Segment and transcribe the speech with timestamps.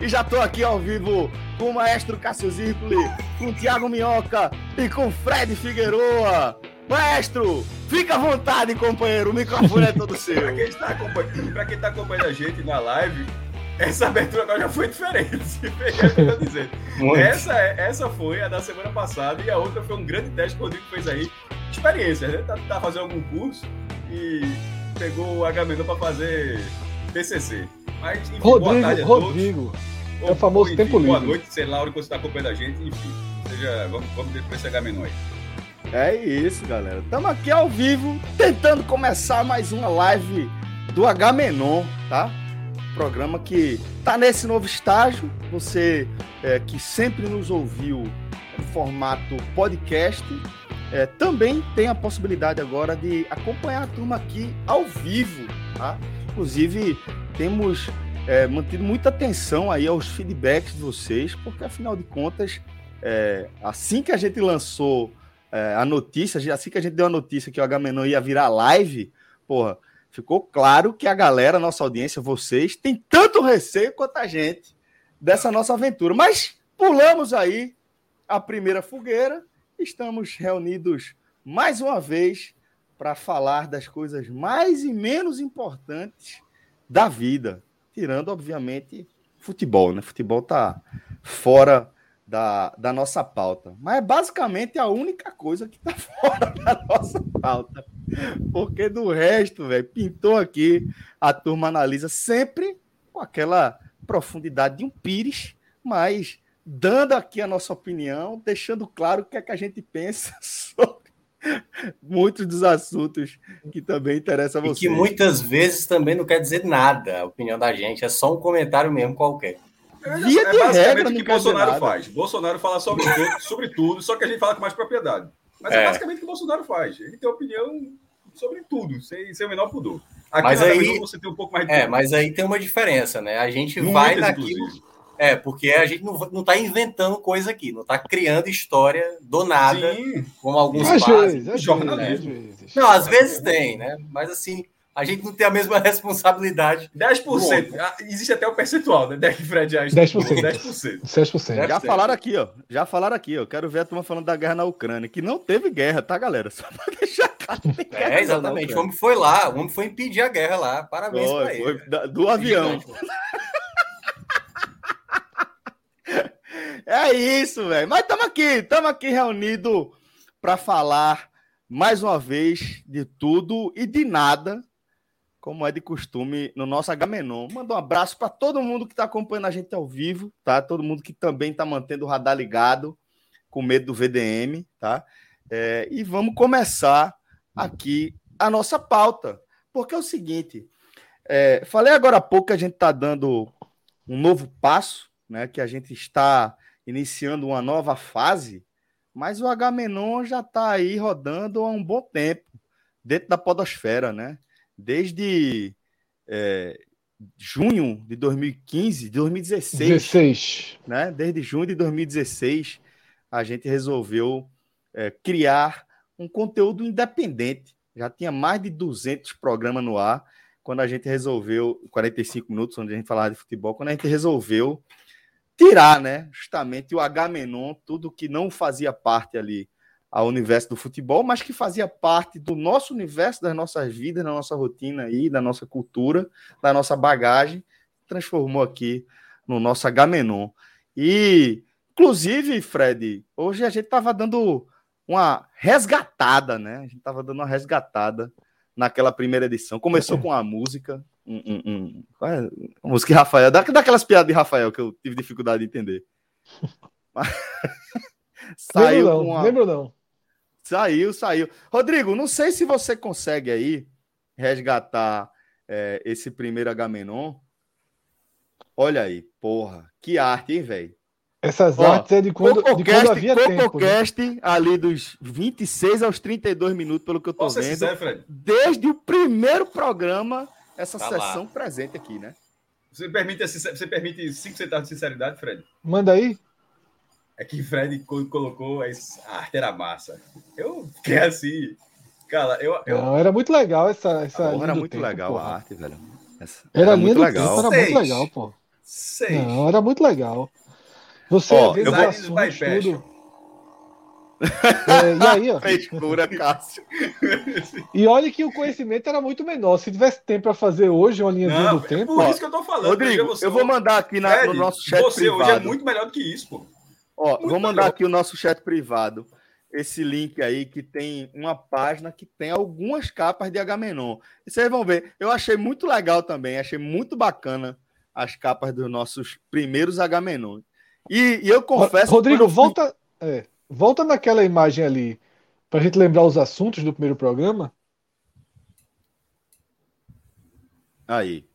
[0.00, 2.96] E já tô aqui ao vivo com o maestro Cássio Zirpoli,
[3.38, 6.58] com o Thiago Minhoca e com o Fred Figueroa.
[6.88, 10.54] Maestro, fica à vontade, companheiro, o microfone é todo seu.
[10.54, 13.24] quem, está acompanhando, pra quem tá acompanhando a gente na live,
[13.78, 15.60] essa abertura agora já foi diferente.
[17.16, 20.56] Essa, é- essa foi a da semana passada e a outra foi um grande teste
[20.56, 21.30] que o Rodrigo fez aí.
[21.70, 22.38] Experiência, né?
[22.46, 23.64] Tá, tá fazendo algum curso
[24.10, 24.42] e
[24.98, 26.60] pegou o H-Menon pra fazer
[27.14, 27.66] TCC.
[28.02, 29.24] Mas, enfim, boa Rodrigo, tarde a todos.
[29.28, 29.72] Rodrigo.
[30.20, 31.26] Ou- é o famoso tempo Boa livre.
[31.26, 33.10] noite, sei lá, que você tá acompanhando a gente, enfim.
[33.48, 35.12] Seja, vamos, vamos pra esse H-Menon aí.
[35.92, 37.00] É isso, galera.
[37.00, 40.48] Estamos aqui ao vivo, tentando começar mais uma live
[40.94, 42.30] do H-Menon, tá?
[42.94, 45.30] Programa que tá nesse novo estágio.
[45.50, 46.06] Você
[46.42, 48.04] é, que sempre nos ouviu
[48.58, 50.24] no formato podcast,
[50.92, 55.98] é, também tem a possibilidade agora de acompanhar a turma aqui ao vivo, tá?
[56.30, 56.96] Inclusive,
[57.42, 57.88] temos
[58.28, 62.60] é, mantido muita atenção aí aos feedbacks de vocês, porque afinal de contas,
[63.02, 65.12] é, assim que a gente lançou
[65.50, 68.48] é, a notícia, assim que a gente deu a notícia que o H-Menon ia virar
[68.48, 69.12] live,
[69.44, 69.76] porra,
[70.08, 74.76] ficou claro que a galera, a nossa audiência, vocês, tem tanto receio quanto a gente
[75.20, 76.14] dessa nossa aventura.
[76.14, 77.74] Mas pulamos aí
[78.28, 79.44] a primeira fogueira,
[79.80, 82.54] estamos reunidos mais uma vez
[82.96, 86.40] para falar das coisas mais e menos importantes
[86.92, 87.64] da vida,
[87.94, 89.08] tirando, obviamente,
[89.38, 90.02] futebol, né?
[90.02, 90.78] Futebol tá
[91.22, 91.90] fora
[92.26, 93.74] da, da nossa pauta.
[93.80, 97.82] Mas é basicamente a única coisa que tá fora da nossa pauta.
[98.52, 100.86] Porque do resto, velho, pintou aqui,
[101.18, 102.78] a turma analisa sempre
[103.10, 109.24] com aquela profundidade de um pires, mas dando aqui a nossa opinião, deixando claro o
[109.24, 111.01] que é que a gente pensa sobre
[112.02, 113.38] muitos dos assuntos
[113.72, 114.78] que também interessam a E vocês.
[114.80, 118.40] que muitas vezes também não quer dizer nada a opinião da gente, é só um
[118.40, 119.56] comentário mesmo qualquer.
[120.04, 122.08] É, Via é de basicamente regra, o que Bolsonaro faz.
[122.08, 125.28] Bolsonaro fala sobre tudo, sobre tudo, só que a gente fala com mais propriedade.
[125.60, 125.86] Mas é, É.
[125.86, 126.98] basicamente o que Bolsonaro faz.
[127.00, 127.92] Ele tem opinião
[128.34, 130.00] sobre tudo, sem, sem o menor pudor.
[130.30, 133.20] Aqui Mas aí- você tem um pouco mais de É, mas aí tem uma diferença,
[133.20, 133.38] né?
[133.38, 134.48] A gente Muitas, vai naquilo.
[134.50, 134.82] inclusive.
[135.18, 139.44] É, porque a gente não, não tá inventando coisa aqui, não tá criando história do
[139.44, 141.40] nada, Sim, como alguns Às fazem.
[141.42, 142.32] vezes, jornalismo.
[142.32, 142.74] às vezes.
[142.74, 143.96] Não, às vezes tem, né?
[144.10, 144.64] Mas assim,
[144.94, 146.90] a gente não tem a mesma responsabilidade.
[146.96, 147.74] 10%.
[147.78, 149.16] Ah, Existe até o percentual, né?
[149.16, 149.92] Deck Fred Ash.
[149.94, 150.40] 10%.
[150.40, 151.00] 10%.
[151.04, 151.58] 6%.
[151.58, 151.68] É.
[151.68, 152.48] Já falaram aqui, ó.
[152.68, 153.46] Já falaram aqui, ó.
[153.46, 156.50] Quero ver a turma falando da guerra na Ucrânia, que não teve guerra, tá, galera?
[156.50, 157.60] Só pra deixar claro.
[157.92, 158.74] É, exatamente.
[158.74, 160.82] O homem foi lá, o homem foi impedir a guerra lá.
[160.82, 161.62] Parabéns Foi, pra ele.
[161.88, 162.80] foi do avião.
[166.94, 167.88] É isso, velho.
[167.88, 169.86] Mas estamos aqui, estamos aqui reunidos
[170.42, 171.30] para falar
[171.66, 174.60] mais uma vez de tudo e de nada,
[175.40, 177.48] como é de costume no nosso H-Menon.
[177.50, 180.60] Manda um abraço para todo mundo que está acompanhando a gente ao vivo, tá?
[180.60, 182.98] Todo mundo que também está mantendo o radar ligado,
[183.48, 185.02] com medo do VDM, tá?
[185.50, 187.16] É, e vamos começar
[187.56, 189.40] aqui a nossa pauta,
[189.72, 190.68] porque é o seguinte.
[191.26, 193.50] é, falei agora há pouco que a gente está dando
[194.06, 195.48] um novo passo, né?
[195.48, 196.54] Que a gente está
[196.86, 198.64] iniciando uma nova fase,
[199.14, 202.44] mas o H-Menon já está aí rodando há um bom tempo
[203.04, 204.38] dentro da podosfera, né?
[204.76, 205.74] Desde
[206.26, 206.78] é,
[207.36, 210.78] junho de 2015, 2016, 16.
[210.86, 211.10] né?
[211.10, 212.80] Desde junho de 2016,
[213.30, 214.48] a gente resolveu
[214.94, 215.86] é, criar
[216.18, 217.74] um conteúdo independente.
[217.94, 220.24] Já tinha mais de 200 programas no ar
[220.62, 224.06] quando a gente resolveu 45 minutos onde a gente falava de futebol, quando a gente
[224.06, 224.82] resolveu
[225.56, 229.68] tirar, né, justamente o H-Menon, tudo que não fazia parte ali
[230.10, 234.30] ao universo do futebol, mas que fazia parte do nosso universo, das nossas vidas, da
[234.30, 236.28] nossa rotina aí, da nossa cultura,
[236.62, 237.64] da nossa bagagem,
[238.06, 239.06] transformou aqui
[239.46, 240.50] no nosso H-Menon.
[240.94, 244.66] E, inclusive, Fred, hoje a gente tava dando
[245.08, 246.76] uma resgatada, né?
[246.76, 248.30] A gente tava dando uma resgatada
[248.76, 249.80] naquela primeira edição.
[249.80, 252.50] Começou com a música, um, um, um, é?
[252.82, 256.04] música de Rafael, daquelas piadas de Rafael que eu tive dificuldade de entender.
[258.56, 259.42] saiu lembro não, uma...
[259.42, 259.94] lembro não.
[260.64, 261.48] Saiu, saiu.
[261.72, 263.86] Rodrigo, não sei se você consegue aí
[264.36, 265.30] resgatar
[265.68, 267.34] é, esse primeiro Agamenon.
[268.76, 270.94] Olha aí, porra, que arte, hein, velho?
[271.42, 274.34] Essas Ó, artes é de quando, Cococast, de quando havia Cococast, tempo.
[274.34, 274.40] Né?
[274.42, 277.70] ali dos 26 aos 32 minutos, pelo que eu tô Posso vendo.
[277.70, 281.50] Sincero, desde o primeiro programa, essa tá sessão lá.
[281.52, 282.34] presente aqui, né?
[282.92, 285.64] Você permite, você permite cinco centavos de sinceridade, Fred?
[285.82, 286.38] Manda aí.
[287.38, 288.86] É que Fred colocou a
[289.36, 290.20] arte era massa.
[290.56, 291.76] Eu fiquei assim.
[292.28, 292.78] Cara, eu.
[292.86, 292.98] eu...
[292.98, 294.22] Não, era muito legal essa.
[294.24, 295.44] essa ah, era muito tempo, legal porra.
[295.44, 295.98] a arte, velho.
[296.40, 297.56] Essa, era, era muito legal.
[297.56, 298.54] Tempo, era muito legal, pô.
[298.82, 299.46] Seis.
[299.46, 300.50] Não, era muito legal.
[301.30, 302.82] Você ó, eu vou...
[302.82, 303.11] tudo.
[304.42, 305.60] É, e aí, ó.
[305.60, 306.82] Frescura, Cássio.
[307.94, 309.78] e olha que o conhecimento era muito menor.
[309.78, 312.14] Se tivesse tempo para fazer hoje uma linha do é tempo.
[312.14, 312.88] Por ó, isso que eu tô falando.
[312.88, 315.44] Rodrigo, você, eu vou mandar aqui na, Fred, no nosso chat você privado.
[315.44, 316.66] Você hoje é muito melhor do que isso, pô.
[317.16, 317.88] Ó, muito vou mandar melhor.
[317.88, 319.26] aqui o nosso chat privado.
[319.72, 324.18] Esse link aí que tem uma página que tem algumas capas de Agamenon.
[324.46, 325.14] E vocês vão ver.
[325.18, 326.58] Eu achei muito legal também.
[326.58, 327.78] Achei muito bacana
[328.14, 330.60] as capas dos nossos primeiros Agamenon.
[331.08, 332.12] E, e eu confesso.
[332.12, 335.20] Rodrigo, volta, é, volta naquela imagem ali
[335.70, 337.72] para a gente lembrar os assuntos do primeiro programa.
[341.08, 341.48] Aí.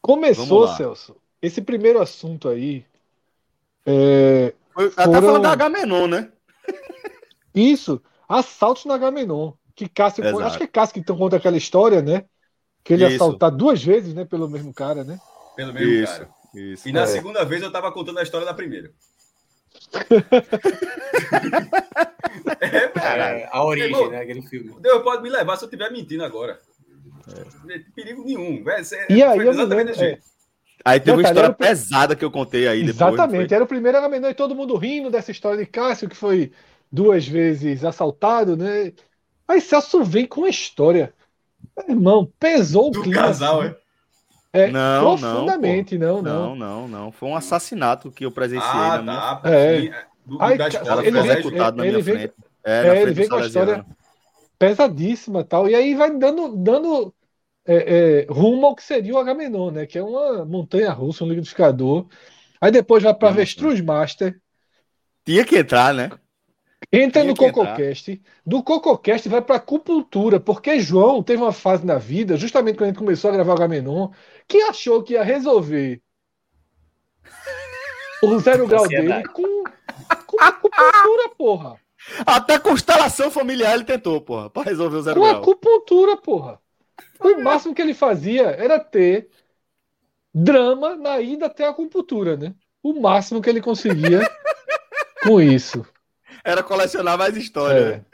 [0.00, 1.16] Começou, Celso.
[1.40, 2.84] Esse primeiro assunto aí.
[3.86, 5.12] É, Foi, foram...
[5.12, 6.30] Tá falando da Agamenon, né?
[7.54, 9.52] Isso, assaltos na Agamenon.
[9.74, 10.42] Que Cássio, Exato.
[10.44, 12.26] acho que é Cássio que conta aquela história, né?
[12.84, 13.16] Que ele Isso.
[13.16, 14.24] assaltar duas vezes, né?
[14.24, 15.18] Pelo mesmo cara, né?
[15.56, 16.12] Pelo mesmo Isso.
[16.12, 16.30] cara.
[16.54, 17.06] Isso, e na é.
[17.06, 18.92] segunda vez eu estava contando a história da primeira.
[22.60, 23.24] É, cara.
[23.38, 24.20] É, a origem, Irmão, né?
[24.20, 24.74] Aquele filme.
[24.80, 26.58] Deus pode me levar se eu estiver mentindo agora.
[27.68, 27.78] É.
[27.94, 28.62] Perigo nenhum.
[28.64, 30.18] Véio, e aí, eu lembro, é.
[30.84, 33.12] Aí teve uma história pesada que eu contei aí depois.
[33.12, 36.50] Exatamente, era o primeiro Agamenon e todo mundo rindo dessa história de Cássio, que foi
[36.90, 38.92] duas vezes assaltado, né?
[39.46, 41.14] Aí Celso vem com a história.
[41.88, 43.22] Irmão, pesou Do o clima.
[43.22, 43.70] casal, assim.
[43.70, 43.81] é?
[44.52, 47.12] É, não, profundamente, não, não, não, não, não.
[47.12, 49.56] Foi um assassinato que eu presenciei ah, na minha...
[49.56, 50.04] é.
[50.24, 52.34] Do, Aí, da escola, ele, executado na minha vem, frente.
[52.64, 53.84] É, é ele vem com a história
[54.58, 55.68] pesadíssima tal.
[55.68, 57.12] E aí vai dando, dando
[57.66, 59.86] é, é, rumo ao que seria o Agamenon, né?
[59.86, 62.06] Que é uma montanha russa, um liquidificador.
[62.60, 64.40] Aí depois vai para Avestruz Master.
[65.24, 66.10] Tinha que entrar, né?
[66.92, 68.20] Entra no CocoCast.
[68.44, 72.86] Do CocoCast vai para acupuntura, porque João teve uma fase na vida, justamente quando a
[72.88, 74.10] gente começou a gravar o Gamenon,
[74.46, 76.02] que achou que ia resolver
[78.22, 79.64] o zero grau dele com,
[80.26, 81.80] com acupuntura, porra.
[82.26, 85.34] Até constelação familiar ele tentou, porra, para resolver o zero com grau.
[85.36, 86.60] Com acupuntura, porra.
[87.18, 89.30] O máximo que ele fazia era ter
[90.34, 92.54] drama na ida até a acupuntura, né?
[92.82, 94.28] O máximo que ele conseguia
[95.22, 95.86] com isso.
[96.44, 97.78] Era colecionar mais história.
[97.78, 97.90] É.
[97.90, 98.04] Né?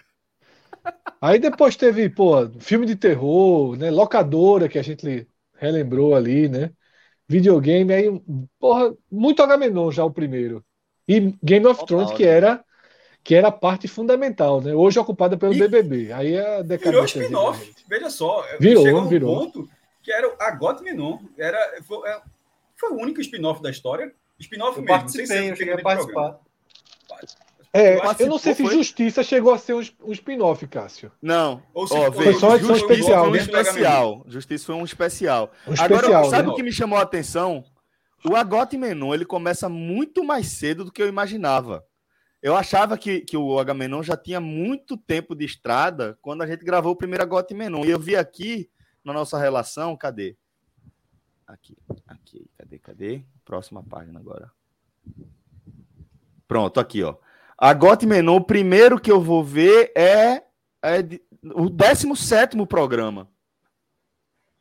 [1.20, 3.91] Aí depois teve, pô, filme de terror, né?
[3.91, 6.70] Locadora que a gente relembrou ali, né?
[7.26, 8.23] Videogame, aí,
[8.59, 10.65] porra, muito Agamenon já o primeiro.
[11.06, 12.65] E Game of Thrones, que era
[13.22, 14.75] que era a parte fundamental, né?
[14.75, 16.13] Hoje ocupada pelo e BBB.
[16.13, 17.20] Aí a decadência.
[17.20, 18.43] Virou spin-off, veja só.
[18.58, 19.39] Virou, chegou num virou.
[19.39, 19.69] ponto
[20.03, 21.19] que era a Got Menon.
[21.37, 22.22] Era, foi, é,
[22.75, 24.15] foi o único spin-off da história.
[24.39, 24.87] Spin-off mesmo.
[24.87, 26.41] Participei, eu cheguei a participar.
[27.72, 28.72] É, eu não sei se foi?
[28.72, 31.13] Justiça chegou a ser um, um spin-off, Cássio.
[31.20, 31.63] Não.
[31.75, 33.25] Ou se oh, foi só uma edição especial.
[33.25, 34.25] Foi um especial.
[34.27, 35.53] Justiça foi um especial.
[35.67, 36.53] Um Agora, especial, sabe né?
[36.53, 37.65] o que me chamou a atenção?
[38.25, 41.84] O Agote Menon, ele começa muito mais cedo do que eu imaginava.
[42.43, 46.65] Eu achava que, que o Agamenon já tinha muito tempo de estrada quando a gente
[46.65, 47.84] gravou o primeiro Agote Menon.
[47.84, 48.70] E eu vi aqui
[49.05, 50.37] na nossa relação, cadê?
[51.46, 53.22] Aqui, aqui, cadê, cadê?
[53.44, 54.51] Próxima página agora.
[56.46, 57.17] Pronto, aqui, ó.
[57.58, 60.44] A Got Menon, o primeiro que eu vou ver é,
[60.81, 61.20] é
[61.55, 63.29] o 17 programa.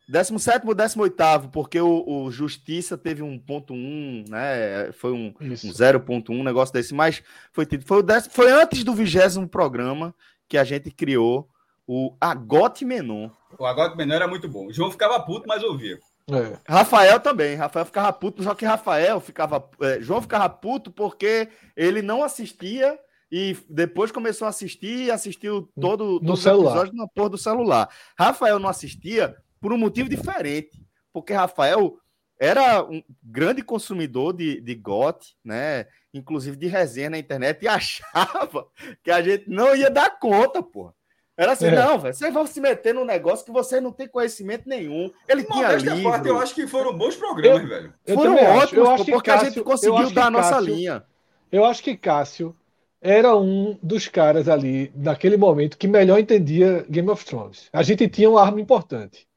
[0.10, 4.92] 17 ou 18, porque o, o, Justiça teve um ponto um, né?
[4.94, 8.96] Foi um, um 0.1, um negócio desse, mas foi, foi, o décimo, foi antes do
[8.96, 10.16] vigésimo programa
[10.48, 11.48] que a gente criou
[11.86, 13.30] o Agote Menon.
[13.60, 14.68] O Agote Menon era muito bom.
[14.68, 16.00] O João ficava puto, mas ouvia.
[16.29, 16.60] É.
[16.67, 17.55] Rafael também.
[17.55, 19.69] Rafael ficava puto, só que Rafael ficava.
[19.81, 23.00] É, João ficava puto porque ele não assistia
[23.31, 26.72] e depois começou a assistir e assistiu todo, no celular.
[26.72, 27.89] episódios na porra do celular.
[28.17, 30.86] Rafael não assistia por um motivo diferente.
[31.13, 31.98] Porque Rafael
[32.39, 35.88] era um grande consumidor de, de GOT, né?
[36.13, 38.67] Inclusive de resenha na internet, e achava
[39.03, 40.93] que a gente não ia dar conta, pô.
[41.38, 41.72] Era assim, É.
[41.75, 45.12] não, velho, vocês vão se meter num negócio que você não tem conhecimento nenhum.
[45.29, 46.10] Ele tinha Modéstia à livro.
[46.12, 47.94] parte, eu acho que foram bons programas, velho.
[48.08, 48.44] Eu Foram acho.
[48.63, 51.03] ótimos, Eu acho que porque a gente Cássio- eu conseguiu dar a nossa Cássio- linha.
[51.51, 52.56] Eu acho que Cássio
[53.00, 57.70] era um dos caras ali, naquele momento, que melhor entendia Game of Thrones.
[57.72, 59.27] A gente tinha uma arma importante.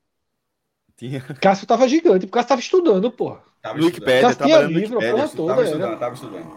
[0.97, 1.21] Tinha.
[1.21, 3.43] Cássio tava gigante, porque Cássio tava estudando, porra.
[3.63, 3.79] Tava.
[3.79, 5.13] Wikipedia, Cássio tinha livro, Wikipedia.
[5.15, 5.49] porra toda.
[5.49, 5.71] Tava era.
[5.71, 6.57] estudando, tava estudando.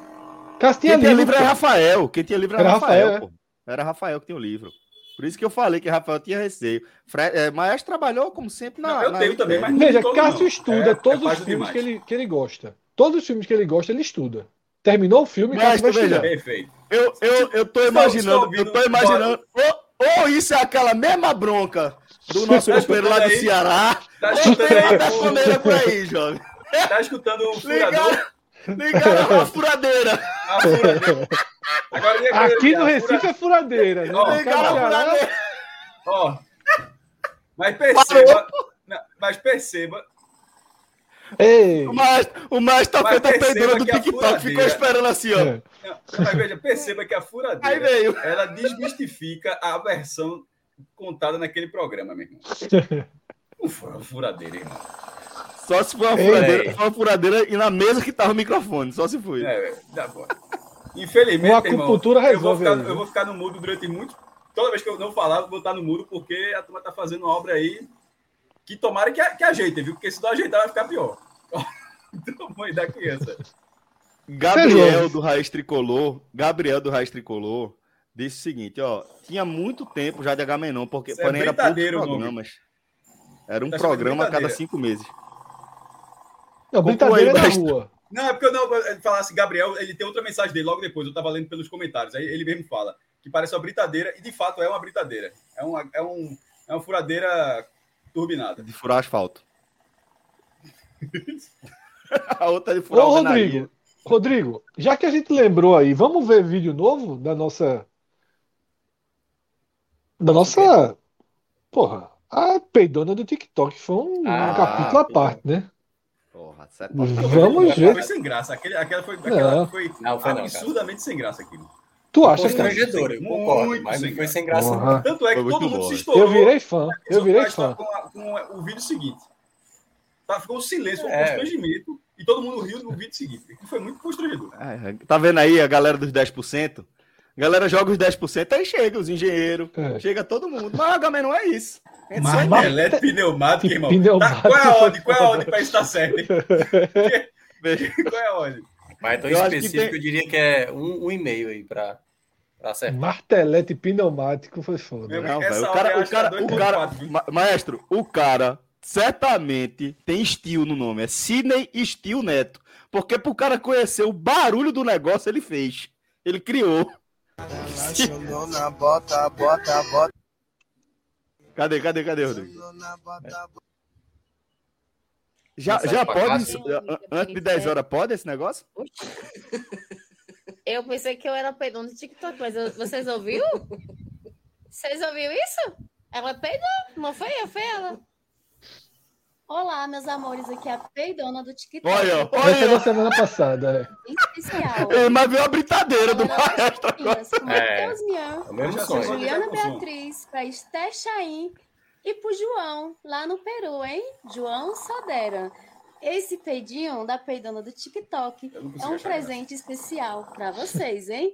[0.60, 1.50] Cássio tinha Quem tinha livro, livro era pô.
[1.50, 2.10] Rafael.
[2.10, 3.20] Quem tinha livro era, Era Rafael, Rafael, é.
[3.28, 3.32] pô.
[3.68, 4.72] Era Rafael que tinha o livro.
[5.16, 6.82] Por isso que eu falei que Rafael tinha receio.
[7.06, 8.88] Fre é, Maestro trabalhou, como sempre, na.
[8.96, 10.48] Não, eu na tenho também, mas- Veja, todo Cássio não.
[10.48, 12.76] estuda É- todos é os filmes que ele, que ele gosta.
[12.96, 14.48] Todos os filmes que ele gosta, ele estuda.
[14.82, 16.22] Terminou o filme, Mas, Cássio vai veja, estudar.
[16.22, 16.72] Perfeito.
[16.90, 19.40] Eu, eu, eu tô Estou- imaginando, estou eu tô imaginando.
[19.54, 21.96] Ou, ou isso é aquela mesma bronca
[22.30, 23.30] do nosso Tá companheiro lá do?
[23.30, 24.00] Ceará.
[24.20, 26.42] Tá Ou escutando tem aí, outra por aí, jovem.
[26.90, 28.26] Tá escutando o furador?
[28.68, 30.14] Ligaram, ligaram a furadeira.
[30.48, 30.58] A.
[31.92, 34.02] Agora, Aqui a no fura- Recife é furadeira.
[34.06, 34.38] Né?
[34.38, 35.30] Ligaram a furadeira.
[36.08, 36.38] Ó.
[37.58, 38.48] Mas perceba.
[38.88, 40.04] Não, mas perceba.
[41.40, 45.08] Ei, O maestro, o maestro tá feito a perceba peidona do a TikTok, ficou esperando
[45.08, 45.40] assim, ó.
[45.40, 45.62] é.
[45.84, 48.18] Não, mas veja, perceba que a Aí furadeira veio.
[48.20, 50.44] ela desmistifica a versão
[50.96, 52.42] contada naquele programa, meu irmão.
[53.60, 54.78] Não foi uma furadeira, irmão.
[55.68, 58.92] Só se for uma Ei, furadeira, uma furadeira e na mesa que tava o microfone,
[58.92, 59.44] só se foi.
[59.46, 59.74] É.
[59.94, 60.28] Dá bom.
[60.96, 64.16] Infelizmente, Uma irmão, acupuntura eu vou, resolve ficar, eu vou ficar no mudo durante muito.
[64.54, 66.92] Toda vez que eu não falar, eu vou estar no mudo, porque a turma tá
[66.92, 67.88] fazendo uma obra aí
[68.66, 69.94] que tomara que, que ajeite, viu?
[69.94, 71.18] Porque se não ajeitar, vai ficar pior.
[72.58, 73.36] Mãe da criança.
[74.28, 77.74] Gabriel do Raiz Tricolor, Gabriel do Raiz Tricolor,
[78.16, 81.54] disse o seguinte, ó, tinha muito tempo já de Agamenon, porque Isso é porém era
[81.54, 82.08] poucos nome.
[82.08, 82.50] programas.
[83.50, 85.06] Era um Tá programa a cada cinco meses.
[86.74, 87.64] Não, brincadeira aí, é na mestre.
[87.64, 87.92] rua.
[88.12, 91.08] Não, é porque eu não ele falasse Gabriel, ele tem outra mensagem dele logo depois,
[91.08, 92.16] eu tava lendo pelos comentários.
[92.16, 95.32] Aí ele mesmo fala que parece uma britadeira, e de fato é uma britadeira.
[95.56, 96.38] É uma, é um,
[96.68, 97.68] é uma furadeira
[98.14, 98.64] turbinada.
[98.64, 99.44] De furar asfalto.
[102.40, 103.46] a outra de Ô, furar alvenaria.
[103.46, 103.72] Rodrigo,
[104.06, 107.86] Rodrigo, já que a gente lembrou aí, vamos ver vídeo novo da nossa.
[110.20, 110.98] Da nossa.
[111.72, 115.70] Porra, a peidona do TikTok foi um, Ah, capítulo à parte, né?
[116.78, 118.04] Porra, sete Vamos Foi ver.
[118.04, 118.54] sem graça.
[118.54, 119.68] Aquele, aquela foi, aquela Não.
[119.68, 120.40] foi Não, foi não, cara.
[120.42, 121.70] absurdamente sem graça aquilo.
[122.12, 122.70] Tu acha, cara?
[122.70, 124.70] Constrangedor, eu Muito concordo, mas não foi sem graça.
[124.72, 124.80] não.
[124.80, 125.02] Porra.
[125.02, 126.22] Tanto é que Foi todo mundo bom, se estourou.
[126.24, 127.74] Eu virei fã, eu virei fã.
[127.74, 129.22] Com, a- com a- o vídeo seguinte.
[130.28, 131.26] Tá, ficou um silêncio, um É.
[131.28, 133.44] constrangimento, e todo mundo riu no vídeo seguinte.
[133.68, 134.52] Foi muito constrangedor.
[134.60, 136.86] É, Tá vendo aí a galera dos 10%?
[137.36, 140.00] A galera joga os 10%, aí chega os engenheiros, É.
[140.00, 140.72] chega todo mundo.
[140.78, 141.82] Mas o Agamenon é isso.
[141.84, 142.66] Só Mas entende.
[142.68, 143.90] elétrico pneumático, irmão.
[143.90, 144.42] Pneumático.
[144.44, 145.02] Tá, qual é a ordem?
[145.02, 146.16] Qual é a ordem pra isso estar certo?
[148.10, 148.64] Qual é a ordem?
[149.02, 151.98] Mas tão Eu específico, tem- eu diria que é um, um e-mail aí pra,
[152.60, 153.00] pra acertar.
[153.00, 155.20] Martelete pneumático foi foda.
[155.22, 155.64] Não, velho.
[155.64, 156.92] O cara, o é cara, o cara,
[157.32, 161.04] maestro, o cara certamente tem Steel no nome.
[161.04, 162.60] É Sidney Steel Neto.
[162.92, 165.90] Porque pro cara conhecer o barulho do negócio, ele fez.
[166.24, 166.90] Ele criou.
[168.50, 170.14] Na bota, bota, bota.
[171.56, 172.60] Cadê, cadê, cadê, Rodrigo?
[175.56, 178.66] Já, já pode, an- antes de 10 horas, pode esse negócio?
[180.66, 183.48] Eu pensei que eu era peidão do TikTok, mas eu- vocês ouviram?
[184.70, 185.78] Vocês ouviram isso?
[186.12, 188.00] Ela peidou, não foi eu, foi ela.
[189.56, 191.88] Olá, meus amores, aqui é a peidona do TikTok.
[191.96, 192.80] Olha, Essa é da olha.
[192.80, 193.88] semana passada.
[194.10, 194.12] é.
[194.12, 194.92] Especial.
[194.92, 196.90] Ele mas viu a britadeira do maestro
[197.48, 197.84] É.
[197.84, 199.04] É Já sonho.
[199.04, 199.14] sei.
[199.14, 199.70] Juliana com som.
[199.70, 201.54] Beatriz, pra Esther Chaim
[202.04, 204.04] e pro João, lá no Peru, hein?
[204.34, 205.52] João Sodera.
[206.02, 211.32] Esse peidinho da peidona do TikTok é um presente especial pra vocês, hein?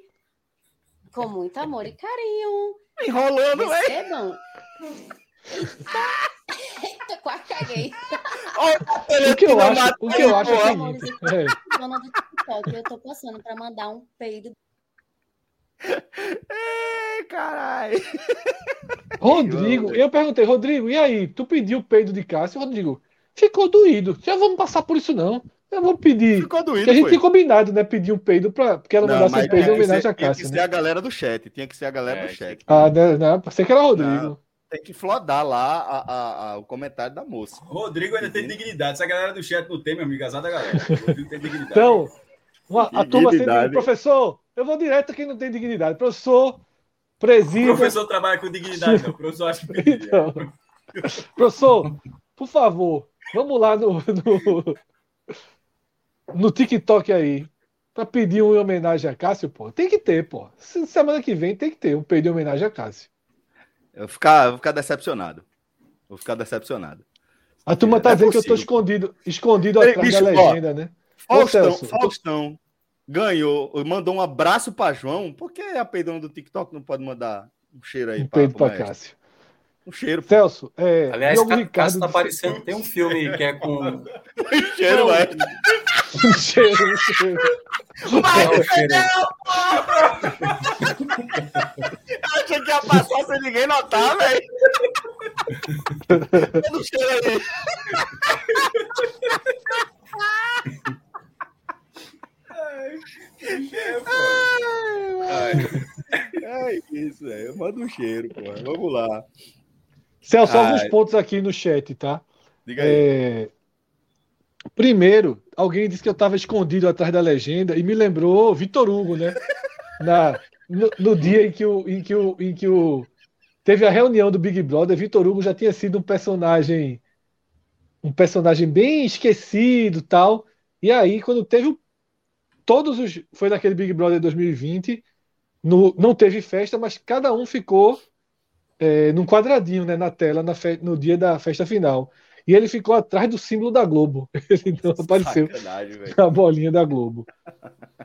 [1.13, 2.75] Com muito amor e carinho.
[3.01, 3.69] Enrolando, hein?
[3.69, 4.37] Recebam.
[4.81, 5.15] Eita,
[6.83, 7.91] Eita, quase caguei.
[9.31, 11.13] O que eu acho, o que eu acho é o seguinte.
[11.31, 12.77] é, é.
[12.77, 14.51] Eu tô passando pra mandar um peido.
[15.81, 18.01] Ei, caralho.
[19.19, 21.27] Rodrigo, eu perguntei, Rodrigo, e aí?
[21.27, 22.59] Tu pediu o peido de Cássio?
[22.59, 23.01] Rodrigo,
[23.35, 24.17] ficou doído.
[24.23, 25.41] Já vamos passar por isso, não.
[25.71, 26.41] Eu vou pedir.
[26.41, 27.09] Ficou doído, Porque a gente foi.
[27.11, 27.83] tinha combinado, né?
[27.83, 28.79] Pedir um peido pra.
[28.79, 30.61] Porque ela Não, mandasse um peido em homenagem a Tinha que Cássio, ser né?
[30.63, 31.49] a galera do chat.
[31.51, 32.63] Tinha que ser a galera É, do chat.
[32.65, 33.17] Ah, né?
[33.17, 34.09] não, pensei que era Rodrigo.
[34.11, 34.39] Não.
[34.69, 37.59] Tem que flodar lá a- a- a- o comentário da moça.
[37.63, 38.97] Rodrigo ainda tem dignidade.
[38.97, 40.77] Se a galera do chat não tem, meu amigo, azar da galera.
[41.03, 41.71] O Rodrigo tem dignidade.
[41.71, 42.07] Então,
[42.69, 43.73] uma- a turma sempre Dignidade.
[43.73, 45.97] professor, eu vou direto a quem não tem dignidade.
[45.97, 46.59] Professor,
[47.17, 47.71] presida.
[47.73, 49.09] o professor trabalha com dignidade, não.
[49.09, 49.93] O professor acha que tem.
[49.95, 50.33] Então,
[51.35, 51.95] professor,
[52.35, 54.75] por favor, vamos lá no, no,
[56.35, 57.47] no TikTok aí,
[57.93, 59.71] pra pedir uma homenagem a Cássio, pô.
[59.71, 60.47] Tem que ter, pô.
[60.57, 63.09] Se- Semana que vem tem que ter um pedido de homenagem a Cássio.
[63.93, 65.43] Eu vou ficar, eu vou ficar decepcionado.
[66.07, 67.05] Vou ficar decepcionado.
[67.65, 68.55] A turma tá É dizendo que eu tô possível.
[68.55, 70.89] escondido, escondido Ei, atrás bicho, da ó, legenda, né?
[71.17, 72.59] Faustão, Faustão
[73.07, 75.33] ganhou, mandou um abraço pra João.
[75.33, 78.29] Por que a peidona do TikTok não pode mandar um cheiro aí Um
[78.59, 78.85] maestro?
[78.85, 79.18] Cássio.
[79.87, 80.21] Um cheiro.
[80.27, 81.09] Celso, é.
[81.11, 82.61] Aliás, Diogo Ca- Ricardo tá disse- aparecendo.
[82.61, 83.77] Tem um filme que é com.
[83.79, 84.03] Um
[84.75, 85.37] cheiro, maestro.
[86.25, 87.39] Um cheiro, um cheiro.
[88.11, 88.93] Não, cheiro.
[92.09, 94.41] Eu achei que ia passar sem ninguém notar, velho.
[96.09, 97.41] Manda um cheiro aí.
[106.43, 107.57] É isso, velho.
[107.57, 108.41] Manda um cheiro, pô.
[108.73, 109.23] Vamos lá.
[110.21, 110.57] Celso, Ai.
[110.57, 112.21] alguns pontos aqui no chat, tá?
[112.65, 113.03] Diga aí.
[113.03, 113.51] É,
[114.75, 119.15] Primeiro, alguém disse que eu estava escondido atrás da legenda e me lembrou Vitor Hugo,
[119.15, 119.37] né?
[119.99, 123.07] Na, no, no dia em que, o, em, que o, em que o
[123.63, 127.01] teve a reunião do Big Brother, Vitor Hugo já tinha sido um personagem
[128.03, 130.45] um personagem bem esquecido, tal.
[130.81, 131.79] E aí, quando teve o-
[132.65, 135.03] todos os foi naquele Big Brother 2020,
[135.63, 138.01] no, não teve festa, mas cada um ficou
[138.79, 142.11] é, num quadradinho, né, na tela, na fe- no dia da festa final.
[142.47, 144.27] E ele ficou atrás do símbolo da Globo.
[144.49, 147.27] Ele não apareceu Sacanagem, na bolinha da Globo.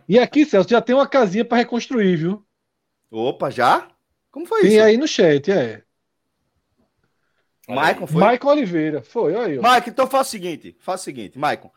[0.07, 2.45] E aqui, Celso, já tem uma casinha para reconstruir, viu?
[3.11, 3.89] Opa, já?
[4.31, 4.83] Como foi Tem isso?
[4.83, 5.83] aí no chat, é.
[7.67, 8.21] Maicon foi?
[8.21, 9.59] Maicon Oliveira, foi, olha aí.
[9.59, 11.71] Maicon, então faz o seguinte, faz o seguinte, Maicon.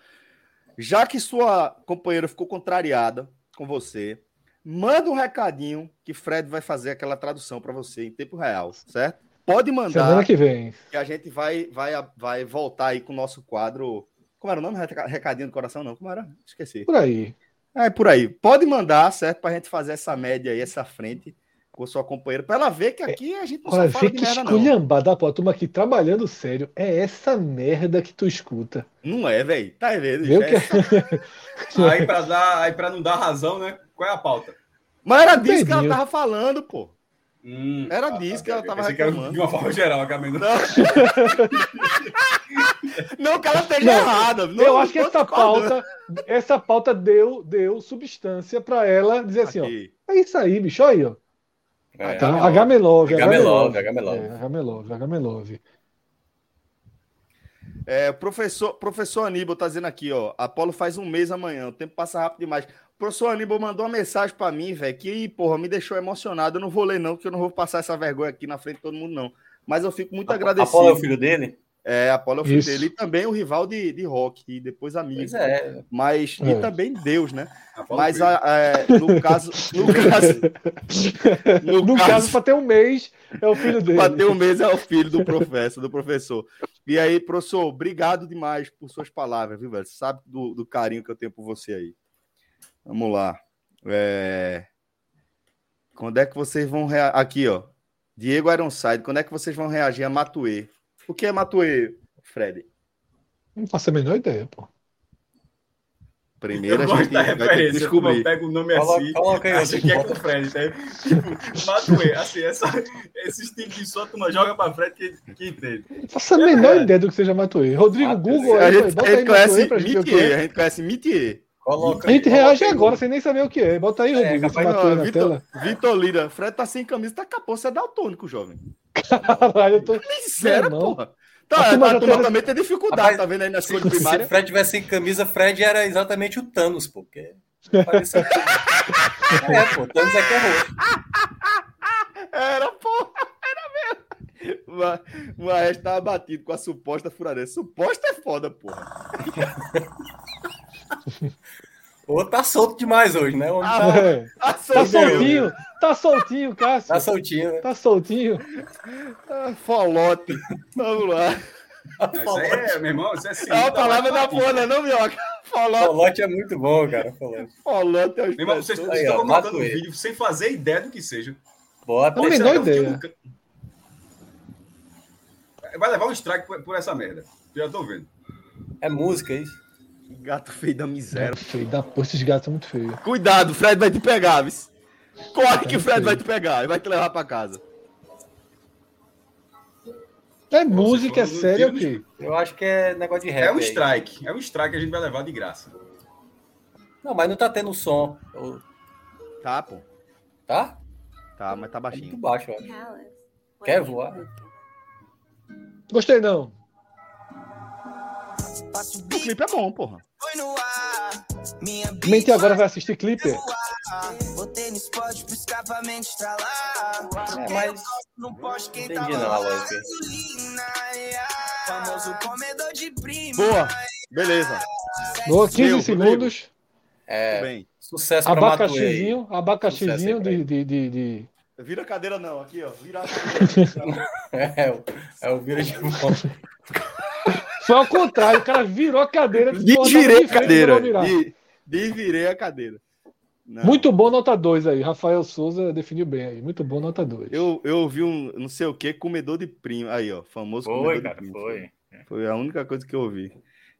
[0.77, 4.21] Já que sua companheira ficou contrariada com você,
[4.69, 9.25] manda um recadinho que Fred vai fazer aquela tradução para você em tempo real, certo?
[9.45, 10.73] Pode mandar Semana que vem.
[10.91, 14.05] que a gente vai, vai, vai voltar aí com o nosso quadro.
[14.37, 14.77] Como era o nome?
[14.77, 15.95] Reca- Recadinho do coração, não?
[15.95, 16.27] Como era?
[16.45, 16.83] Esqueci.
[16.83, 17.33] Por aí.
[17.73, 18.27] É por aí.
[18.27, 19.39] Pode mandar, certo?
[19.39, 21.33] Pra gente fazer essa média aí, essa frente
[21.71, 24.17] com sua companheira, pra ela ver que aqui a gente não Olha, só fala de
[24.17, 24.51] que merda, não.
[24.57, 25.27] esculhambada, pô.
[25.27, 26.69] A turma aqui trabalhando sério.
[26.75, 28.85] É essa merda que tu escuta.
[29.03, 29.71] Não é, velho.
[29.79, 30.25] Tá vendo?
[30.25, 30.57] Viu É- que...
[31.83, 33.77] Aí pra, dar, aí pra não dar razão, né?
[33.97, 34.55] Qual é a pauta?
[35.03, 36.89] Mas era disso que ela tava falando, pô.
[37.43, 39.33] Hum, Era disso que ela tava pensei que era reclamando.
[39.33, 40.29] De uma forma geral, acabei
[43.17, 43.39] não.
[43.39, 44.47] Que ela esteja errada.
[44.47, 45.85] Não, eu acho que essa pauta,
[46.25, 49.63] essa pauta deu, deu substância para ela dizer assim, ó.
[49.63, 49.93] Aqui.
[50.09, 51.15] É isso aí, bicho, aí, ó.
[51.97, 52.15] É.
[52.15, 52.45] Tá?
[52.47, 53.77] H-Melove, H-Melove.
[53.77, 53.79] É,
[54.35, 55.61] H-Melove, H-Melove.
[57.85, 60.33] É, professor, professor Aníbal tá dizendo aqui, ó.
[60.37, 61.69] Apolo faz um mês amanhã.
[61.69, 62.67] O tempo passa rápido demais.
[62.97, 66.57] O professor Aníbal mandou uma mensagem pra mim, velho, que, porra, me deixou emocionado.
[66.57, 68.77] Eu não vou ler, não, porque eu não vou passar essa vergonha aqui na frente
[68.77, 69.31] de todo mundo, não.
[69.67, 70.69] Mas eu fico muito agradecido.
[70.75, 71.59] Apolo é o filho dele?
[71.85, 72.69] É, Apolo é o filho Isso.
[72.71, 72.87] dele.
[72.87, 75.19] E também o rival de, de rock, e depois amigo.
[75.19, 75.83] Pois é.
[75.91, 76.49] Mas, É.
[76.51, 77.47] e também Deus, né?
[77.75, 78.27] Apolo Mas Filho.
[78.27, 79.51] a- é, no caso.
[79.75, 80.41] No caso,
[81.63, 83.97] no No caso, caso para ter um mês, é o filho dele.
[83.99, 86.45] Bateu um mês é o filho do professor, do professor.
[86.87, 89.85] E aí, professor, obrigado demais por suas palavras, viu, velho?
[89.85, 91.93] Você sabe do, do carinho que eu tenho por você aí.
[92.87, 93.37] Vamos lá.
[93.85, 94.65] É...
[95.93, 97.15] Quando é que vocês vão reagir?
[97.15, 97.63] Aqui, ó.
[98.15, 100.69] Diego Ironside, quando é que vocês vão reagir a Matuê?
[101.07, 102.65] O que é Matuê, Fred?
[103.55, 104.67] Não faço a menor ideia, pô.
[106.39, 108.23] Primeiro a eu gosto gente da vai ter que referência, como eu descobrir.
[108.23, 110.59] pego o nome Coloca- assim, coloca aí, acha que é com o Fred, tá?
[111.01, 112.65] Tipo, Matuê, assim, essa,
[113.25, 115.85] esses tipos de som, a turma joga pra Fred que, que entende.
[115.89, 117.73] Não faço a menor ideia do que seja Matuê.
[117.73, 120.35] Rodrigo, Google A gente, bota a aí gente conhece pra gente que Mitier, é.
[120.35, 121.43] a gente conhece Mitier.
[121.67, 123.77] Coloca A gente coloca reage aí, agora sem nem saber o que é.
[123.77, 125.43] Bota aí, Rodrigo, esse capaz- na Vitor, tela.
[125.61, 128.57] Vitor Lira, Fred tá sem camisa, tá capô, você é daltônico, jovem.
[128.93, 129.99] Caralho, eu tô...
[130.29, 130.95] Sério, Não, não.
[130.95, 131.03] porra.
[131.11, 133.89] A Tá, turma a turma também tem dificuldade, Rapaz, tá vendo aí na escola Se
[133.89, 134.27] primária?
[134.27, 137.03] Fred tivesse sem camisa, Fred era exatamente o Thanos, pô.
[137.03, 137.35] Porque
[137.85, 138.19] parecia...
[138.21, 140.75] é, pô, Thanos é que é roxo.
[142.31, 143.11] Era, porra,
[143.43, 143.69] era
[144.45, 144.63] mesmo.
[145.37, 147.47] O O Maestro tava batido com a suposta furadeira.
[147.49, 148.85] Suposta é foda, porra.
[152.07, 153.51] Ou tá solto demais hoje, né?
[153.51, 154.25] Homem Ah, tá, É.
[154.39, 155.09] Tá Tá soltinho.
[155.09, 156.87] soltinho, tá soltinho, Cássio.
[156.87, 157.59] tá soltinho, né?
[157.59, 158.39] Tá soltinho.
[159.29, 160.33] Ah, Folote.
[160.75, 161.31] Vamos lá.
[162.13, 163.49] Isso aí é, meu irmão, isso é sim.
[163.49, 165.17] É uma palavra da porra, não é não, Minhoca?
[165.45, 165.85] Folote.
[165.85, 167.11] Folote é muito bom, cara.
[167.13, 167.53] Folote.
[167.63, 168.79] Folote é o Meu irmão, vocês.
[168.79, 169.69] Aí, estão ó, colocando o Matuê.
[169.69, 171.35] vídeo sem fazer ideia do que seja.
[171.85, 172.21] Bota.
[172.21, 172.99] Não, é o que ideia.
[175.77, 177.23] Vai levar um strike por, por essa merda.
[177.55, 178.07] Já tô vendo.
[178.81, 179.66] É música isso.
[180.09, 181.29] Gato feio da miséria.
[181.29, 182.95] Gato feio da porra, esses gatos são muito feios.
[183.01, 184.53] Cuidado, o Fred vai te pegar, viu?
[185.33, 187.61] Corre que o Fred vai te pegar e vai te levar pra casa.
[190.49, 192.01] É música, é é o quê?
[192.19, 193.43] Eu acho que é negócio de rap.
[193.47, 193.63] É um aí.
[193.63, 194.25] strike.
[194.27, 195.71] É um strike que a gente vai levar de graça.
[197.03, 198.17] Não, mas não tá tendo som.
[198.33, 198.61] Eu-
[199.43, 199.77] Tá, pô.
[200.45, 200.77] Tá?
[201.37, 202.17] Tá, mas tá Tá muito baixinho.
[202.17, 203.05] baixo, eu acho.
[203.63, 204.27] Quer voar?
[205.91, 206.51] Gostei não.
[208.81, 210.05] O clipe é bom, porra.
[212.07, 213.27] Mente agora vai assistir clipe.
[215.99, 217.07] Estralar.
[217.49, 217.83] É, mas
[218.17, 219.35] No poste quem Entendi não lá.
[219.35, 219.75] a lógica.
[219.75, 220.63] gasolina,
[220.95, 221.27] yeah.
[221.65, 223.37] Famoso comedor de prima.
[223.37, 223.67] Boa.
[224.11, 224.59] Beleza.
[225.27, 226.41] Boa, 15 Meu, segundos.
[226.41, 226.51] Tudo
[227.07, 227.67] é bem.
[227.79, 228.29] sucesso.
[228.29, 231.25] Abacaxizinho, abacaxizinho de, de, de, de-
[231.59, 232.69] Vira a cadeira não, aqui, ó.
[232.81, 234.07] Vira a cadeira.
[234.31, 234.83] É, o-
[235.21, 236.29] é o vira de volta.
[237.65, 239.51] Foi ao contrário, o cara virou a cadeira.
[239.53, 240.71] disse, "Porra, tava Desvirei de a cadeira.
[240.71, 241.35] eu vou virar." De-
[241.65, 242.81] Desvirei a cadeira.
[243.45, 243.63] Não.
[243.63, 244.81] Muito bom, nota 2 aí.
[244.81, 246.41] Rafael Souza definiu bem aí.
[246.41, 247.31] Muito bom, nota 2.
[247.31, 249.89] Eu, eu ouvi um não sei o que, comedor de primo.
[249.89, 250.21] Aí, ó.
[250.23, 251.33] Famoso Foi, comedor cara, de primo.
[251.33, 251.69] foi.
[252.05, 253.29] Foi a única coisa que eu ouvi.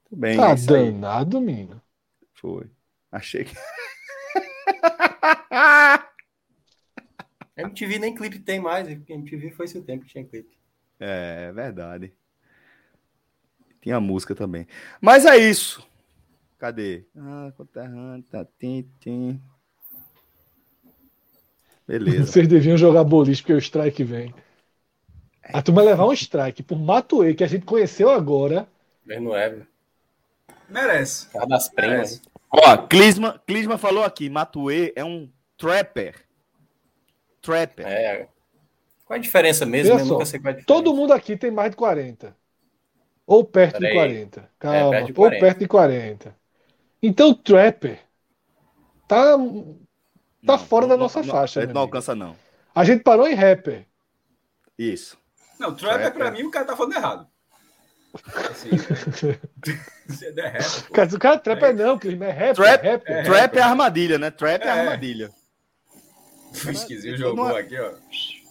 [0.09, 1.81] Tudo bem, Tá danado, menino.
[2.33, 2.65] Foi.
[3.11, 3.55] Achei que.
[7.57, 8.87] MTV nem clipe tem mais.
[8.87, 10.57] MTV foi esse o tempo que tinha clipe.
[10.99, 12.13] É, é verdade.
[13.87, 14.67] Tinha música também.
[14.99, 15.81] Mas é isso.
[16.59, 17.05] Cadê?
[17.17, 19.41] Ah, conterrâneo, tá, tim, tim.
[21.87, 22.25] Beleza.
[22.27, 24.35] Vocês deviam jogar boliche, porque o strike vem.
[25.41, 28.67] A turma levar um strike por Matuê, que a gente conheceu agora.
[29.05, 29.67] Mas não é, velho.
[30.67, 31.29] Merece.
[31.29, 31.71] Cara das.
[31.71, 32.21] Merece.
[32.51, 36.13] Ó, Clisma, Clisma falou aqui, Matuê é um trapper.
[37.41, 37.87] Trapper.
[37.87, 38.27] É.
[39.05, 39.93] Qual a diferença mesmo?
[39.93, 40.67] Eu só, nunca sei qual é a diferença.
[40.67, 42.35] Todo mundo aqui tem mais de 40.
[43.27, 43.93] Ou perto de Peraí.
[43.95, 44.49] 40.
[44.57, 45.39] Calma, perto de ou 40.
[45.45, 46.35] perto de 40.
[47.03, 47.99] Então, Trapper
[49.07, 49.35] tá,
[50.45, 51.59] tá fora da nossa faixa.
[51.59, 51.95] Ele meu não amigo.
[51.97, 52.35] alcança, não.
[52.73, 53.85] A gente parou em rapper.
[54.79, 55.17] Isso.
[55.59, 56.31] Não, trap é Trap, pra é.
[56.31, 57.27] mim o cara tá falando errado.
[58.49, 58.69] Assim,
[60.07, 60.93] você é rap, pô.
[60.93, 62.55] Cara, o cara trapper não, Clisma, é rapper.
[62.55, 63.23] Trap- é.
[63.23, 64.31] Trap é armadilha, né?
[64.31, 64.71] Trap é, É.
[64.71, 65.31] armadilha.
[66.65, 67.91] O esquisinho Não jogou é- aqui, ó.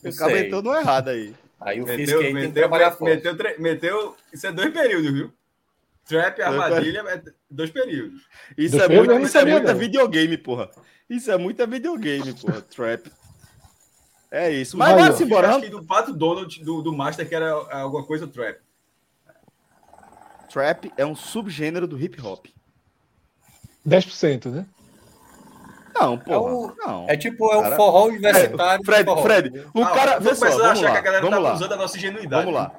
[0.05, 1.35] Eu O cara entrou no errado aí.
[1.61, 3.15] Aí o Meteu, Fisk aí tem que meteu, trabalhar forte.
[3.17, 4.17] meteu, tre- meteu.
[4.33, 5.33] Isso é dois períodos, viu?
[6.05, 8.23] Trap e armadilha é dois períodos.
[8.57, 10.71] Isso é muito, isso é muita videogame, porra.
[11.09, 12.61] Isso é muita videogame, porra.
[12.63, 13.11] Trap.
[14.31, 14.77] É isso.
[14.77, 15.49] Mas vamos embora.
[15.51, 18.59] Acho que do Pato Donald, do, do Master, que era alguma coisa trap.
[20.51, 22.47] Trap é um subgênero do hip hop.
[23.87, 24.67] 10%, né?
[25.99, 26.39] Não, porra.
[26.53, 27.07] o- Não.
[27.09, 28.85] É tipo, é o Cara- forró universitário.
[28.85, 29.23] Fred, forró.
[29.23, 30.13] Fred, o Ah, cara.
[30.35, 30.93] só, vamos achar lá.
[30.93, 31.55] que a galera Vamos tá lá.
[31.55, 32.45] usando a nossa ingenuidade.
[32.45, 32.73] Vamos lá.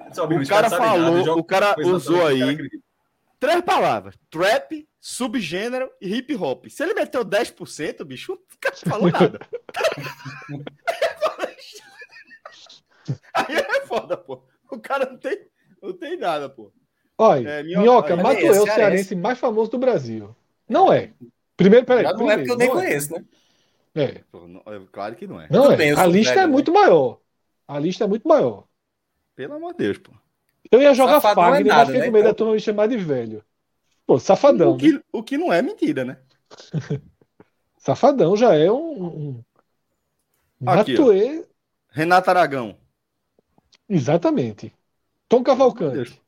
[0.43, 2.83] O cara falou- nada, o cara usou cara aí- acredita.
[3.39, 6.65] Três palavras: trap, subgênero e hip hop.
[6.69, 9.39] Se ele meteu 10%, bicho, o cara não falou nada.
[13.33, 14.41] Aí é foda, pô.
[14.71, 15.47] O cara não tem,
[15.81, 16.71] não tem nada, pô.
[17.17, 20.35] Olha, É, Minhoca, Matuê é é o cearense mais famoso do Brasil.
[20.67, 21.11] Não é.
[21.57, 22.03] Primeiro, peraí.
[22.03, 23.25] Já não é porque eu nem primeiro, não conheço, né?
[23.95, 24.23] É.
[24.31, 25.47] Não- é claro que não é.
[25.49, 25.91] Não é.
[25.93, 26.53] a lista velho, é né?
[26.53, 27.19] muito maior.
[27.67, 28.65] A lista é muito maior.
[29.35, 30.11] Pelo amor de Deus, pô.
[30.71, 32.07] Eu ia jogar Safadão é Fagner, nada, mas fiquei né?
[32.07, 33.43] com medo da turma me chamar de velho.
[34.05, 34.73] Pô, safadão.
[34.73, 34.79] O né?
[34.79, 36.17] que, o que não é mentira, né?
[37.77, 39.03] Safadão já é um.
[39.03, 39.43] um...
[40.65, 40.93] Aqui.
[40.93, 41.45] Matuê,
[41.89, 42.77] Renato Aragão.
[43.89, 44.73] exatamente.
[45.27, 46.21] Tom Cavalcante.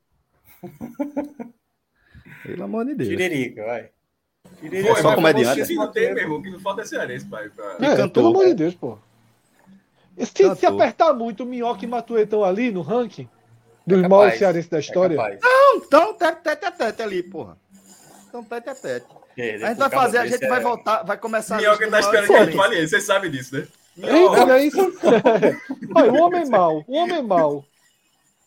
[2.43, 3.09] Pelo amor de Deus.
[3.09, 3.91] Tiririca, vai.
[4.61, 7.49] É só comediante, O que não tem, meu irmão, que não falta é cearense, pai.
[7.49, 8.49] pra- É, cantor, pelo amor né?
[8.49, 8.97] de Deus, pô.
[10.17, 13.27] Se, se apertar muito, o Minhoca e Matuê estão ali no ranking
[13.87, 15.15] dos É maiores cearenses da É história.
[15.15, 15.39] capaz.
[15.75, 17.57] Então, tete, tete a tete ali, porra.
[18.27, 19.05] Então, tete a tete.
[19.35, 21.99] Perder A gente vai fazer, a gente vai é- voltar, vai começar a Minhoca tá
[22.01, 23.67] esperando que a gente fale isso, vocês sabem disso, né?
[23.97, 24.93] Eita, não é isso?
[25.95, 27.63] Olha, o homem mau, o homem mau.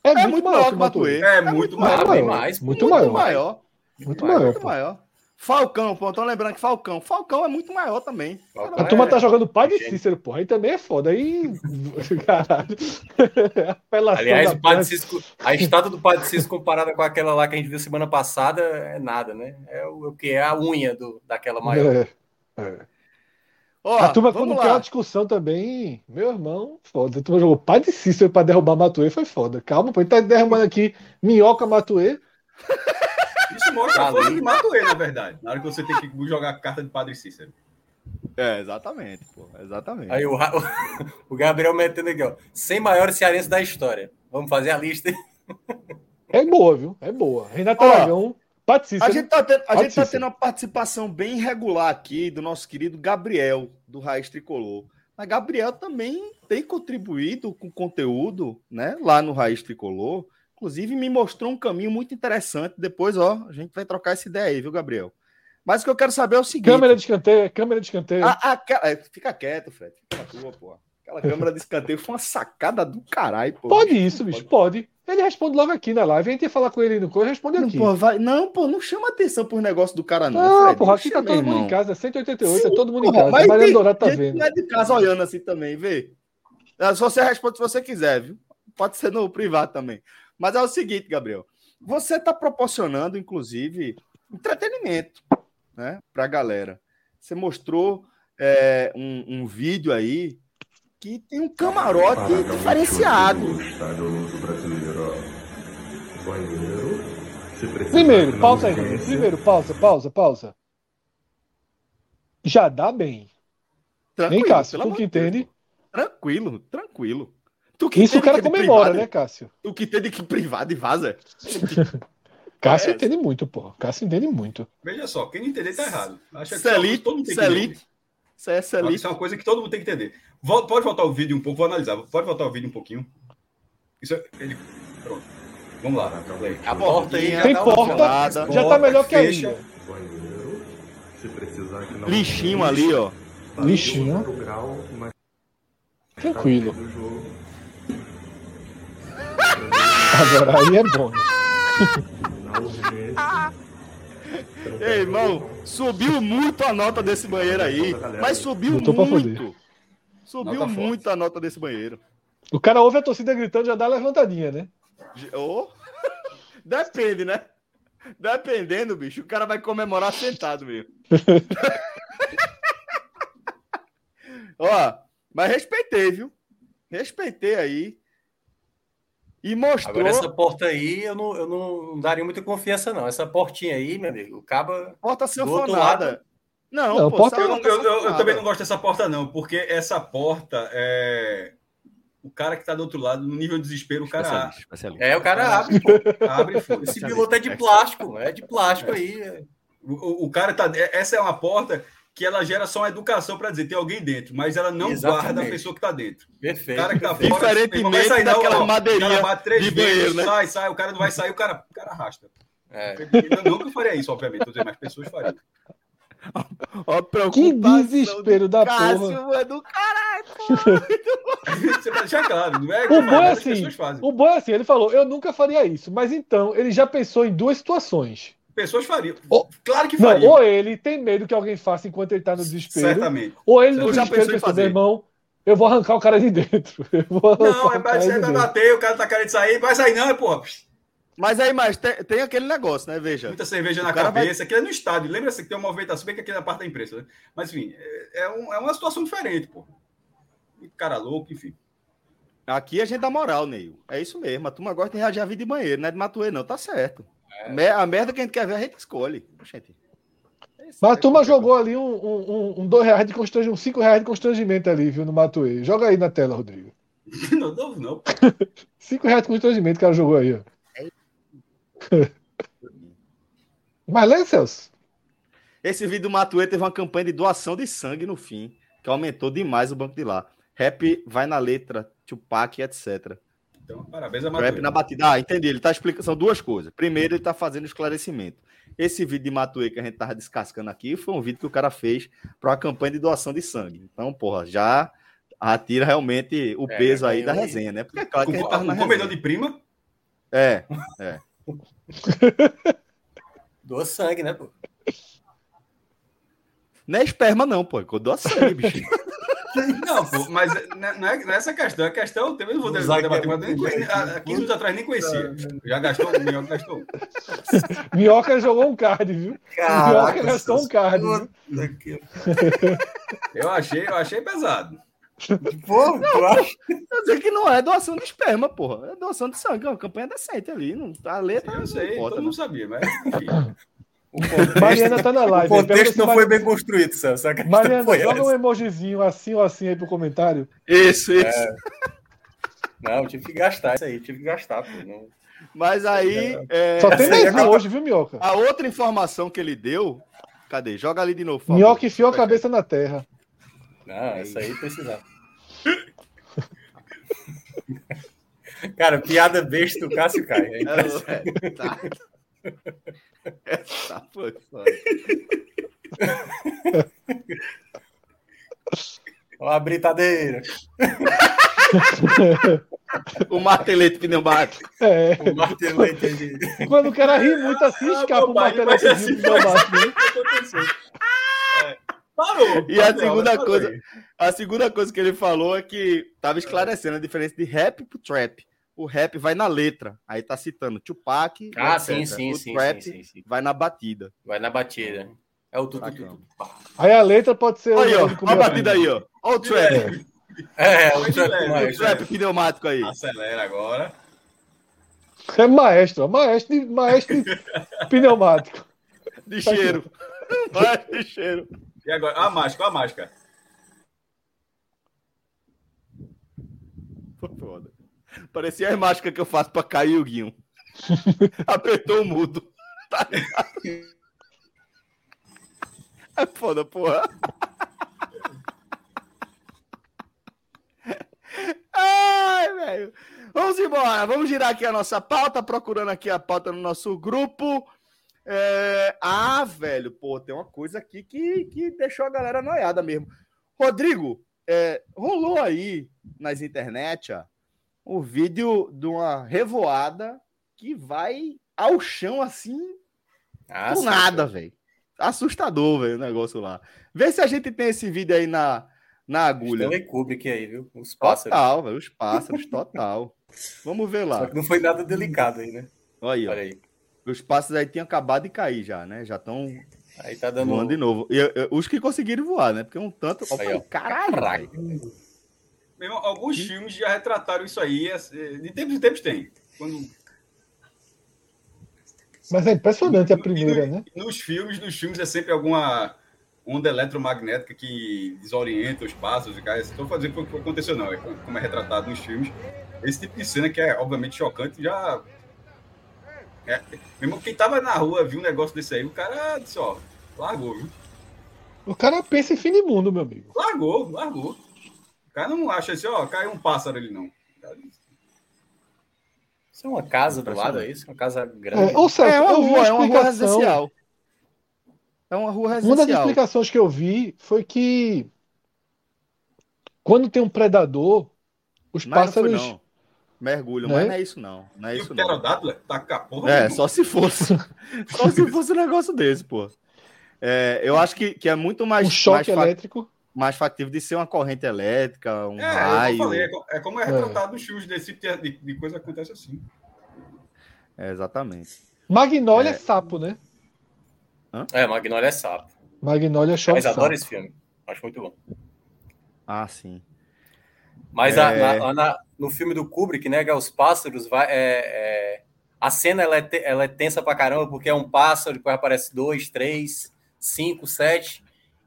[0.05, 1.21] É, É muito, muito maior que o Matuê.
[1.21, 1.97] É muito maior.
[1.99, 2.11] maior.
[2.13, 2.61] bem mais.
[2.61, 3.13] Muito Muito maior.
[3.13, 3.59] maior.
[3.99, 4.41] Muito maior.
[4.43, 4.67] Muito pô.
[4.67, 4.99] maior.
[5.43, 7.01] Falcão, pô, tô lembrando que Falcão.
[7.01, 8.39] Falcão é muito maior também.
[8.55, 9.77] Falcão A turma é- tá jogando pai de.
[9.91, 10.39] Cícero, porra.
[10.39, 11.11] Aí também é foda.
[11.11, 11.53] Aí.
[12.25, 12.77] Caralho.
[14.17, 14.91] Aliás, da o Padre França.
[14.91, 18.07] Cisco, a estátua do Padre Cisco comparada com aquela lá que a gente viu semana
[18.07, 19.57] passada é nada, né?
[19.67, 21.93] É o, o que é a unha do, daquela maior.
[21.93, 22.09] É,
[22.59, 22.79] é.
[23.83, 24.63] Ó, a turma, quando lá.
[24.63, 27.19] quer uma discussão também, meu irmão, foda.
[27.19, 29.61] A turma jogou pai de Cícero pra derrubar Matuê, foi foda.
[29.61, 30.03] Calma, pô.
[30.03, 32.21] Ele tá derrubando aqui Minhoca Matuê.
[33.57, 34.17] Isso mostra a Ali.
[34.17, 35.38] força de Matuê, na verdade.
[35.43, 37.53] Na hora que você tem que jogar a carta de Padre Cícero.
[38.37, 39.49] É, exatamente, pô.
[39.61, 40.11] Exatamente.
[40.12, 40.37] Aí o,
[41.29, 42.35] o Gabriel metendo aqui, ó.
[42.53, 44.11] 100 maiores cearenses da história.
[44.31, 45.12] Vamos fazer a lista.
[46.29, 46.97] É boa, viu?
[47.01, 47.47] É boa.
[47.49, 48.35] Renato Aragão,
[48.67, 49.12] de A Cícero.
[49.12, 52.97] gente, tá tendo, a gente tá tendo uma participação bem irregular aqui do nosso querido
[52.97, 54.87] Gabriel, do Raiz Tricolor.
[55.17, 58.97] Mas Gabriel também tem contribuído com conteúdo, né?
[59.03, 60.27] Lá no Raiz Tricolor.
[60.62, 62.77] Inclusive, me mostrou um caminho muito interessante.
[62.79, 65.12] Depois, ó, a gente vai trocar essa ideia aí, viu, Gabriel?
[65.64, 66.66] Mas o que eu quero saber é o seguinte.
[66.72, 68.25] Câmera de escanteio, câmera de escanteio.
[68.25, 69.92] A- a- é, fica quieto, Fred.
[70.09, 70.77] Fica na tua, pô.
[71.03, 73.66] Aquela câmera de escanteio foi uma sacada do caralho, pô.
[73.68, 74.88] pode isso, bicho, pode.
[75.07, 76.29] Ele responde logo aqui na live.
[76.29, 77.77] A gente ia falar com ele no coisa, responde Não, aqui.
[77.79, 80.40] pô, vai- não, pô, não chama atenção por negócio do cara, não.
[80.40, 80.79] Não, Fred.
[80.79, 81.64] porra, aqui tá todo mundo irmão.
[81.64, 83.46] em casa, 188, é Sim, todo mundo em porra, casa.
[83.48, 84.38] mas Dourado tá vendo.
[84.38, 86.12] não é de casa olhando assim também, vê.
[86.79, 88.38] É, Só você responde se você quiser, viu?
[88.77, 90.01] Pode ser no privado também.
[90.38, 91.47] Mas é o seguinte, Gabriel.
[91.81, 93.97] Você está proporcionando, inclusive,
[94.33, 95.23] entretenimento,
[95.77, 96.81] né, pra galera.
[97.21, 98.05] Você mostrou
[98.38, 100.38] é, um, um vídeo aí
[100.99, 103.40] que tem um camarote diferenciado.
[107.90, 108.99] Primeiro, pausa aí.
[108.99, 110.55] Primeiro, pausa, pausa, pausa.
[112.45, 113.31] Já dá bem.
[114.14, 115.49] Tranquilo, Nem Cássio, pelo tu que entende.
[115.90, 117.35] Tranquilo, tranquilo.
[117.83, 119.51] Tu que Isso o cara de comemora, privado, né, Cássio?
[119.61, 121.16] Tu que entende que privado e vaza.
[122.62, 122.95] Cássio É.
[122.95, 123.73] entende muito, pô.
[123.73, 124.68] Cássio entende muito.
[124.85, 126.16] Veja só, quem não entender tá errado.
[126.33, 127.61] Acha que é todo mundo tem que entender.
[127.61, 127.87] Celite.
[128.38, 128.59] Isso é.
[128.92, 130.14] Isso é uma coisa que todo mundo tem que entender.
[130.40, 131.97] Vol- Pode voltar o vídeo um pouco, vou analisar.
[131.97, 133.05] Pode voltar o vídeo um pouquinho.
[134.01, 134.23] Isso é...
[134.38, 134.57] ele-
[135.03, 135.23] Pronto.
[135.83, 136.23] Vamos lá.
[136.38, 136.57] Play.
[136.64, 138.53] A Porta aí, Tem porta, gelada.
[138.53, 139.49] Já tá melhor que a fecha.
[139.49, 139.59] ilha.
[142.07, 143.11] Lixinho ali, ó.
[143.59, 144.25] Lixinho.
[146.14, 146.73] Tranquilo.
[150.23, 151.11] Agora aí é bom.
[154.81, 157.95] Ei, irmão, subiu muito a nota desse banheiro aí.
[158.21, 159.55] Mas subiu muito.
[160.25, 160.81] Subiu Nota forte.
[160.81, 161.99] muito a nota desse banheiro.
[162.53, 164.69] O cara ouve a torcida gritando, já dá levantadinha, né?
[165.35, 165.69] Ô,
[166.65, 167.43] Depende, né?
[168.19, 170.91] Dependendo, bicho, o cara vai comemorar sentado mesmo.
[174.59, 174.95] Ó,
[175.35, 176.33] mas respeitei, viu?
[176.91, 177.97] Respeitei aí.
[179.43, 179.97] E mostrou.
[179.97, 183.07] Agora, essa porta aí, eu não, eu não daria muita confiança, não.
[183.09, 184.95] Essa portinha aí, meu amigo, o caba.
[185.01, 186.23] Porta sanfonada.
[186.71, 189.57] Não, Não, pô, porta- Eu, eu- eu- eu também não gosto dessa porta, não, porque
[189.57, 191.53] essa porta é.
[192.23, 195.05] O cara que tá do outro lado, no nível de desespero, o cara especialista.
[195.05, 195.91] É, o cara abre, pô.
[196.29, 196.85] abre e.
[196.85, 199.45] Esse piloto é de plástico, é de plástico aí.
[199.83, 200.71] O, o- o cara tá.
[200.93, 204.35] Essa é uma porta que ela gera só uma educação para dizer tem alguém dentro,
[204.35, 205.22] mas ela não Exatamente.
[205.25, 206.27] guarda a pessoa que tá dentro.
[206.37, 206.79] O Perfeito.
[206.81, 207.35] cara que tá perfeito.
[207.35, 207.48] fora.
[207.55, 210.25] Diferentemente vai sair, não, daquela ó, madeirinha O cara bate três de vezes, banheiro, né?
[210.25, 212.27] sai, sai, o cara não vai sair, o cara, o cara arrasta.
[212.70, 212.94] É.
[213.44, 215.35] Eu nunca faria isso, obviamente, mas pessoas fariam.
[216.87, 219.40] Ó, Que desespero da Cássio porra.
[219.40, 220.25] é do caralho.
[221.83, 224.05] Você vai deixar claro, não é O bom é assim, pessoas fazem.
[224.05, 225.90] o bom é assim, ele falou, eu nunca faria isso.
[225.90, 228.35] Mas então, ele já pensou em duas situações.
[228.55, 229.17] Pessoas fariam.
[229.31, 230.31] Ou- claro que Não, fariam.
[230.31, 232.87] ou ele tem medo que alguém faça enquanto ele tá no desespero.
[232.88, 233.35] Certamente.
[233.47, 234.65] Ou ele no Eu já em pensou, meu fazer.
[234.65, 235.05] irmão,
[235.47, 236.87] eu vou arrancar o cara de dentro.
[236.93, 239.75] Eu vou arrancar Não, é de você vai bater, o cara tá querendo sair, vai
[239.75, 240.43] sair não, é porra.
[241.17, 242.99] Mas aí, mas tem, tem aquele negócio, né?
[242.99, 243.29] Veja.
[243.29, 245.11] Muita cerveja O na cara vai- cabeça, aqui é no estádio.
[245.11, 247.05] Lembra-se que tem uma movimentação, bem que aqui é na parte da imprensa, né?
[247.35, 249.65] Mas enfim, é, é um- é uma situação diferente, pô.
[250.77, 251.55] Cara louco, enfim.
[252.47, 253.79] Aqui a gente dá moral, Neil.
[253.88, 254.49] É isso mesmo.
[254.49, 256.45] A turma gosta de reagir a vida de banheiro, não é de matuê, não.
[256.45, 257.05] Tá certo.
[257.51, 259.25] Me- A merda que a gente quer ver, a gente escolhe.
[259.45, 259.75] Gente.
[260.81, 263.81] Mas a turma jogou ali um, um, um, um dois reais de constrangimento, um cinco
[263.81, 265.62] reais de constrangimento ali, viu, no Matuê.
[265.64, 266.73] Joga aí na tela, Rodrigo.
[267.33, 268.03] Não, não, não.
[268.79, 270.40] Cinco reais de constrangimento que cara jogou aí, ó.
[273.87, 274.71] Mas lê, Celso.
[275.62, 279.31] Esse vídeo do Matuê teve uma campanha de doação de sangue no fim, que aumentou
[279.31, 280.27] demais o banco de lá.
[280.55, 283.18] Rap vai na letra, Tupac, etc.
[283.73, 284.61] Então, parabéns a Rap Matuê.
[284.61, 285.11] na batida.
[285.13, 285.49] Ah, entendi.
[285.49, 286.05] Ele tá explicando.
[286.05, 286.73] São duas coisas.
[286.75, 288.39] Primeiro, ele tá fazendo esclarecimento.
[288.79, 291.51] Esse vídeo de Matuê que a gente tava descascando aqui foi um vídeo que o
[291.51, 292.09] cara fez
[292.41, 293.89] para uma campanha de doação de sangue.
[293.93, 294.91] Então, porra, já
[295.41, 297.39] atira realmente o É, peso aí da aí.
[297.41, 297.85] resenha, né?
[297.85, 299.17] Porque é claro que a gente tava na com comedor resenha.
[299.17, 299.61] de prima,
[300.31, 300.65] É.
[303.63, 304.51] Doa sangue, né, pô?
[306.87, 307.83] Não é esperma, não, pô.
[307.99, 308.79] Dou sangue, bicho.
[309.85, 311.87] Não, pô, mas não é, não é essa questão.
[311.87, 315.35] A questão, eu não vou debater, que é mas há 15 anos atrás nem conhecia.
[315.65, 316.83] Já gastou, o melhor gastou.
[317.95, 319.38] Minhoca jogou um card, viu?
[319.59, 321.05] Minhoca gastou um card.
[323.35, 324.81] Eu achei, eu achei pesado.
[325.67, 326.57] Pô, acha?
[326.67, 328.93] Quer dizer que não é doação de esperma, porra.
[328.93, 329.67] É doação de sangue.
[329.67, 330.75] É uma campanha decente ali.
[330.75, 332.25] Não, a letra Eu não sei, importa, todo né?
[332.25, 333.27] mundo sabia, mas enfim.
[334.12, 335.48] O contexto, Mariana tá na o live.
[335.48, 337.27] Pergunta contexto não Mar- foi bem construído, Celso.
[337.48, 338.35] Mariana, foi joga um essa.
[338.35, 340.46] emojizinho assim ou assim aí pro comentário.
[340.68, 341.48] Isso, isso.
[342.83, 344.68] Não, eu tive que gastar isso aí, tive que gastar, pô.
[344.85, 345.07] Não...
[345.55, 346.37] Mas aí.
[346.51, 348.18] é, Só tem mais um acaba- hoje, viu, Minhoca?
[348.20, 349.98] A outra informação que ele deu.
[350.51, 350.77] Cadê?
[350.77, 351.44] Joga ali de novo.
[351.55, 353.07] Minhoca enfiou a cabeça na terra.
[353.87, 355.01] Não, essa aí precisava.
[358.77, 360.55] Cara, piada besta do Cássio Caio.
[360.55, 361.79] É É, é, tá.
[363.45, 364.71] Essa foi foda.
[369.41, 370.43] Ó, a britadeira.
[373.31, 374.69] O martelete pneumático.
[374.81, 375.17] É.
[375.31, 376.67] O martelete de...
[376.67, 379.73] Quando o cara ri muito assim, Ah, escapa o martelete assim, pneumático.
[379.73, 379.93] né?
[380.09, 380.61] aconteceu.
[381.65, 381.79] É.
[382.15, 382.67] Parou.
[382.69, 383.73] E a segunda coisa-.
[384.19, 387.99] A segunda coisa que ele falou é que tava esclarecendo a diferença de rap pro
[387.99, 388.45] trap.
[388.75, 389.99] O rap vai na letra.
[390.07, 391.51] Aí tá citando Tupac.
[391.57, 393.23] Ah, sim, sim, o sim, trap sim, sim, sim.
[393.27, 394.13] vai na batida.
[394.25, 395.11] Vai na batida.
[395.51, 396.09] É o tudo, Bacana.
[396.09, 396.51] tudo, tudo.
[396.79, 397.77] Aí a letra pode ser.
[397.77, 398.07] Aí, ó.
[398.07, 399.03] a batida aí, ó.
[399.23, 400.07] Ó o trap.
[400.57, 401.77] É, o Muito trap leve, O mais.
[401.77, 402.83] trap pneumático aí.
[402.83, 403.93] Acelera agora.
[405.37, 407.41] É maestro, ó, maestro de, maestro de
[407.91, 408.67] pneumático.
[409.27, 409.85] De cheiro.
[410.51, 411.47] Vai de cheiro.
[411.85, 412.19] E agora?
[412.19, 413.13] A máscara, a máscara.
[417.21, 417.71] Foi foda.
[418.33, 420.35] Parecia as máscaras que eu faço pra cair o guinho.
[421.47, 422.53] Apertou o mudo.
[422.88, 423.09] Tá?
[426.16, 427.03] É foda, porra.
[431.75, 432.92] Ai, velho.
[433.35, 434.07] Vamos embora.
[434.07, 437.66] Vamos girar aqui a nossa pauta, procurando aqui a pauta no nosso grupo.
[438.25, 443.09] É, Ah, velho, pô, tem uma coisa aqui que, que deixou a galera noiada mesmo.
[443.61, 447.25] Rodrigo, é, rolou aí nas internet ó,
[447.85, 450.21] o vídeo de uma revoada
[450.57, 452.59] que vai ao chão assim,
[453.49, 454.53] Ah, do nada, velho.
[454.99, 456.61] Assustador, velho, o negócio lá.
[456.95, 458.66] Vê se a gente tem esse vídeo aí na,
[459.07, 459.64] na agulha.
[459.64, 460.71] Stanley Kubrick aí, viu?
[460.75, 461.25] Os pássaros.
[461.37, 463.16] Total, velho, os pássaros, total.
[463.64, 464.27] Vamos ver Só lá.
[464.29, 465.66] que não foi nada delicado aí, né?
[466.01, 466.29] Olha aí.
[466.29, 466.61] Olha aí.
[467.05, 469.05] Os pássaros aí tinham acabado de cair já, né?
[469.05, 469.47] Já estão
[469.99, 470.51] Aí tá dando.
[470.51, 471.07] voando de novo.
[471.11, 472.62] E, e, os que conseguiram voar, né?
[472.64, 473.25] Porque um tanto.
[473.31, 473.61] Ó, Aí, ó.
[473.61, 474.51] caralho.
[475.83, 477.88] Mesmo, alguns filmes já retrataram isso aí.
[477.88, 479.33] é, De tempos em tempos tem.
[479.59, 479.85] Quando,
[482.31, 483.85] Mas é impressionante a primeira, né?
[483.97, 485.97] nos filmes, nos filmes é sempre alguma
[486.47, 489.59] onda eletromagnética que desorienta os pássaros e cara.
[489.59, 490.92] Estou fazendo o que aconteceu, não.
[490.92, 492.33] É como é retratado nos filmes.
[492.85, 495.03] Esse tipo de cena que é obviamente chocante já.
[496.47, 496.61] É,
[497.01, 499.79] mesmo quem tava na rua viu um negócio desse aí, o cara disse, ó,
[500.16, 500.68] largou, viu?
[501.66, 503.33] O cara pensa em fim de mundo, meu amigo.
[503.35, 504.37] Largou, largou.
[505.12, 507.09] O cara não acha assim, ó, caiu um pássaro ali, não.
[509.53, 510.87] Isso é uma casa do lado, é isso?
[510.88, 511.72] Uma casa grande.
[511.72, 513.72] É, ou seja, É uma rua, é uma rua residencial.
[515.11, 515.90] É uma rua Uma das residencial.
[515.90, 518.11] explicações que eu vi foi que
[519.85, 521.09] quando tem um predador,
[521.72, 522.29] os Mas não foi, pássaros.
[522.29, 522.61] não.
[523.20, 523.70] Mergulho, Né?
[523.70, 524.51] mas não é isso, não.
[524.57, 525.22] Não é E isso, o não.
[525.68, 527.35] tá com a porra É, só se fosse.
[527.88, 529.48] só se fosse um negócio desse, pô.
[530.20, 532.90] É, eu acho que, que é muito mais, um choque mais, fa- elétrico.
[533.14, 535.94] Mais factível de ser uma corrente elétrica, um É, é, raio.
[535.94, 539.12] eu falei, é, é como é retratado nos filmes desse tipo de, de coisa acontece
[539.12, 539.40] assim.
[540.79, 541.51] É, exatamente.
[541.88, 542.53] Magnólia é.
[542.53, 542.59] É.
[542.59, 543.18] sapo, né?
[544.53, 545.53] É, Magnolia é sapo.
[545.81, 547.35] Magnolia é Mas adoro esse filme.
[547.66, 548.14] Acho muito bom.
[549.27, 549.83] Ah, sim.
[550.90, 551.59] Mas a- É.
[551.59, 555.22] na- na- no filme do Kubrick, né, que é os pássaros, vai, é, é-
[555.61, 558.55] a cena ela é, te- ela é tensa pra caramba, porque é um pássaro, depois
[558.55, 561.22] aparece dois, três, cinco, sete,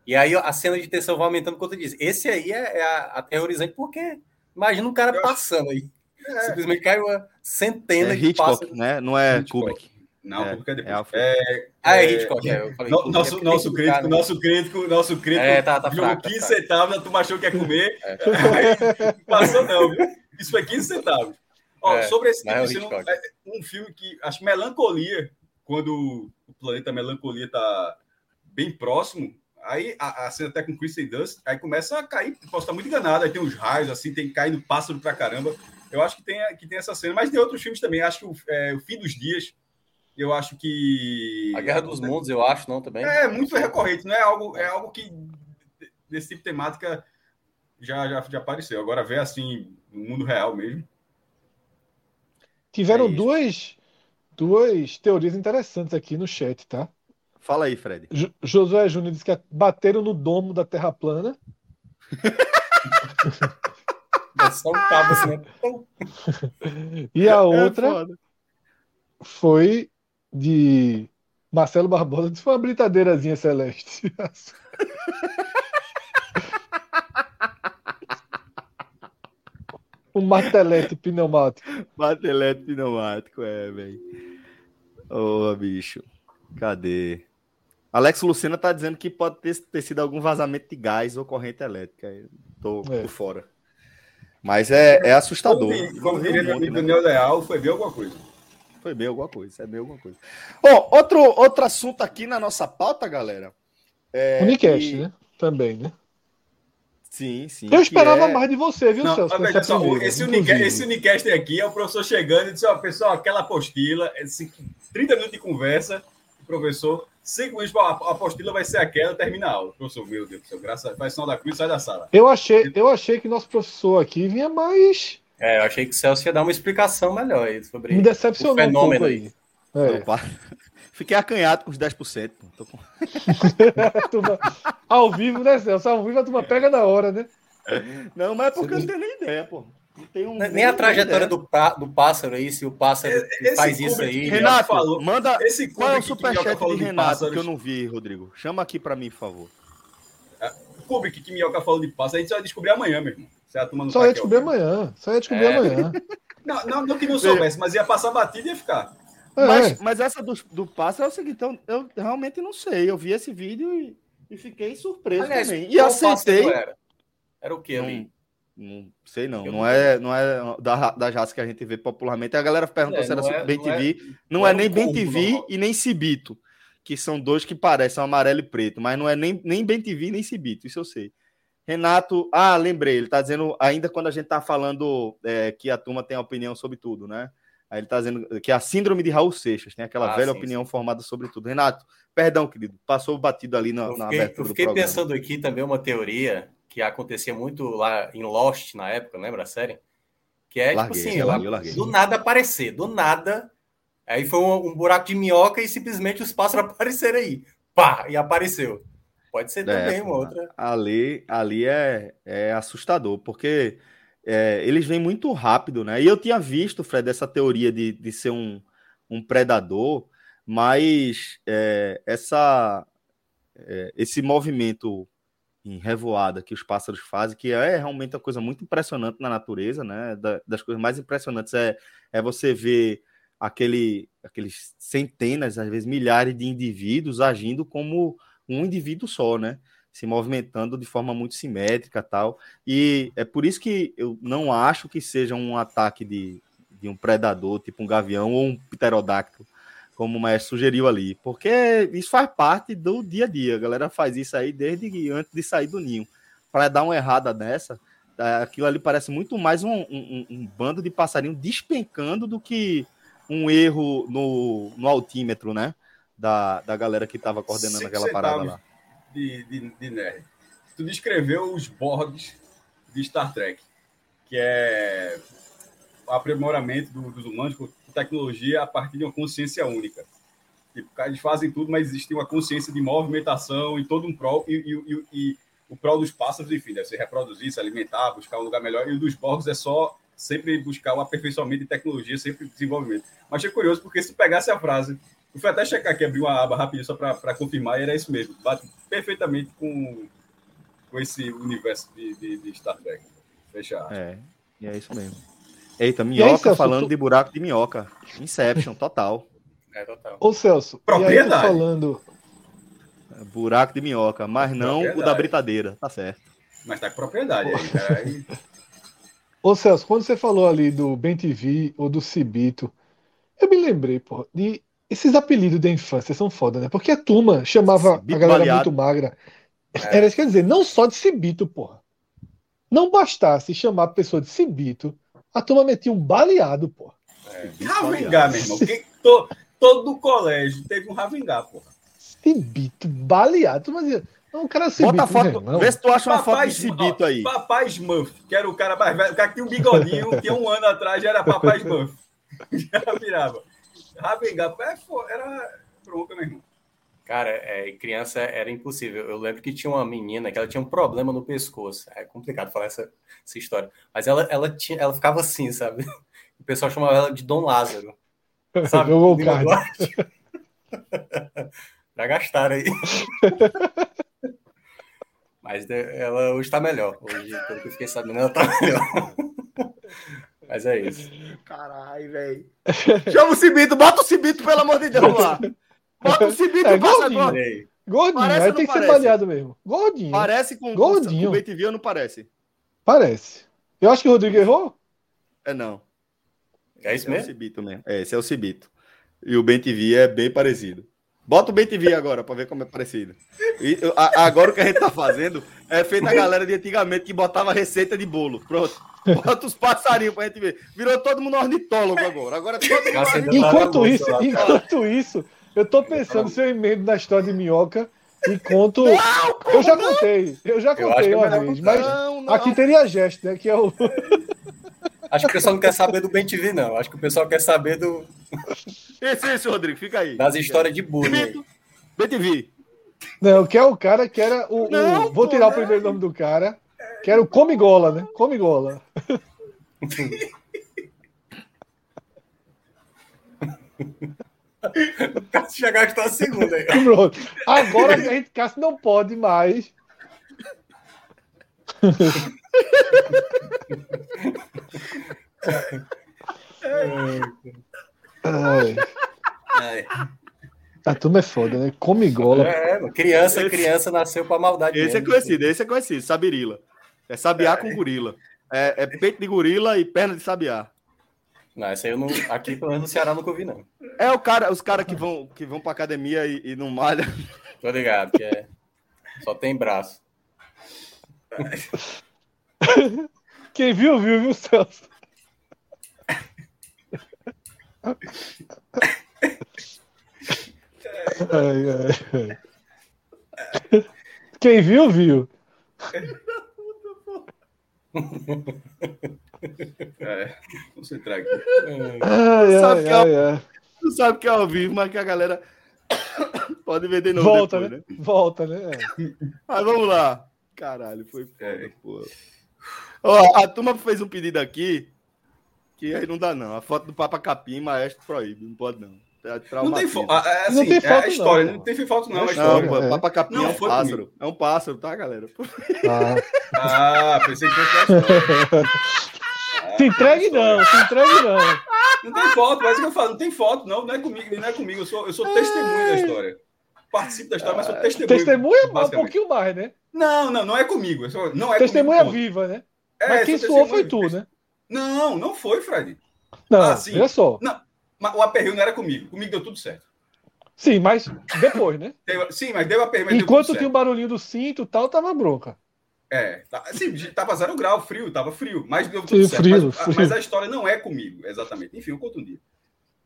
[0.06, 1.96] e aí a cena de tensão vai aumentando quanto diz.
[2.00, 4.20] Esse aí é, é a- aterrorizante, porque
[4.56, 5.86] imagina um cara passando aí.
[6.48, 9.00] Simplesmente cai uma centena É de Hitchcock, né?
[9.00, 9.66] Não é Hitchcock.
[9.74, 9.96] Kubrick.
[10.24, 11.08] Não, É, porque é é depois.
[11.14, 12.62] É, Ah, é é, Hitchcock, é.
[12.62, 14.10] Eu falei, no- Kubrick, nosso, é nosso crítico, né?
[14.10, 16.62] nosso crítico, nosso crítico, É, tá, tá jogou fraco, tá 15 fraco.
[16.62, 18.00] centavos, a turma achou que ia comer.
[18.04, 18.18] Aí,
[19.28, 20.08] passou não, viu?
[20.40, 21.36] Isso foi 15 centavos.
[21.80, 23.10] Ó, É, sobre esse é tipo cena, Hitchcock.
[23.12, 23.22] é
[23.60, 25.30] um filme que acho que melancolia,
[25.64, 27.96] quando o planeta melancolia tá
[28.46, 29.32] bem próximo,
[29.66, 32.88] aí a, a cena até com Kristen Dunst, aí começa a cair, posso estar muito
[32.88, 35.56] enganado, aí tem uns raios assim, tem caindo pássaro pra caramba.
[35.92, 38.02] Eu acho que tem, que tem essa cena, mas tem outros filmes também.
[38.02, 39.54] Acho que o, é, o Fim dos Dias,
[40.18, 41.54] eu acho que.
[41.56, 43.04] A Guerra dos Mundos, eu acho, não, também.
[43.04, 45.12] É muito recorrente, não é algo, é algo que
[46.10, 47.04] desse tipo de temática
[47.80, 48.80] já, já, já apareceu.
[48.80, 50.88] Agora ver assim, no mundo real mesmo.
[52.72, 53.78] Tiveram É duas,
[54.32, 56.90] duas teorias interessantes aqui no chat, tá?
[57.46, 58.08] Fala aí, Fred.
[58.12, 61.38] Jo- Josué Júnior disse que bateram no domo da Terra plana.
[64.42, 67.08] É só um cabo assim, né?
[67.14, 68.18] E a É outra foda.
[69.24, 69.92] foi
[70.34, 71.08] de
[71.52, 74.12] Marcelo Barbosa, disse foi uma britadeirazinha celeste.
[80.14, 81.68] um martelete pneumático.
[81.98, 84.00] Batelete pneumático, é, velho.
[85.10, 86.04] Ô, bicho.
[86.58, 87.26] Cadê?
[87.98, 91.64] Alex Lucena tá dizendo que pode ter, ter sido algum vazamento de gás ou corrente
[91.64, 92.08] elétrica.
[92.08, 92.28] Eu
[92.62, 93.02] Tô É.
[93.04, 93.46] por fora.
[94.44, 95.72] Mas é, é assustador.
[96.02, 96.82] Como, diria um meu amigo né?
[96.82, 98.14] Daniel Leal, foi bem alguma coisa.
[98.82, 100.18] Foi bem alguma coisa, é bem alguma coisa.
[100.62, 103.54] Bom, outro, outro assunto aqui na nossa pauta, galera.
[104.12, 105.14] É, Unicast, que- né?
[105.38, 105.92] Também, né?
[107.10, 107.70] Sim, sim.
[107.72, 109.40] Eu esperava é- mais de você, viu, Não, Celso?
[109.40, 110.22] veja só, o- primeira, esse.
[110.24, 114.52] Unicast, esse Unicast aqui é o professor chegando e disse: Ó, pessoal, aquela apostila, esse
[114.92, 116.15] 30 minutos de conversa, o
[116.46, 119.74] professor, 5 minutos para a apostila vai ser aquela, termina a aula.
[119.74, 122.08] Professor, meu Deus do céu, graças a faz sinal da cruz sai da sala.
[122.14, 125.20] Eu achei, eu achei que nosso professor aqui vinha mais.
[125.40, 128.54] É, eu achei que o Celso ia dar uma explicação melhor aí sobre Me decepcionou
[128.54, 129.32] o fenômeno um pouco aí.
[129.76, 129.98] É.
[130.00, 130.20] Opa.
[130.94, 132.30] Fiquei acanhado com os 10%.
[132.40, 132.48] pô.
[132.56, 132.78] Tô com-
[134.10, 134.40] turma-
[134.88, 135.90] ao vivo, né, Celso?
[135.90, 137.26] Ao vivo a turma pega na hora, né?
[138.16, 139.66] Não, mas é porque eu não tenho nem ideia, pô.
[140.16, 144.02] Um- Nem a trajetória do, pá- do pássaro aí, se o pássaro Esse faz isso
[144.02, 144.22] aí.
[144.24, 145.38] que Renato, falou- manda.
[145.42, 148.32] Esse Qual é o Minhoca superchat de de Renato pássaros, que eu não vi, Rodrigo?
[148.36, 149.50] Chama aqui pra mim, por favor.
[150.88, 153.02] Kubrick que Minhoca falou de pássaros, a gente só vai descobrir amanhã
[153.66, 154.94] turma não Só tá ia descobrir amanhã.
[154.98, 155.58] Só ia descobrir É.
[155.58, 155.92] amanhã.
[156.46, 158.96] Não, não, não que não soubesse, mas ia passar batida e ia ficar.
[159.36, 159.48] É.
[159.48, 162.88] Mas, mas essa do, do pássaro é o seguinte, eu, eu realmente não sei.
[162.88, 163.98] Eu vi esse vídeo e,
[164.30, 165.72] e fiquei surpreso Aliás, também.
[165.72, 166.44] E aceitei.
[166.44, 166.78] pássaro Era?
[167.42, 168.12] Era o que ali?
[168.56, 169.46] Não sei não.
[169.46, 172.38] Eu Não não é, não é da, das raças que a gente vê popularmente.
[172.38, 174.02] A galera perguntou É, se era é- Bem não é- TV.
[174.30, 176.38] Não, é nem Bem TV e nem Cibito.
[176.84, 178.80] Que são dois que parecem amarelo e preto.
[178.80, 180.68] Mas não é nem, nem Bem TV nem Cibito.
[180.68, 181.12] Isso eu sei.
[181.68, 185.78] Renato, ah, lembrei, ele tá dizendo, ainda quando a gente tá falando é, que a
[185.80, 187.30] turma tem opinião sobre tudo, né?
[187.68, 190.32] Aí ele tá dizendo que é a síndrome de Raul Seixas, tem aquela Ah, velha
[190.32, 191.50] sim, opinião formada sobre tudo.
[191.50, 191.84] Renato,
[192.14, 195.64] perdão, querido, passou batido ali na, Eu na fiquei, abertura eu fiquei pensando aqui também
[195.64, 199.80] uma teoria que acontecia muito lá em Lost na época, lembra a série?
[200.50, 201.74] Que é Larguei, tipo assim, eu larguei, eu larguei.
[201.74, 203.50] do nada aparecer, do nada.
[204.06, 207.46] Aí foi um, um buraco de minhoca e simplesmente os pássaros apareceram aí.
[207.74, 208.08] Pá!
[208.10, 208.84] E apareceu.
[209.32, 210.54] Pode ser também É, uma outra.
[210.58, 213.78] Ali, ali é, é assustador, porque
[214.26, 216.02] é, eles vêm muito rápido, né?
[216.02, 218.62] E eu tinha visto, Fred, essa teoria de, de ser um,
[219.10, 220.10] um predador,
[220.46, 222.86] mas é, essa,
[223.56, 225.08] é, esse movimento
[225.66, 229.84] em revoada que os pássaros fazem, que é realmente uma coisa muito impressionante na natureza,
[229.84, 230.16] né?
[230.16, 231.78] Da- das coisas mais impressionantes é,
[232.14, 233.02] é você ver
[233.40, 238.16] aquele, aqueles centenas, às vezes milhares de indivíduos agindo como
[238.48, 239.60] um indivíduo só, né?
[239.92, 242.38] Se movimentando de forma muito simétrica tal.
[242.68, 246.96] E é por isso que eu não acho que seja um ataque de, de um
[246.96, 249.46] predador, tipo um gavião ou um pterodáctilo,
[249.96, 251.16] como o Maestro sugeriu ali.
[251.24, 253.56] Porque isso faz parte do dia a dia.
[253.56, 256.06] A galera faz isso aí desde antes de sair do ninho.
[256.52, 257.80] Para dar uma errada dessa,
[258.18, 262.86] eh, aquilo ali parece muito mais um, um- um bando de passarinho despencando do que
[263.30, 265.74] um erro no, no altímetro, né?
[266.18, 268.60] Da, da galera que estava coordenando Cinco aquela parada lá.
[269.14, 270.24] de, de, de nerd.
[270.78, 272.36] Tu descreveu os Borgs
[272.94, 273.62] de Star Trek,
[274.30, 275.20] que é
[276.08, 277.56] o aprimoramento do- dos humanos
[277.96, 280.06] tecnologia a partir de uma consciência única.
[280.74, 284.56] Tipo, eles fazem tudo, mas existe uma consciência de movimentação e todo um prol, e,
[284.56, 285.38] e- e- e
[285.70, 288.94] o prol dos pássaros, enfim, deve se reproduzir, se alimentar, buscar um lugar melhor, e
[288.94, 293.06] o dos Borgs é só sempre buscar o aperfeiçoamento de tecnologia, sempre desenvolvimento.
[293.30, 295.00] Mas achei curioso, porque se pegasse a frase
[295.34, 298.10] eu fui até checar aqui, abrir uma aba rapidinho só para confirmar, e era isso
[298.10, 298.34] mesmo.
[298.42, 300.08] Bate perfeitamente com,
[300.90, 303.04] com esse universo de, de, de Star Trek.
[303.52, 303.94] Fechado.
[303.94, 304.18] É,
[304.62, 305.18] e é isso mesmo.
[305.80, 307.88] Eita, aí, minhoca Celso, falando tu- de buraco de minhoca.
[308.20, 309.28] Inception, total.
[309.74, 310.18] É, total.
[310.20, 311.48] Ô, Celso, e aí Propriedade.
[311.48, 312.02] falando.
[313.34, 315.18] Buraco de minhoca, mas não o da Propriedade.
[315.18, 316.20] britadeira, tá certo.
[316.66, 317.98] Mas tá com propriedade aí, cara.
[318.00, 318.26] Aí,
[319.42, 322.72] Ô, Celso, quando você falou ali do Ben TV ou do Cibito,
[323.40, 324.64] eu me lembrei, pô, de.
[324.88, 326.70] Esses apelidos da infância são foda, né?
[326.70, 328.70] Porque a turma chamava Cibito a galera baleado.
[328.70, 329.18] muito magra.
[329.74, 329.98] É.
[329.98, 331.82] Era isso que quer dizer, não só de Cibito, porra.
[332.70, 334.98] Não bastasse chamar a pessoa de Cibito,
[335.36, 336.94] a turma metia um baleado, porra.
[337.62, 338.58] Ravengá, meu irmão.
[338.58, 339.30] Quem, to,
[339.60, 341.66] todo o colégio teve um Ravengá, porra.
[342.00, 343.74] Cibito, baleado.
[343.74, 344.02] Mas
[344.34, 345.60] não, o cara é Cibito, Bota a foto, não.
[345.60, 347.22] vê se tu acha uma foto Papai de Cibito aí.
[347.22, 349.12] Papai Smurf, que era o cara mais velho.
[349.12, 351.94] O cara que tinha um bigodinho, que um ano atrás já era Papai Smurf.
[352.52, 353.42] Já virava.
[353.98, 356.42] Ravengá, é, era bronca, meu irmão.
[357.06, 359.08] Cara, é, criança era impossível.
[359.08, 361.88] Eu lembro que tinha uma menina que ela tinha um problema no pescoço.
[361.96, 362.92] É complicado falar essa,
[363.24, 363.70] essa história.
[363.94, 365.86] Mas ela, ela, tinha, ela ficava assim, sabe?
[366.38, 367.98] O pessoal chamava ela de Dom Lázaro.
[368.70, 368.92] Sabe?
[368.92, 369.96] Duarte.
[371.96, 372.66] Já gastaram aí.
[375.42, 376.98] Mas de- ela hoje tá melhor.
[377.02, 379.16] Hoje, pelo que eu fiquei sabendo, ela tá melhor.
[380.48, 381.10] Mas é isso.
[381.46, 382.50] Caralho, velho.
[383.12, 385.40] Chama o Cibito, bota o Cibito, pelo amor de Deus, lá.
[386.06, 387.68] Bota o Cibito É, e passa gordinho.
[387.88, 388.88] Gordinho, Parece tem que ser parece?
[388.94, 389.58] baleado mesmo.
[389.66, 390.12] Gordinho.
[390.12, 391.24] Parece com Gordinho.
[391.24, 392.28] com o BTV ou não parece?
[392.84, 393.42] Parece.
[393.80, 394.76] Eu acho que o Rodrigo errou.
[395.44, 395.82] É não.
[396.84, 397.26] É isso Esse é o mesmo?
[397.28, 397.84] Cibito mesmo.
[397.86, 398.70] É, esse é o Cibito.
[399.26, 400.86] E o Ben TV é bem parecido.
[401.28, 403.16] Bota o Ben TV agora pra ver como é parecido.
[403.60, 407.06] E, a- agora o que a gente tá fazendo é feito a galera de antigamente
[407.06, 408.40] que botava receita de bolo.
[408.48, 408.80] Pronto.
[409.24, 410.60] Bota os passarinhos pra gente ver.
[410.76, 412.36] Virou todo mundo ornitólogo agora.
[412.36, 415.26] Agora todo mundo Enquanto isso, enquanto isso,
[415.56, 417.90] eu tô pensando se eu emendo na história de minhoca
[418.28, 418.86] e conto.
[418.88, 421.78] eu já contei, eu já Eu contei é uma vez, contar.
[421.78, 422.34] mas Não, não.
[422.34, 423.38] aqui teria gesto, né?
[423.38, 423.72] Que é o.
[425.12, 426.76] Acho que o pessoal não quer saber do Ben TV, não.
[426.78, 428.04] Acho que o pessoal quer saber do,
[429.02, 430.18] Esse, esse, Rodrigo, fica aí.
[430.18, 431.44] das histórias de bullying.
[431.98, 432.50] Ben TV.
[433.22, 434.66] Não, que é o cara que era o.
[434.66, 435.58] o- Não, vou pô, tirar o não.
[435.58, 436.58] primeiro nome do cara,
[437.04, 438.08] que era o Comigola, né?
[438.14, 438.82] Comigola.
[445.16, 446.66] O Cássio já gastou a segunda aí.
[446.66, 447.20] Pronto.
[447.48, 449.74] Agora a gente Cássio não pode mais.
[458.24, 458.76] Ai,
[459.80, 459.86] É,
[460.86, 461.74] a turma é foda, né?
[461.80, 462.48] Comigola.
[462.48, 464.78] é, mano, criança, criança nasceu pra maldade.
[464.78, 465.08] Esse é mesmo.
[465.08, 466.60] conhecido, esse é conhecido, sabirila.
[467.08, 468.16] É sabiá com gorila.
[468.52, 470.68] É, é peito de gorila e perna de sabiá.
[471.56, 472.08] Não, esse aí eu não.
[472.30, 473.66] Aqui, pelo menos no Ceará, nunca ouvi, não.
[473.98, 477.06] É o cara, os caras que vão, que vão pra academia e, e não malham.
[477.62, 478.48] Tô ligado, que é.
[479.24, 480.02] Só tem braço.
[483.54, 484.90] Quem viu, viu, viu, Celso?
[491.32, 492.38] Ai, ai,
[493.72, 493.86] ai.
[494.40, 495.30] Quem viu, viu.
[500.00, 500.36] É,
[500.74, 501.30] concentrar aqui.
[502.02, 503.42] Ai, Sabe ai, que é o- ai, ai.
[503.80, 505.42] Tu sabe que é ao vivo, mas que a galera
[506.66, 507.86] pode ver de novo Volta, depois, né?
[507.90, 507.96] né?
[508.00, 508.72] Volta, né?
[508.72, 508.78] É.
[509.48, 510.26] Mas vamos lá.
[510.56, 511.70] Caralho, foi foda, É.
[511.84, 512.06] porra.
[513.04, 514.90] Ó, a turma fez um pedido aqui
[515.78, 516.56] que aí não dá, não.
[516.56, 518.44] A foto do Papa Capim, maestro proíbe.
[518.46, 518.96] Não pode, não.
[519.26, 520.08] É Não tem traumatismo.
[520.08, 520.28] foto.
[520.28, 522.16] É, Não assim, tem é foto, a história, não, não, tem foto, não.
[522.16, 522.68] É Não, Não, história.
[522.70, 522.90] pô, É.
[522.90, 524.14] Papa Capim Não, é um pássaro.
[524.20, 525.28] É um pássaro, tá, galera?
[525.90, 526.16] Ah.
[526.56, 528.64] Ah, pensei que fosse história.
[529.78, 531.38] Se entregue não, se entregue não.
[532.06, 534.00] Não tem foto, mas é o que eu falo, não tem foto, não, não é
[534.00, 534.82] comigo, não é comigo.
[534.82, 536.38] Eu sou, eu sou testemunha da história.
[536.92, 538.08] Participo da história, mas sou testemunha.
[538.08, 539.72] Testemunha é um pouquinho mais, né?
[539.92, 541.06] Não, não, não é comigo.
[541.06, 542.64] eu sou- não é Testemunha comigo, viva, né?
[543.00, 544.10] É, Mas quem sou suou foi testemunha.
[544.12, 544.28] tu, né?
[544.70, 545.98] Não, não foi, Fred.
[546.50, 546.96] Não, Ah, sim.
[546.98, 547.40] olha só.
[547.42, 547.58] Mas
[548.00, 549.10] o aperreio não era comigo.
[549.10, 549.86] Comigo deu tudo certo.
[550.56, 551.06] Sim, mas
[551.40, 551.94] depois, né?
[552.30, 554.88] Sim, mas deu aperreio, mas Enquanto deu tudo tinha o barulhinho do cinto e tal,
[554.88, 555.58] tava bronca.
[556.12, 559.44] É, tá, sim, tava zero grau, frio, tava frio, mas deu Sim, tudo certo.
[559.44, 559.96] frio, mas, frio.
[559.98, 561.78] mas a história não é comigo, exatamente.
[561.78, 562.38] Enfim, eu conto um dia.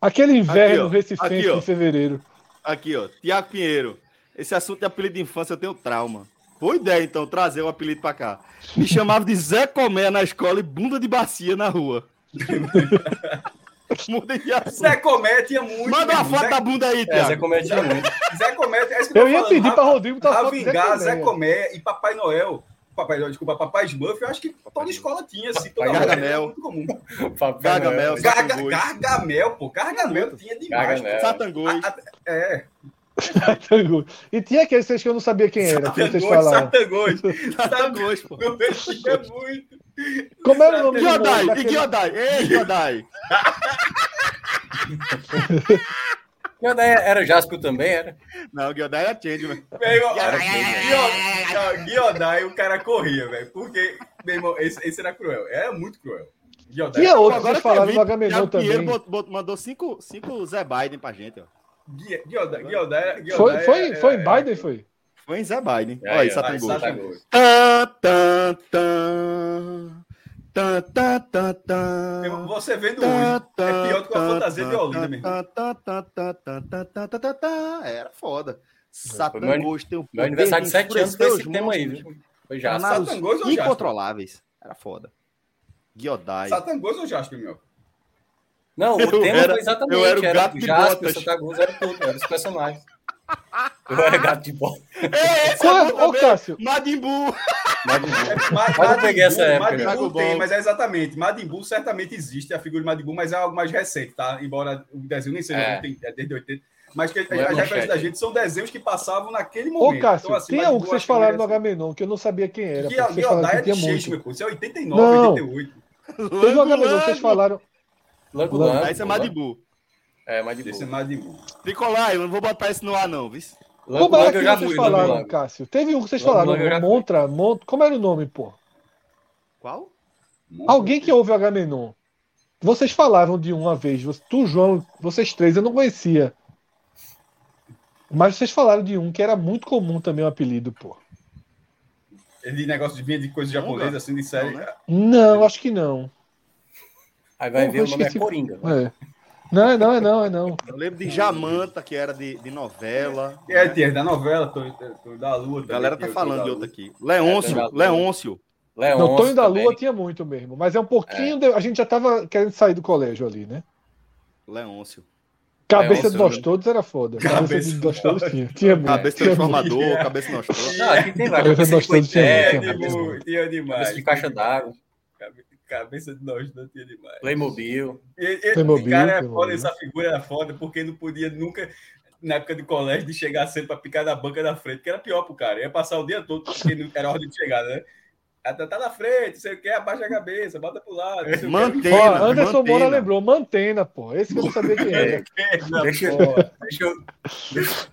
[0.01, 2.21] Aquele inverno Aqui, recifense em fevereiro.
[2.63, 3.07] Aqui, ó.
[3.21, 3.99] Tiago Pinheiro.
[4.37, 6.27] Esse assunto de apelido de infância eu tenho trauma.
[6.59, 8.39] Boa ideia, então, trazer o apelido pra cá.
[8.75, 12.07] Me chamava de Zé Comé na escola e bunda de bacia na rua.
[14.07, 14.71] Muda de assunto.
[14.75, 15.89] Zé Comé tinha muito.
[15.89, 17.41] Manda uma foto Zé, da bunda aí, É, Zé Tiago.
[17.41, 18.11] Comédia muito.
[18.37, 20.49] Zé Comé, é isso que eu, Eu ia falando, pedir Ra- pra Rodrigo foto do
[20.49, 21.23] Zé vingar Zé Comé.
[21.23, 22.63] Comé e Papai Noel.
[22.95, 26.53] Papai Noel, desculpa, Papai Smurf, eu acho que toda escola tinha, assim, toda Gargamel.
[26.61, 26.85] comum.
[27.61, 28.15] Gargamel.
[28.69, 31.01] Gargamel, pô, Gargamel tinha demais.
[31.01, 31.21] Gargamel.
[31.21, 31.73] Satangos.
[31.81, 31.89] pô.
[34.31, 36.71] É, E tinha aqueles que eu não sabia quem era, que vocês Satangos, falaram.
[36.71, 37.21] Satangos.
[37.55, 38.37] Satangos, pô.
[38.37, 39.79] Satangos tinha muito.
[40.43, 42.11] Como era o nome do Giodai, e daquele- Giodai.
[42.15, 43.05] Ei, Giodai.
[46.61, 48.17] Giodai Era Jaspio também, era?
[48.53, 53.49] Não, Giodai era change, Meu irmão, Cara, Guio- Guiodai, o cara corria, velho.
[53.51, 55.47] Porque, meu irmão, esse, esse era cruel.
[55.49, 56.27] Era muito cruel.
[56.69, 57.01] Guiodai.
[57.01, 58.85] Tinha outro que Agora falaram eu Thiago Pinheiro também.
[58.85, 61.43] bot- bot- mandou cinco, cinco Zé Biden pra gente, ó.
[62.27, 63.01] Guiodá, Guiodá,
[63.35, 64.85] foi, foi, é, foi em Biden, foi?
[65.25, 65.99] Foi em Zé Biden.
[66.03, 66.69] Olha, aí, Satan Gol.
[72.47, 73.07] Você vendo hoje,
[73.57, 75.31] é pior do que uma fantasia de Olinda, meu irmão.
[77.85, 78.59] Era foda.
[78.91, 82.15] Satan Ghost tem um Meu aniversário de 7 anos foi esse tema aí, viu?
[82.47, 82.79] Foi já.
[82.79, 84.43] Satan Ghost ou Incontroláveis.
[84.61, 85.11] Era foda.
[85.95, 86.49] Guiodai.
[86.49, 87.59] Satan Ghost ou Jasper, meu?
[88.79, 89.99] Não, o Eu tema era- foi exatamente.
[89.99, 91.13] eu era o gato de Jasper, botas.
[91.13, 92.83] Santa Cruz, era tudo, era os personagens.
[93.89, 94.75] Eu era gato de bola.
[94.95, 96.13] É, esse Qual é é- bom Ô.
[96.13, 96.57] Cássio.
[96.59, 97.35] Madimbu.
[97.85, 98.01] Mas,
[98.51, 101.17] Ma- Mas eu peguei essa época, Madimbu Dragon tem, mas é exatamente.
[101.17, 104.39] Madimbu certamente existe, a figura de Madimbu, mas é algo mais recente, tá?
[104.41, 105.79] Embora o desenho nem seja É.
[105.81, 106.63] tem- é desde 80.
[106.95, 110.01] Mas que as é referências da gente são desenhos que passavam naquele Ô, momento.
[110.01, 112.17] Cássio, Então, assim, tem Madimbu um que vocês falaram no merece- Agamenon, que eu não
[112.17, 112.87] sabia quem era.
[112.87, 114.23] Que pô, a Vocês falaram que é de tinha Shakespeare, muito.
[114.23, 114.31] pô.
[114.31, 115.33] Isso é 89, Não.
[115.33, 115.73] 88.
[116.41, 117.61] Teve um Agamenon que vocês falaram.
[118.33, 118.73] Lango Lango.
[118.73, 118.87] Lango.
[118.87, 119.59] Esse é Madibu.
[120.29, 120.99] É, de Esse é boa.
[120.99, 121.39] Madimbu.
[121.63, 123.41] Tricolar, eu não vou botar esse no ar, não, viu?
[123.87, 125.27] Lango Lango eu que já vocês fui, falaram, Lango.
[125.27, 125.65] Cássio?
[125.65, 126.87] Teve um que vocês falaram, Lango.
[126.87, 127.65] Montra, Montra.
[127.65, 128.53] Como era o nome, pô?
[129.59, 129.89] Qual?
[130.67, 131.93] Alguém que ouve o Agamenon.
[132.61, 136.31] Vocês falaram de uma vez, tu, João, vocês três, eu não conhecia.
[138.11, 140.95] Mas vocês falaram de um que era muito comum também o apelido, pô.
[142.43, 144.51] De negócio de vinha de coisa japonesa, assim, de série.
[144.51, 144.67] Não, né?
[144.87, 146.11] Não, acho que não.
[147.39, 148.19] Aí vai ver o nome é esqueci.
[148.19, 148.59] Coringa.
[148.65, 148.91] É.
[149.51, 150.55] Não, é não, é não, é não.
[150.67, 153.39] Eu lembro de Jamanta, que era de, de novela.
[153.49, 153.69] É, né?
[153.73, 155.61] tinha da novela, Tonho Tonho da Lua.
[155.63, 156.91] A galera tá falando de outra aqui.
[157.01, 158.39] Leôncio, É, Leôncio.
[158.77, 159.63] Leôncio Não, Tonho da também.
[159.63, 161.39] Lua tinha muito mesmo, mas é um pouquinho.
[161.39, 163.63] de- A gente já tava querendo sair do colégio ali, né?
[164.47, 165.03] Leôncio.
[165.67, 166.41] Cabeça Leôncio, de nós né?
[166.43, 167.17] todos era foda.
[167.17, 168.47] Cabeça, Cabeça de de nós todos nós tinha.
[168.47, 168.87] Tinha muito.
[168.87, 170.77] Cabeça transformador, cabeça nostrosa.
[170.77, 171.43] Não, aqui tem Cabeça vários.
[171.57, 173.71] Cabeça de gostosa coiteiro, tinha É, muito, tinha demais.
[173.79, 174.73] cabeça de caixa d'água,
[175.19, 177.19] Cabe- Cabeça de nós não tinha demais.
[177.19, 178.01] Playmobil.
[178.17, 179.35] E, e, Playmobil, cara, é Playmobil.
[179.39, 181.69] foda, essa figura era foda, porque não podia nunca,
[182.21, 184.97] na época de colégio, de chegar cedo pra picar na banca da frente, que era
[184.99, 185.59] pior pro cara.
[185.59, 187.83] Ia passar o dia todo, porque não era ordem de chegada, né?
[188.43, 191.27] Ah, Tá tá na frente, você quer, abaixa a cabeça, bota pro lado.
[191.49, 192.79] Mantena, Ó, Anderson mantena.
[192.79, 194.15] Moura lembrou, Mantena, pô.
[194.15, 195.23] Esse que eu não sabia quem era.
[195.69, 196.09] Não, Deixa.
[196.61, 196.93] Deixa eu,
[197.51, 197.87] deixa,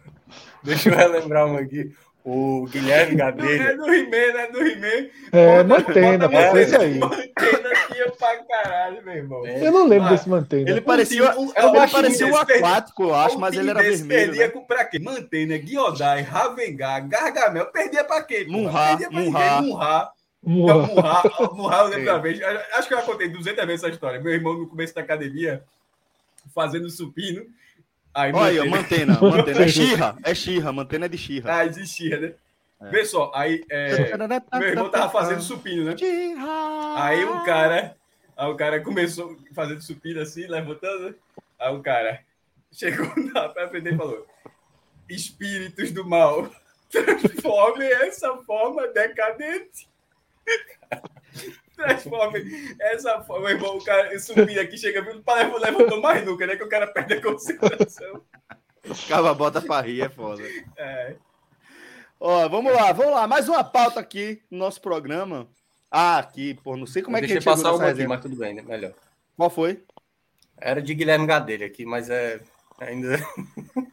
[0.62, 1.92] deixa eu relembrar uma aqui.
[2.28, 3.62] O Guilherme Não, Gadelha.
[3.62, 4.46] é do He-Man, né?
[4.50, 5.08] Do He-Man.
[5.30, 6.98] É, Mantena, bota esse aí.
[6.98, 9.46] Mantena tinha pra caralho, meu irmão.
[9.46, 10.68] Eu não lembro desse Mantena.
[10.68, 14.02] Ele parecia, time- ele o time parecia um aquático, eu acho, mas ele era desse
[14.02, 14.26] vermelho.
[14.32, 14.52] Perdia Né?
[14.52, 14.98] com, pra quê?
[14.98, 17.66] Mantena, Guiodai, Ravengar, Gargamel.
[17.66, 18.44] Perdia pra quê?
[18.48, 19.60] Munhá, Perdia pra Munhá.
[19.60, 19.72] ninguém.
[19.74, 20.10] Munhá.
[20.42, 21.22] Munhá.
[21.54, 22.40] Munhá, eu lembro uma vez.
[22.74, 24.20] Acho que eu já contei 200 vezes essa história.
[24.20, 25.62] Meu irmão, no começo da academia,
[26.52, 27.44] fazendo supino.
[28.16, 29.64] Aí, Olha aí, ó, Mantena- mantena, mantena.
[29.64, 31.54] É xirra, é xirra, mantena é de xirra.
[31.58, 32.32] Ah, existia, né?
[32.80, 32.88] É.
[32.90, 34.16] Vê só, aí é,
[34.54, 35.94] meu irmão tava fazendo supino, né?
[36.96, 37.94] Aí o cara,
[38.34, 41.14] aí o cara começou fazendo supino assim, levantando.
[41.58, 42.20] Aí o cara
[42.72, 44.26] chegou na pra frente e falou:
[45.08, 46.50] Espíritos do mal,
[46.90, 49.88] transformem essa forma decadente.
[51.76, 52.44] Transformem
[52.80, 53.48] essa forma.
[53.48, 56.56] Meu irmão, o cara subir aqui, chega vindo para levantou mais nunca, né?
[56.56, 58.22] Que o cara perde a concentração.
[59.08, 60.42] Cava bota pra rir, é foda.
[60.76, 61.16] É.
[62.18, 63.26] Ó, vamos lá, vamos lá.
[63.26, 65.48] Mais uma pauta aqui no nosso programa.
[65.90, 68.06] Ah, aqui, pô, não sei como é que a Deixa eu gente passar uma aqui,
[68.06, 68.62] mas tudo bem, né?
[68.62, 68.92] Melhor.
[69.36, 69.82] Qual foi?
[70.58, 72.40] Era de Guilherme Gadelha aqui, mas é.
[72.78, 73.18] Ainda.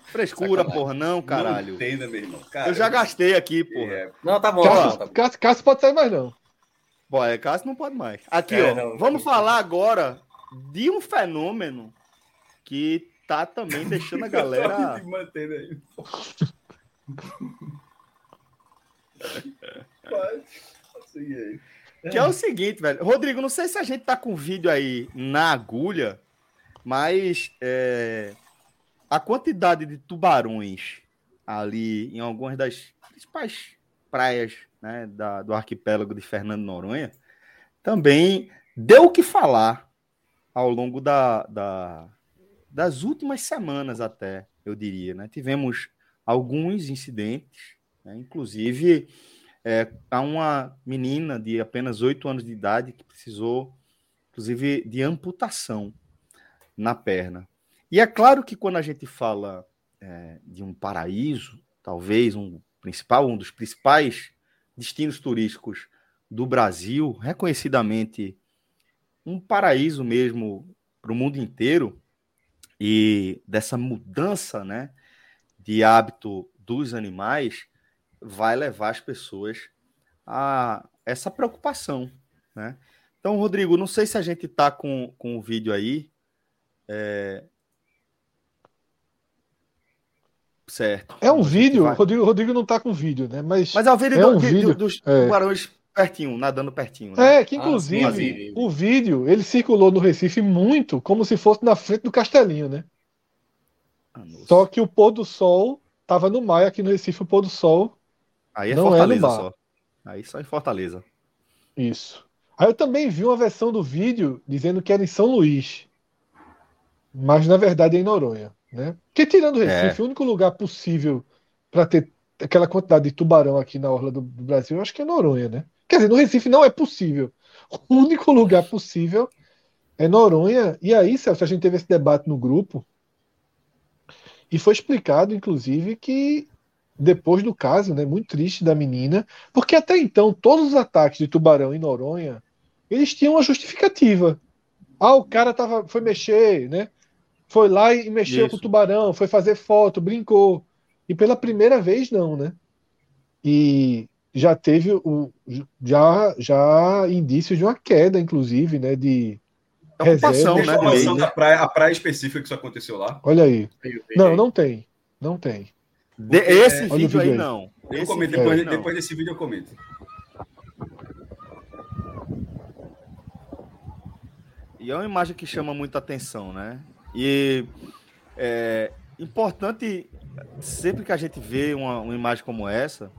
[0.08, 0.74] Frescura, Sacanagem.
[0.74, 1.68] porra, não, caralho.
[1.68, 2.40] Não entenda, meu irmão.
[2.52, 3.94] Cara, Eu já gastei aqui, porra.
[3.94, 5.14] É, Não, tá bom, tá bom, Cássio, tá bom.
[5.14, 6.34] Cássio, Cássio pode sair mais não.
[7.14, 8.22] Pô, é Cássio não pode mais.
[8.26, 9.32] Aqui, É, ó, não, vamos não.
[9.32, 10.20] falar agora
[10.72, 11.93] de um fenômeno
[12.66, 14.95] que tá também deixando a galera...
[14.95, 15.03] aí.
[22.09, 23.03] Que é o seguinte, velho.
[23.03, 26.20] Rodrigo, não sei se a gente tá com o vídeo aí na agulha,
[26.84, 28.34] mas é,
[29.07, 31.03] a quantidade de tubarões
[31.45, 33.76] ali em algumas das principais
[34.14, 37.11] praias né, da- do arquipélago de Fernando Noronha
[37.82, 39.91] também deu o que falar
[40.53, 42.07] ao longo da, da-
[42.70, 45.16] das últimas semanas até, eu diria.
[45.16, 45.28] Né?
[45.28, 45.89] Tivemos
[46.24, 48.16] alguns incidentes, né?
[48.16, 49.07] inclusive
[49.66, 53.76] é, há uma menina de apenas 8 anos de idade que precisou,
[54.30, 55.91] inclusive, de amputação
[56.78, 57.47] na perna.
[57.91, 59.66] E é claro que quando a gente fala
[59.99, 64.32] é, de um paraíso, talvez um principal, um dos principais
[64.76, 65.88] destinos turísticos
[66.30, 68.38] do Brasil, reconhecidamente
[69.26, 72.02] um paraíso mesmo para o mundo inteiro,
[72.80, 74.92] e dessa mudança né,
[75.58, 77.66] de hábito dos animais,
[78.20, 79.70] vai levar as pessoas
[80.28, 82.12] a essa preocupação,
[82.54, 82.78] né?
[83.20, 86.12] Então, Rodrigo, não sei se a gente tá com, com o vídeo aí.
[86.90, 87.46] É...
[90.68, 91.16] Certo.
[91.20, 93.41] É um vídeo, vai- Rodrigo, Rodrigo não tá com vídeo, né?
[93.41, 95.24] Mas, Mas é o vídeo, É do- um de- vídeo, dos é.
[95.26, 97.16] tubarões pertinho, nadando pertinho.
[97.16, 97.36] Né?
[97.36, 98.53] é que Ah, inclusive sim.
[98.55, 102.84] o vídeo ele circulou no Recife muito como se fosse na frente do Castelinho, né?
[104.14, 104.22] Ah.
[104.47, 107.41] Só que o pôr do sol tava no mar e aqui no Recife o pôr
[107.41, 107.97] do sol
[108.55, 109.36] Aí é não é no Fortaleza mar.
[109.36, 109.53] só.
[110.05, 111.03] Aí só em Fortaleza.
[111.76, 112.26] Isso.
[112.57, 115.88] Aí eu também vi uma versão do vídeo dizendo que era em São Luís.
[117.14, 118.98] Mas na verdade é em Noronha, né?
[119.08, 121.26] Porque tirando o Recife, o único lugar possível
[121.72, 125.02] para ter aquela quantidade de tubarão aqui na orla do, do Brasil, eu acho que
[125.02, 125.66] é Noronha, né?
[125.88, 127.32] Quer dizer, no Recife não é possível.
[127.88, 129.30] O único lugar possível
[129.98, 130.78] é Noronha.
[130.82, 132.86] E aí, Celso, a gente teve esse debate no grupo
[134.52, 136.48] e foi explicado, inclusive, que
[136.98, 141.28] depois do caso, né, muito triste da menina, porque até então todos os ataques de
[141.28, 142.42] tubarão em Noronha,
[142.90, 144.40] eles tinham uma justificativa.
[145.00, 146.90] Ah, o cara tava, foi mexer, né?
[147.54, 148.49] Foi lá e mexeu Isso.
[148.49, 150.66] com o tubarão, foi fazer foto, brincou.
[151.08, 152.51] E pela primeira vez não, né?
[153.45, 155.32] E já teve o
[155.80, 158.95] já já indícios de uma queda, inclusive, né?
[158.95, 159.39] De
[159.99, 160.66] Ocupação, reservas.
[160.66, 160.74] né?
[160.74, 163.20] Informação de lei, da praia, a praia específica que isso aconteceu lá.
[163.22, 163.70] Olha aí.
[164.18, 164.88] Não, não tem.
[165.22, 165.68] Não tem.
[166.18, 167.38] De- esse o vídeo vídeo aí aí.
[167.38, 167.70] não.
[167.91, 168.72] Eu Esse comento, depois, aí não.
[168.72, 169.76] depois desse vídeo eu comento.
[174.80, 176.80] E é uma imagem que chama muita atenção, né?
[177.14, 177.66] E
[178.38, 180.09] é importante,
[180.59, 183.11] sempre que a gente vê uma, uma imagem como essa,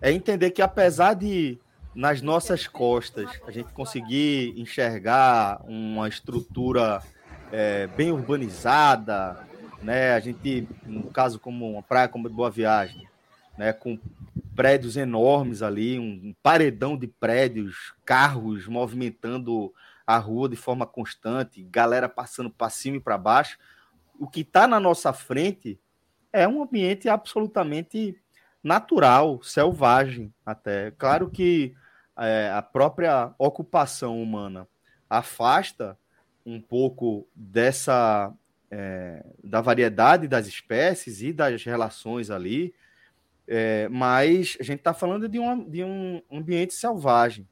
[0.00, 1.58] é entender que apesar de
[1.94, 7.02] nas nossas costas a gente conseguir enxergar uma estrutura
[7.50, 9.38] é, bem urbanizada,
[9.82, 10.12] né?
[10.12, 13.08] A gente, no caso como uma praia como Boa Viagem,
[13.56, 13.72] né?
[13.72, 13.98] Com
[14.54, 19.72] prédios enormes ali, um paredão de prédios, carros movimentando
[20.06, 23.58] a rua de forma constante, galera passando para cima e para baixo.
[24.18, 25.80] O que está na nossa frente
[26.32, 28.18] é um ambiente absolutamente
[28.62, 30.92] natural, selvagem até.
[30.92, 31.74] Claro que
[32.18, 34.68] é, a própria ocupação humana
[35.08, 35.98] afasta
[36.44, 38.32] um pouco dessa
[38.70, 42.74] é, da variedade das espécies e das relações ali,
[43.46, 47.48] é, mas a gente está falando de, uma, de um ambiente selvagem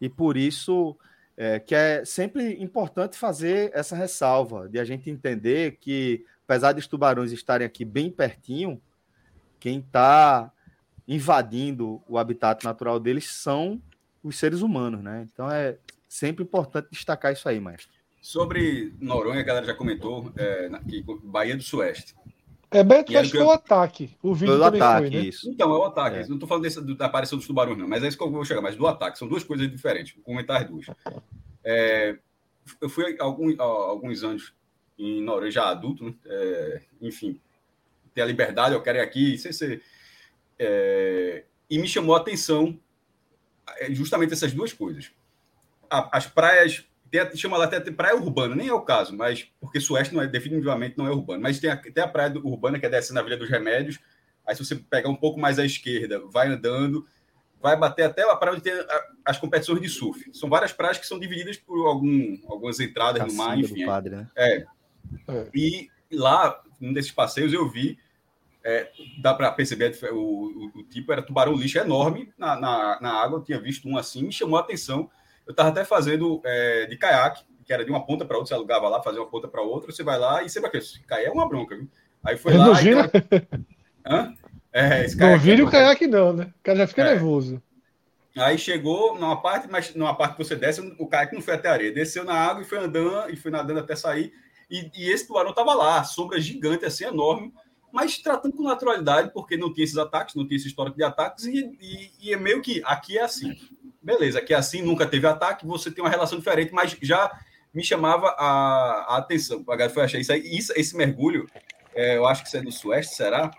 [0.00, 0.96] e por isso
[1.40, 6.88] é, que é sempre importante fazer essa ressalva, de a gente entender que, apesar dos
[6.88, 8.82] tubarões estarem aqui bem pertinho,
[9.60, 10.52] quem está
[11.06, 13.80] invadindo o habitat natural deles são
[14.20, 15.28] os seres humanos, né?
[15.32, 15.78] Então é
[16.08, 17.96] sempre importante destacar isso aí, mestre.
[18.20, 22.16] Sobre Noronha, a galera já comentou, é, que Bahia do Sueste.
[22.70, 24.16] É Beto que foi o ataque.
[24.22, 25.22] O vídeo também ataque, foi, né?
[25.26, 25.50] isso.
[25.50, 26.16] Então, é o ataque.
[26.18, 26.26] É.
[26.26, 28.30] Não estou falando desse, do- da aparição dos tubarões, não, mas é isso que eu
[28.30, 28.60] vou chegar.
[28.60, 30.14] Mas do ataque, são duas coisas diferentes.
[30.14, 30.86] Vou comentar as duas.
[31.64, 32.18] É,
[32.80, 34.52] eu fui alguns, alguns anos
[34.98, 36.14] em Noronha, já adulto, né?
[36.26, 37.40] É, enfim,
[38.14, 39.82] ter a liberdade, eu quero ir aqui, sem ser.
[40.58, 42.78] é, e me chamou a atenção
[43.78, 45.10] é, justamente essas duas coisas.
[45.90, 49.46] A- as praias, tem, a- chama lá até praia urbana, nem é o caso, mas
[49.60, 52.78] porque Sueste não é, definitivamente não é urbano, mas tem a, tem a praia urbana
[52.78, 53.98] que é descendo na Vila dos Remédios,
[54.46, 57.06] aí se você pegar um pouco mais à esquerda, vai andando,
[57.60, 60.30] vai bater até a praia onde tem a- as competições de surf.
[60.32, 63.80] São várias praias que são divididas por algum, algumas entradas no mar, enfim.
[63.80, 64.28] do padre, né?
[64.36, 64.64] É.
[65.26, 65.48] É.
[65.54, 67.98] E lá, num desses passeios, eu vi,
[68.64, 68.90] é,
[69.20, 73.38] dá para perceber o, o- o tipo, era tubarão lixo enorme na, na, na água,
[73.38, 75.10] eu tinha visto um assim, me chamou a atenção.
[75.48, 78.54] Eu estava até fazendo é, de caiaque, que era de uma ponta para outra, você
[78.54, 81.24] alugava lá, fazia uma ponta para outra, você vai lá e sempre aquele, esse cair
[81.26, 81.88] é uma bronca, viu?
[82.22, 82.80] Aí foi Não lá...
[82.80, 83.10] e tem uma-
[84.06, 84.34] Hã?
[84.72, 85.72] É, esse Não é vira o bronca.
[85.78, 86.52] caiaque, não, né?
[86.60, 87.04] O cara já fica É.
[87.14, 87.62] nervoso.
[88.36, 91.68] Aí chegou numa parte, mas numa parte que você desce, o caiaque não foi até
[91.68, 91.90] a areia.
[91.92, 94.32] Desceu na água e foi andando, e foi nadando até sair.
[94.70, 97.52] E, e esse tubarão estava lá, sombra gigante, assim, enorme,
[97.90, 101.46] mas tratando com naturalidade, porque não tinha esses ataques, não tinha esse histórico de ataques,
[101.46, 103.56] e, e- e é meio que aqui é assim.
[104.08, 107.30] Beleza, é assim, nunca teve ataque, você tem uma relação diferente, mas já
[107.74, 109.62] me chamava a, a atenção.
[109.92, 110.40] Foi achar isso aí.
[110.44, 111.46] Isso, esse mergulho,
[111.94, 113.50] é, eu acho que isso é no Sueste, será?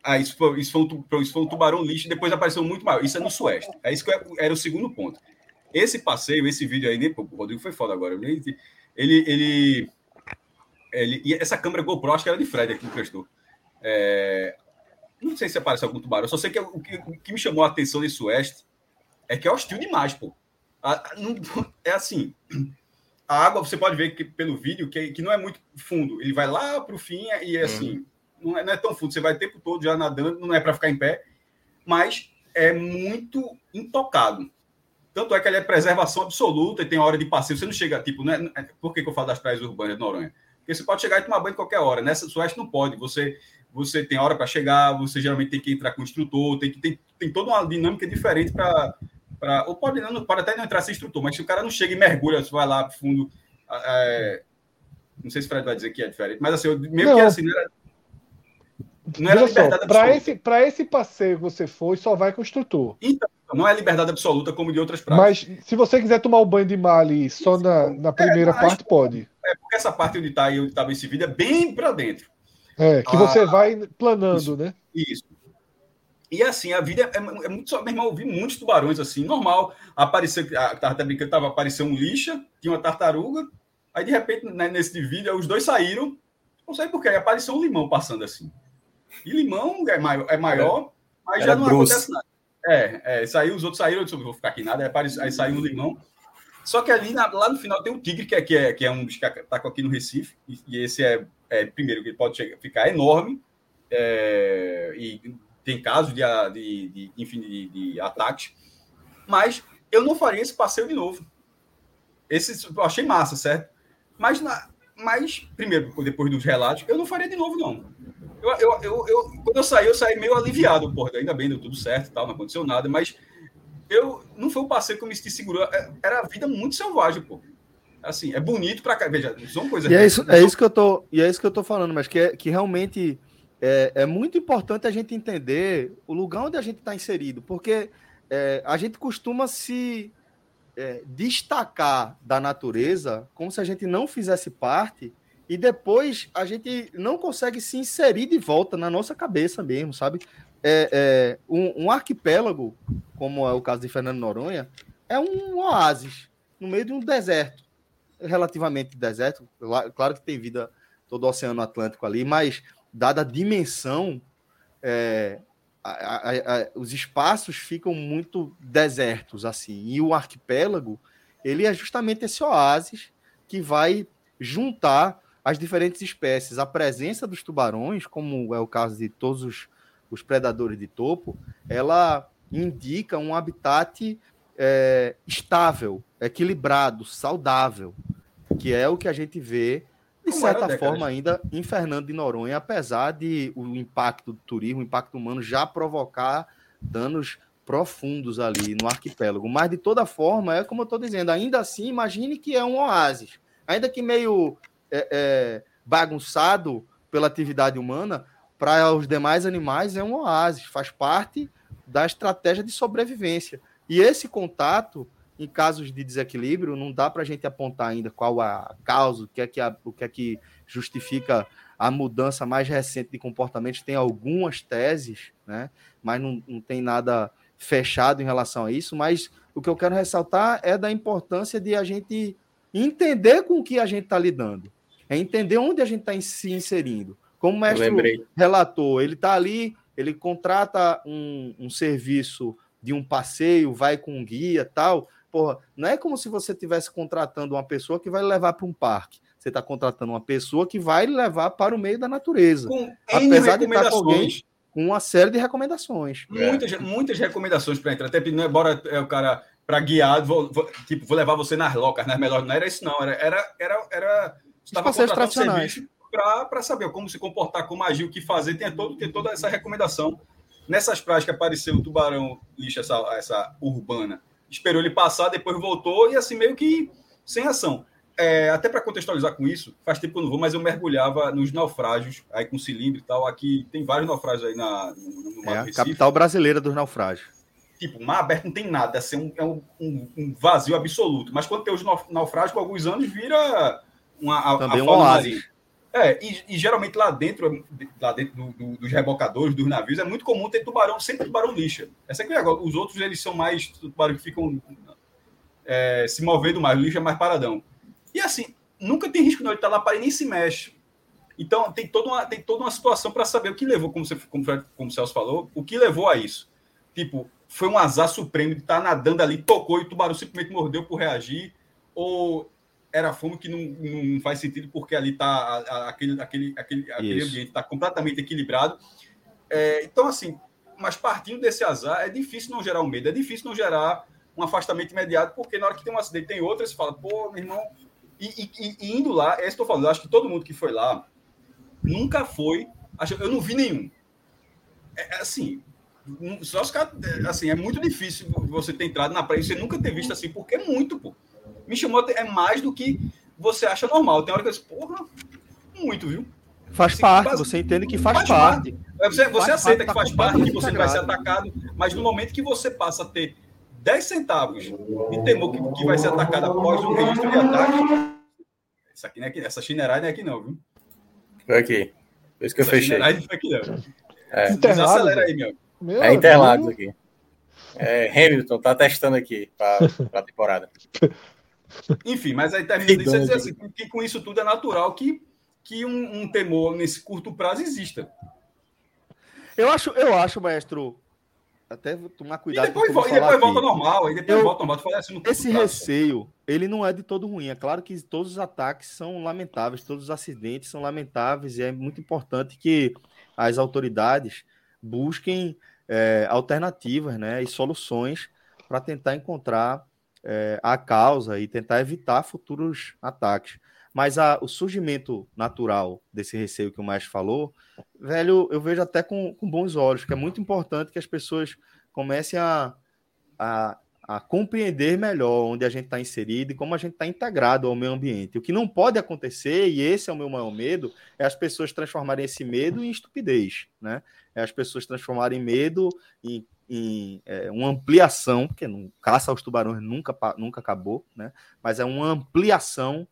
[0.00, 3.04] Ah, isso foi, isso, foi um, isso foi um tubarão lixo, depois apareceu muito maior.
[3.04, 3.68] Isso é no Sueste.
[3.82, 5.18] É isso que eu- era o segundo ponto.
[5.74, 8.14] Esse passeio, esse vídeo aí, né, pô, o Rodrigo foi foda agora.
[8.14, 8.44] Ele,
[8.96, 9.90] ele, ele,
[10.92, 13.26] ele- e essa câmera GoPro, acho que era de Fred aqui que prestou.
[13.82, 14.56] É,
[15.20, 17.68] não sei se apareceu algum tubarão, só sei que o que, que me chamou a
[17.68, 18.64] atenção nesse Sueste
[19.28, 20.34] é que é hostil demais, pô.
[20.82, 21.34] A- não-
[21.84, 22.34] é assim,
[23.28, 26.20] a água, você pode ver que pelo vídeo que, que não é muito fundo.
[26.22, 28.06] Ele vai lá para o fim e assim,
[28.40, 29.12] não, é, não é tão fundo.
[29.12, 31.24] Você vai o tempo todo já nadando, não é para ficar em pé,
[31.84, 34.50] mas é muito intocado.
[35.12, 37.58] Tanto é que ele é preservação absoluta e tem hora de passeio.
[37.58, 38.38] Você não chega, tipo, né?
[38.80, 40.32] Por que, que eu falo das praias urbanas de Noronha?
[40.58, 42.02] Porque você pode chegar e tomar banho em qualquer hora.
[42.02, 42.96] Nessa Sueste não pode.
[42.96, 43.38] Você,
[43.72, 46.80] você tem hora para chegar, você geralmente tem que entrar com o instrutor, tem, que,
[46.80, 48.94] tem, tem toda uma dinâmica diferente para.
[49.66, 51.92] Ou pode, não, pode até não entrar sem instrutor, mas se o cara não chega
[51.92, 53.30] e mergulha, você vai lá pro fundo.
[53.70, 54.42] é,
[55.22, 57.16] não sei se o Fred vai dizer que é diferente, mas assim, eu, meio Não.
[57.16, 57.70] que assim, não era,
[59.18, 60.16] não era liberdade para absoluta.
[60.16, 62.96] esse, pra esse passeio que você foi, só vai com o instrutor.
[63.54, 65.46] Não é liberdade absoluta como de outras praias.
[65.48, 68.60] Mas se você quiser tomar o banho de mar ali só na, na primeira mas-
[68.68, 69.28] parte, pode.
[69.44, 72.28] É porque essa parte onde está aí, onde estava esse vídeo, é bem para dentro.
[72.76, 74.56] É, que Ah, você vai planando, isso.
[74.56, 74.74] né?
[74.94, 75.24] Isso.
[76.30, 79.24] E assim, a vida é, é muito só, meu irmão, eu vi muitos tubarões assim,
[79.24, 79.74] normal.
[79.94, 83.46] Apareceu, tava até brincando, tava apareceu um lixa, tinha uma tartaruga,
[83.94, 86.18] aí de repente, né, nesse vídeo, os dois saíram,
[86.66, 88.50] não sei porquê, apareceu um limão passando assim.
[89.24, 90.92] E limão é maior, é maior
[91.24, 92.24] mas era já não acontece nada.
[92.68, 95.22] É, é, saiu, os outros saíram, eu disse, não vou ficar aqui nada, aí, apareceu,
[95.22, 95.96] aí saiu um limão.
[96.64, 98.84] Só que ali na- lá no final tem um tigre, que é, que é, que
[98.84, 102.12] é um dos que está aqui no Recife, e, e esse é, é, primeiro, que
[102.12, 103.40] pode chegar, ficar enorme,
[103.88, 105.36] é, e
[105.66, 108.54] tem casos de, de, enfim, de, de ataques,
[109.26, 111.26] mas eu não faria esse passeio de novo.
[112.30, 113.68] Esse eu achei massa, certo?
[114.16, 117.84] Mas, na, mas primeiro, depois dos relatos, eu não faria de novo, não.
[118.40, 121.60] Eu, eu, eu, eu quando eu saí, eu saí meio aliviado, porra, ainda bem, deu
[121.60, 123.16] tudo certo tal, não aconteceu nada, mas
[123.90, 126.76] eu não foi um passeio que eu me senti seguro, é, era a vida muito
[126.76, 127.40] selvagem, pô.
[128.04, 129.90] Assim, é bonito pra cá, veja, são coisas.
[129.90, 131.92] E é isso, é isso que eu tô, e é isso que eu tô falando,
[131.92, 133.18] mas que, é, que realmente
[133.60, 137.90] é, é muito importante a gente entender o lugar onde a gente está inserido, porque
[138.28, 140.12] é, a gente costuma se
[140.76, 145.12] é, destacar da natureza como se a gente não fizesse parte
[145.48, 150.20] e depois a gente não consegue se inserir de volta na nossa cabeça mesmo, sabe?
[150.62, 152.76] É, é, um, um, arquipélago,
[153.16, 154.68] como é o caso de Fernando Noronha,
[155.08, 156.28] é um oásis
[156.58, 157.62] no meio de um deserto,
[158.20, 159.48] relativamente deserto.
[159.94, 160.68] Claro que tem vida
[161.08, 162.62] todo o Oceano Atlântico ali, mas
[162.96, 164.20] dada a dimensão,
[164.82, 165.40] é,
[165.84, 169.84] a, a, a, os espaços ficam muito desertos assim.
[169.86, 170.98] E o arquipélago,
[171.44, 173.12] ele é justamente esse oásis
[173.46, 174.06] que vai
[174.40, 176.58] juntar as diferentes espécies.
[176.58, 179.68] A presença dos tubarões, como é o caso de todos os,
[180.10, 181.38] os predadores de topo,
[181.68, 184.18] ela indica um habitat
[184.56, 187.94] é, estável, equilibrado, saudável,
[188.58, 189.84] que é o que a gente vê
[190.26, 194.82] de certa forma, ainda em Fernando de Noronha, apesar de o impacto do turismo, o
[194.82, 196.48] impacto humano já provocar
[196.80, 199.48] danos profundos ali no arquipélago.
[199.48, 202.76] Mas, de toda forma, é como eu estou dizendo, ainda assim, imagine que é um
[202.76, 203.38] oásis.
[203.68, 204.56] Ainda que meio
[204.90, 208.24] é, é, bagunçado pela atividade humana,
[208.58, 211.48] para os demais animais é um oásis, faz parte
[211.86, 213.60] da estratégia de sobrevivência.
[213.88, 215.06] E esse contato
[215.38, 219.28] em casos de desequilíbrio, não dá para a gente apontar ainda qual a causa, o
[219.28, 221.46] que é que, a, o que, é que justifica
[221.78, 223.84] a mudança mais recente de comportamento.
[223.84, 225.70] Tem algumas teses, né?
[226.02, 228.96] mas não, não tem nada fechado em relação a isso.
[228.96, 232.36] Mas o que eu quero ressaltar é da importância de a gente
[232.72, 234.70] entender com o que a gente está lidando,
[235.08, 237.16] é entender onde a gente está se inserindo.
[237.38, 243.72] Como o mestre relatou, ele está ali, ele contrata um, um serviço de um passeio,
[243.72, 248.00] vai com um guia tal, porra, não é como se você estivesse contratando uma pessoa
[248.00, 249.20] que vai levar para um parque.
[249.38, 252.68] Você está contratando uma pessoa que vai levar para o meio da natureza.
[252.68, 254.28] Com apesar de estar com alguém
[254.76, 256.26] com uma série de recomendações.
[256.28, 256.78] Muitas, é.
[256.78, 258.08] muitas recomendações para entrar.
[258.08, 261.56] Até não é bora é o cara para guiar, vou, vou, tipo, vou levar você
[261.56, 262.18] nas locas, né?
[262.18, 263.00] Melhor não era isso, não.
[263.00, 268.10] Era, era, era, era estava contratando serviço para saber como se comportar, como agir, o
[268.10, 268.54] que fazer.
[268.54, 270.20] Tem, todo, tem toda essa recomendação.
[270.68, 274.20] Nessas que apareceu o tubarão lixo, essa, essa urbana,
[274.50, 276.90] esperou ele passar, depois voltou e assim meio que
[277.24, 277.84] sem ação.
[278.18, 281.30] É, até para contextualizar com isso, faz tempo que eu não vou, mas eu mergulhava
[281.30, 283.26] nos naufrágios, aí com cilindro e tal.
[283.26, 287.28] Aqui tem vários naufrágios aí na, no, no é a capital brasileira dos naufrágios.
[287.78, 291.30] Tipo, mar aberto não tem nada, assim, um, é um, um, um vazio absoluto.
[291.34, 293.82] Mas quando tem os naufrágios, com alguns anos vira
[294.18, 295.46] uma, a, Também a um oásis.
[295.98, 297.64] É, e, e, geralmente lá dentro,
[297.98, 301.52] lá dentro do, do, dos rebocadores, dos navios, é muito comum ter tubarão, sempre tubarão
[301.52, 301.88] lixa.
[302.06, 304.60] Essa aqui agora, os outros eles são mais tubarão que ficam
[305.64, 307.62] é, se movendo mais, o lixo é mais paradão.
[308.14, 310.76] E assim, nunca tem risco não, ele tá lá para nem se mexe.
[311.38, 314.16] Então tem toda uma, tem toda uma situação para saber o que levou, como, você,
[314.16, 314.44] como,
[314.76, 316.50] como o Celso falou, o que levou a isso.
[316.94, 320.52] Tipo, foi um azar supremo de estar tá nadando ali, tocou e o tubarão simplesmente
[320.52, 321.54] mordeu por reagir,
[321.94, 322.50] ou
[322.92, 325.58] era fumo que não, não faz sentido porque ali está
[325.88, 328.78] aquele, aquele, aquele, aquele ambiente está completamente equilibrado.
[329.50, 330.38] É, então, assim,
[330.78, 334.06] mas partindo desse azar, é difícil não gerar um medo, é difícil não gerar
[334.36, 337.30] um afastamento imediato, porque na hora que tem um acidente, tem outro, você fala, pô,
[337.30, 337.62] meu irmão.
[338.18, 340.54] E, e, e indo lá, é isso que estou falando, acho que todo mundo que
[340.54, 341.06] foi lá
[341.82, 342.66] nunca foi.
[343.20, 343.90] Eu não vi nenhum.
[344.96, 345.62] É, é assim,
[346.40, 349.54] só os caras, é, assim, é muito difícil você ter entrado na praia e você
[349.54, 351.14] nunca ter visto assim, porque é muito, pô
[351.66, 353.00] me chamou é mais do que
[353.38, 354.22] você acha normal.
[354.22, 355.04] Tem hora que eu disse, porra,
[355.74, 356.26] muito, viu?
[356.72, 358.72] Faz assim, parte, você entende que faz, faz parte.
[358.72, 358.86] parte.
[359.00, 361.52] É, você, você faz aceita parte, que faz tá parte, que você vai ser atacado,
[361.74, 363.36] mas no momento que você passa a ter
[363.78, 368.16] 10 centavos de temor que, que vai ser atacado após um registro de ataque,
[368.94, 370.58] isso aqui não é aqui, essa chineirada não é aqui não, viu?
[371.46, 371.92] Foi aqui.
[372.38, 372.98] Por isso que eu essa fechei.
[372.98, 373.82] Não foi aqui não.
[374.30, 374.56] É.
[374.56, 375.54] Desacelera aí, meu.
[375.80, 376.92] meu é Interlagos aqui.
[377.76, 379.78] É, Hamilton tá testando aqui para
[380.12, 380.70] a temporada.
[382.04, 385.22] Enfim, mas aí termina de dizer assim, que com isso tudo é natural que,
[385.62, 388.10] que um, um, temor nesse curto prazo exista.
[389.56, 390.98] Eu acho, eu acho, maestro,
[391.68, 392.66] até tomar cuidado.
[392.66, 394.94] E depois, volta, e depois volta normal, e depois eu, volta normal.
[394.94, 397.48] Assim, esse receio, ele não é de todo ruim.
[397.48, 401.72] É claro que todos os ataques são lamentáveis, todos os acidentes são lamentáveis, e é
[401.72, 402.94] muito importante que
[403.36, 404.44] as autoridades
[404.82, 405.56] busquem
[405.88, 408.28] é, alternativas né, e soluções
[408.68, 409.86] para tentar encontrar
[410.26, 413.58] é, a causa e tentar evitar futuros ataques.
[413.94, 417.54] Mas a, o surgimento natural desse receio que o Maestro falou,
[417.98, 421.56] velho, eu vejo até com, com bons olhos, que é muito importante que as pessoas
[421.92, 422.74] comecem a,
[423.38, 427.66] a, a compreender melhor onde a gente está inserido e como a gente está integrado
[427.66, 428.38] ao meio ambiente.
[428.38, 431.72] O que não pode acontecer, e esse é o meu maior medo, é as pessoas
[431.72, 434.02] transformarem esse medo em estupidez, né?
[434.34, 435.88] É as pessoas transformarem medo
[436.22, 441.32] em em é, uma ampliação, porque não, caça aos tubarões nunca, nunca acabou, né?
[441.62, 443.06] Mas é uma ampliação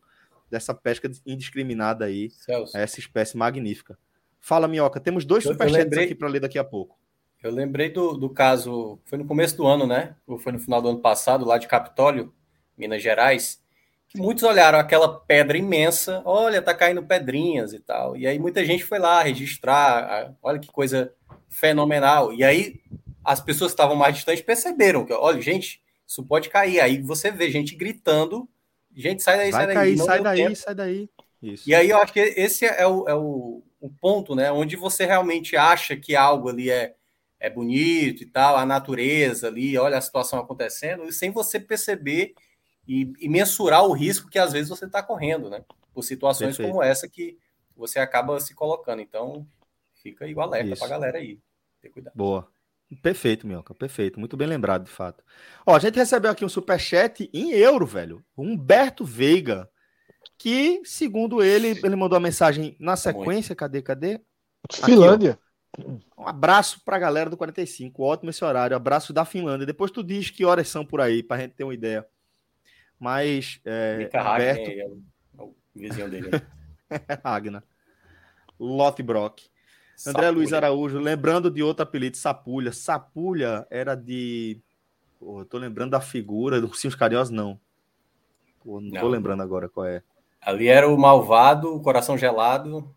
[0.51, 2.77] dessa pesca indiscriminada aí, Celso.
[2.77, 3.97] essa espécie magnífica.
[4.41, 6.99] Fala, Minhoca, temos dois superchats aqui para ler daqui a pouco.
[7.45, 10.17] Eu lembrei do, do caso, foi no começo do ano, né?
[10.27, 12.33] Ou foi no final do ano passado, lá de Capitólio,
[12.75, 13.63] Minas Gerais,
[14.09, 18.17] que muitos olharam aquela pedra imensa, olha, tá caindo pedrinhas e tal.
[18.17, 21.13] E aí muita gente foi lá registrar, olha que coisa
[21.51, 22.33] fenomenal.
[22.33, 22.81] E aí
[23.23, 26.81] as pessoas que estavam mais distantes perceberam que, olha, gente, isso pode cair.
[26.81, 28.49] Aí você vê gente gritando,
[28.97, 29.75] gente, sai daí, Vai sai daí.
[29.75, 30.57] Cair, sai daí, tempo.
[30.57, 31.11] sai daí.
[31.43, 31.69] Isso.
[31.69, 34.51] E aí eu acho que esse é o, é o, o ponto, né?
[34.51, 36.95] Onde você realmente acha que algo ali é,
[37.39, 42.35] é bonito e tal, a natureza ali, olha a situação acontecendo, e sem você perceber
[42.87, 45.65] e, e mensurar o risco que às vezes você está correndo, né?
[45.93, 46.71] Por situações Perfeito.
[46.71, 47.39] como essa que
[47.77, 49.01] você acaba se colocando.
[49.01, 49.47] Então,
[49.95, 51.41] fica aí o alerta para a galera aí.
[51.81, 52.15] Ter cuidado.
[52.15, 52.49] Boa.
[53.03, 54.21] Perfeito, Minhoca, perfeito.
[54.21, 55.25] Muito bem lembrado, de fato.
[55.67, 58.25] Ó, a gente recebeu aqui um superchat em euro, velho.
[58.37, 59.69] Humberto Veiga,
[60.39, 63.55] que, segundo ele, ele mandou a mensagem na sequência.
[63.55, 64.21] Cadê, cadê?
[64.71, 65.39] Finlândia.
[65.79, 68.03] Um abraço pra galera do 45.
[68.03, 68.77] Ótimo esse horário.
[68.77, 69.67] Abraço da Finlândia.
[69.67, 72.07] Depois tu diz que horas são por aí, pra gente ter uma ideia.
[72.99, 73.61] Mas.
[73.65, 74.71] É, Humberto...
[74.71, 74.87] é
[75.39, 76.31] o vizinho dele.
[77.25, 77.65] Ragnar.
[79.05, 79.43] Brock.
[80.07, 82.73] André Luiz Araújo, lembrando de outro apelido, Sapulha.
[82.73, 84.61] Sapulha era de.
[85.19, 87.59] Pô, eu tô lembrando da figura do Ursinhos Carinhosos, não.
[88.63, 90.03] Pô, não, não tô lembrando agora qual é.
[90.41, 92.95] Ali era o malvado, o coração gelado.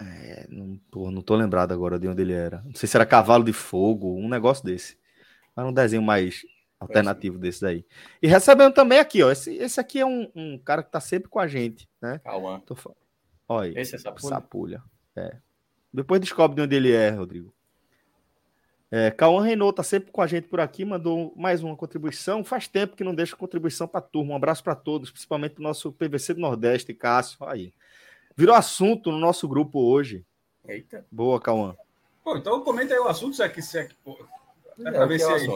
[0.00, 2.62] É, não, pô, não tô lembrado agora de onde ele era.
[2.64, 4.98] Não sei se era cavalo de fogo, um negócio desse.
[5.56, 6.44] Era um desenho mais
[6.80, 7.84] alternativo desse daí.
[8.20, 9.30] E recebendo também aqui, ó.
[9.30, 12.20] Esse, esse aqui é um, um cara que tá sempre com a gente, né?
[12.24, 12.62] Calma.
[12.66, 12.76] Tô...
[13.48, 14.28] Olha, esse é Sapulha.
[14.28, 14.82] Sapulha.
[15.14, 15.36] É.
[15.92, 17.54] Depois descobre de onde ele é, Rodrigo.
[18.90, 22.44] É, Cauã Renault tá sempre com a gente por aqui, mandou mais uma contribuição.
[22.44, 24.32] Faz tempo que não deixa contribuição para a turma.
[24.32, 27.38] Um abraço para todos, principalmente o nosso PVC do Nordeste, Cássio.
[27.46, 27.72] Aí.
[28.36, 30.24] Virou assunto no nosso grupo hoje.
[30.66, 31.04] Eita.
[31.10, 31.74] Boa, Cauã.
[32.24, 33.60] Pô, então comenta aí o assunto, se é que.
[33.60, 34.16] Se é, que pô,
[34.78, 35.48] é para ver se é, aí.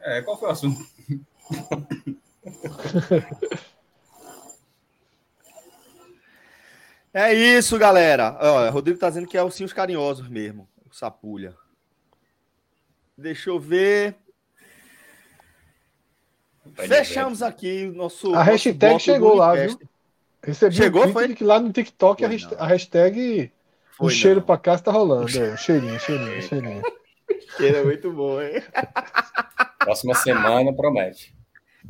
[0.00, 0.80] É, qual foi o assunto?
[7.14, 8.38] É isso, galera.
[8.40, 11.54] Ó, Rodrigo tá dizendo que é ursinhos carinhosos mesmo, o sapulha.
[13.16, 14.16] Deixa eu ver.
[16.74, 18.34] Fechamos aqui o nosso.
[18.34, 19.78] A hashtag chegou lá, viu?
[20.44, 21.34] Recebi chegou, um foi?
[21.34, 23.52] que lá no TikTok foi, a hashtag
[23.96, 25.28] foi, o cheiro para casa tá rolando.
[25.38, 26.82] É, cheirinho, cheirinho, cheirinho.
[27.56, 28.62] cheiro é muito bom, hein?
[29.78, 31.34] Próxima semana promete.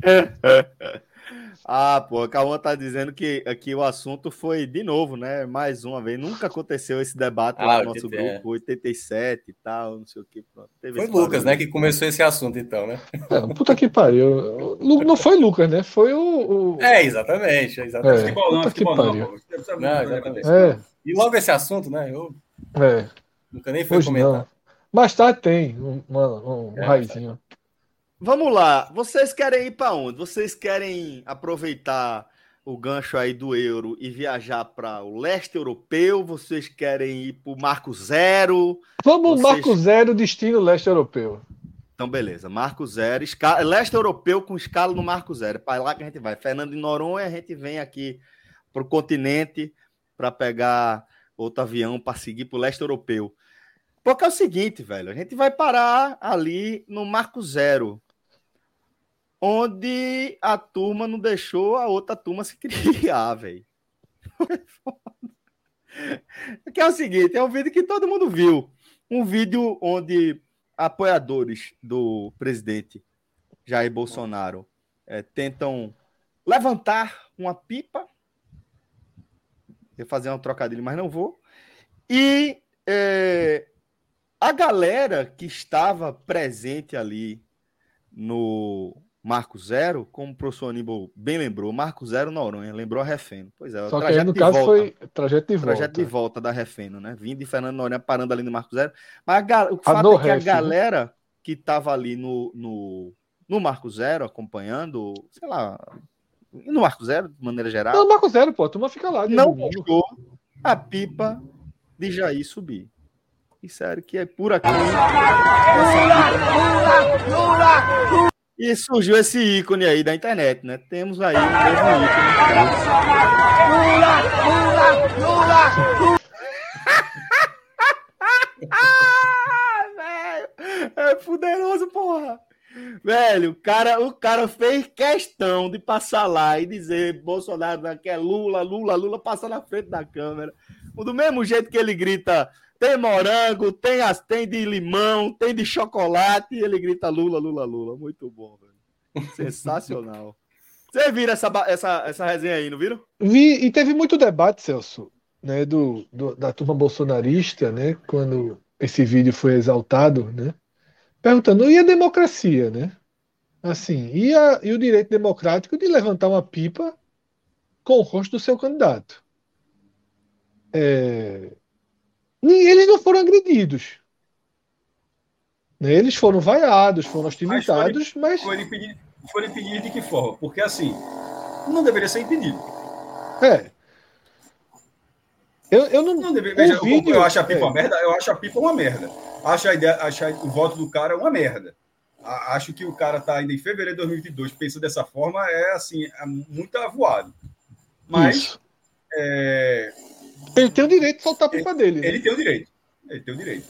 [1.65, 5.45] Ah, pô, a Cauã tá dizendo que aqui o assunto foi de novo, né?
[5.45, 6.19] Mais uma vez.
[6.19, 10.25] Nunca aconteceu esse debate ah, lá no nosso grupo, 87 e tal, não sei o
[10.25, 10.41] que.
[10.41, 10.69] Pronto.
[10.81, 12.99] Teve foi Lucas, né, que começou esse assunto, então, né?
[13.29, 14.77] É, puta que pariu.
[14.81, 15.83] Não foi Lucas, né?
[15.83, 16.75] Foi o.
[16.75, 16.81] o...
[16.81, 17.79] É, exatamente.
[17.79, 18.19] exatamente.
[18.19, 20.47] É, futebol não, futebol não, não, exatamente.
[20.47, 20.77] É.
[21.05, 22.11] E logo esse assunto, né?
[22.11, 22.35] Eu
[22.75, 23.07] é.
[23.51, 24.31] nunca nem fui comentar.
[24.31, 24.53] Não.
[24.93, 27.39] Mais tarde tem um, um, um é, raizinho.
[28.25, 28.89] Vamos lá.
[28.95, 30.17] Vocês querem ir para onde?
[30.17, 32.25] Vocês querem aproveitar
[32.63, 36.23] o gancho aí do euro e viajar para o leste europeu?
[36.23, 38.79] Vocês querem ir para o Marco Zero?
[39.03, 39.53] Vamos Vocês...
[39.55, 41.41] Marco Zero, destino leste europeu.
[41.93, 42.47] Então, beleza.
[42.47, 43.59] Marco Zero, escala...
[43.59, 45.59] leste europeu com escala no Marco Zero.
[45.59, 46.37] Para lá que a gente vai.
[46.37, 48.21] Fernando de Noronha, a gente vem aqui
[48.71, 49.73] para o continente
[50.15, 51.05] para pegar
[51.35, 53.35] outro avião para seguir para o leste europeu.
[54.01, 58.01] Porque é o seguinte, velho, a gente vai parar ali no Marco Zero,
[59.45, 63.65] onde a turma não deixou a outra turma se criar, velho.
[66.73, 68.71] que é o seguinte, é um vídeo que todo mundo viu.
[69.11, 70.41] Um vídeo onde
[70.77, 73.03] apoiadores do presidente
[73.65, 74.65] Jair Bolsonaro
[75.05, 75.93] é, tentam
[76.45, 78.07] levantar uma pipa.
[79.97, 81.37] Eu fazer um trocadilho, mas não vou.
[82.09, 83.67] E é,
[84.39, 87.43] a galera que estava presente ali
[88.09, 93.49] no Marco Zero, como o professor Aníbal bem lembrou, Marco Zero Noronha, lembrou a Refeno.
[93.57, 95.65] Pois é, Só que aí, no caso volta, foi trajeto de volta.
[95.67, 97.15] Trajeto de volta da Refeno, né?
[97.17, 98.91] Vindo de Fernando Noronha parando ali no Marco Zero.
[99.25, 100.43] Mas a, o fato a é que ref, a né?
[100.43, 101.11] galera né?
[101.41, 103.13] que tava ali no, no,
[103.47, 105.79] no Marco Zero acompanhando, sei lá,
[106.51, 107.93] no Marco Zero, de maneira geral.
[107.93, 109.25] Não, Marco Zero, pô, a turma fica lá.
[109.25, 110.03] Não gostou
[110.61, 111.41] a pipa
[111.97, 112.89] de Jair subir.
[113.61, 114.67] E sério que é por aqui.
[114.67, 115.07] Lula,
[117.29, 120.77] Lula, Lula, e surgiu esse ícone aí da internet, né?
[120.89, 122.07] Temos aí o mesmo ícone.
[123.69, 126.19] Lula, Lula, Lula!
[128.71, 130.49] ah, velho!
[130.95, 132.39] É poderoso, porra!
[133.03, 138.17] Velho, o cara, o cara fez questão de passar lá e dizer Bolsonaro que é
[138.17, 140.51] Lula, Lula, Lula, passa na frente da câmera.
[140.95, 142.49] Do mesmo jeito que ele grita
[142.83, 147.63] tem morango, tem, as, tem de limão, tem de chocolate, e ele grita Lula, Lula,
[147.63, 147.95] Lula.
[147.95, 149.31] Muito bom, velho.
[149.37, 150.35] Sensacional.
[150.91, 153.01] Vocês viram essa, essa, essa resenha aí, não viram?
[153.21, 155.09] Vi, e teve muito debate, Celso,
[155.41, 160.53] né, do, do, da turma bolsonarista, né, quando esse vídeo foi exaltado, né,
[161.21, 162.91] perguntando, e a democracia, né?
[163.63, 166.93] Assim, e, a, e o direito democrático de levantar uma pipa
[167.81, 169.23] com o rosto do seu candidato?
[170.73, 171.55] É,
[172.51, 173.99] eles não foram agredidos.
[175.79, 178.41] Eles foram vaiados, foram hostilizados, mas.
[178.41, 178.97] Foram, impedidos,
[179.31, 180.37] foram impedidos de que forma?
[180.37, 180.93] Porque assim,
[181.67, 182.57] não deveria ser impedido.
[183.41, 183.71] É.
[185.69, 186.15] Eu, eu não.
[186.15, 187.63] não deveria, veja, vídeo, eu, acho a pipa é.
[187.63, 189.09] uma merda, eu acho a pipa uma merda.
[189.43, 191.75] Acho a ideia, acho o voto do cara uma merda.
[192.23, 196.05] Acho que o cara tá ainda em fevereiro de 2022 pensando dessa forma é assim,
[196.05, 197.33] é muito avoado.
[198.07, 198.57] Mas
[199.13, 199.93] é,
[200.55, 202.01] ele tem o direito de soltar a pipa ele, dele.
[202.01, 202.07] Né?
[202.07, 202.71] Ele tem o direito.
[203.09, 203.67] Ele tem o direito.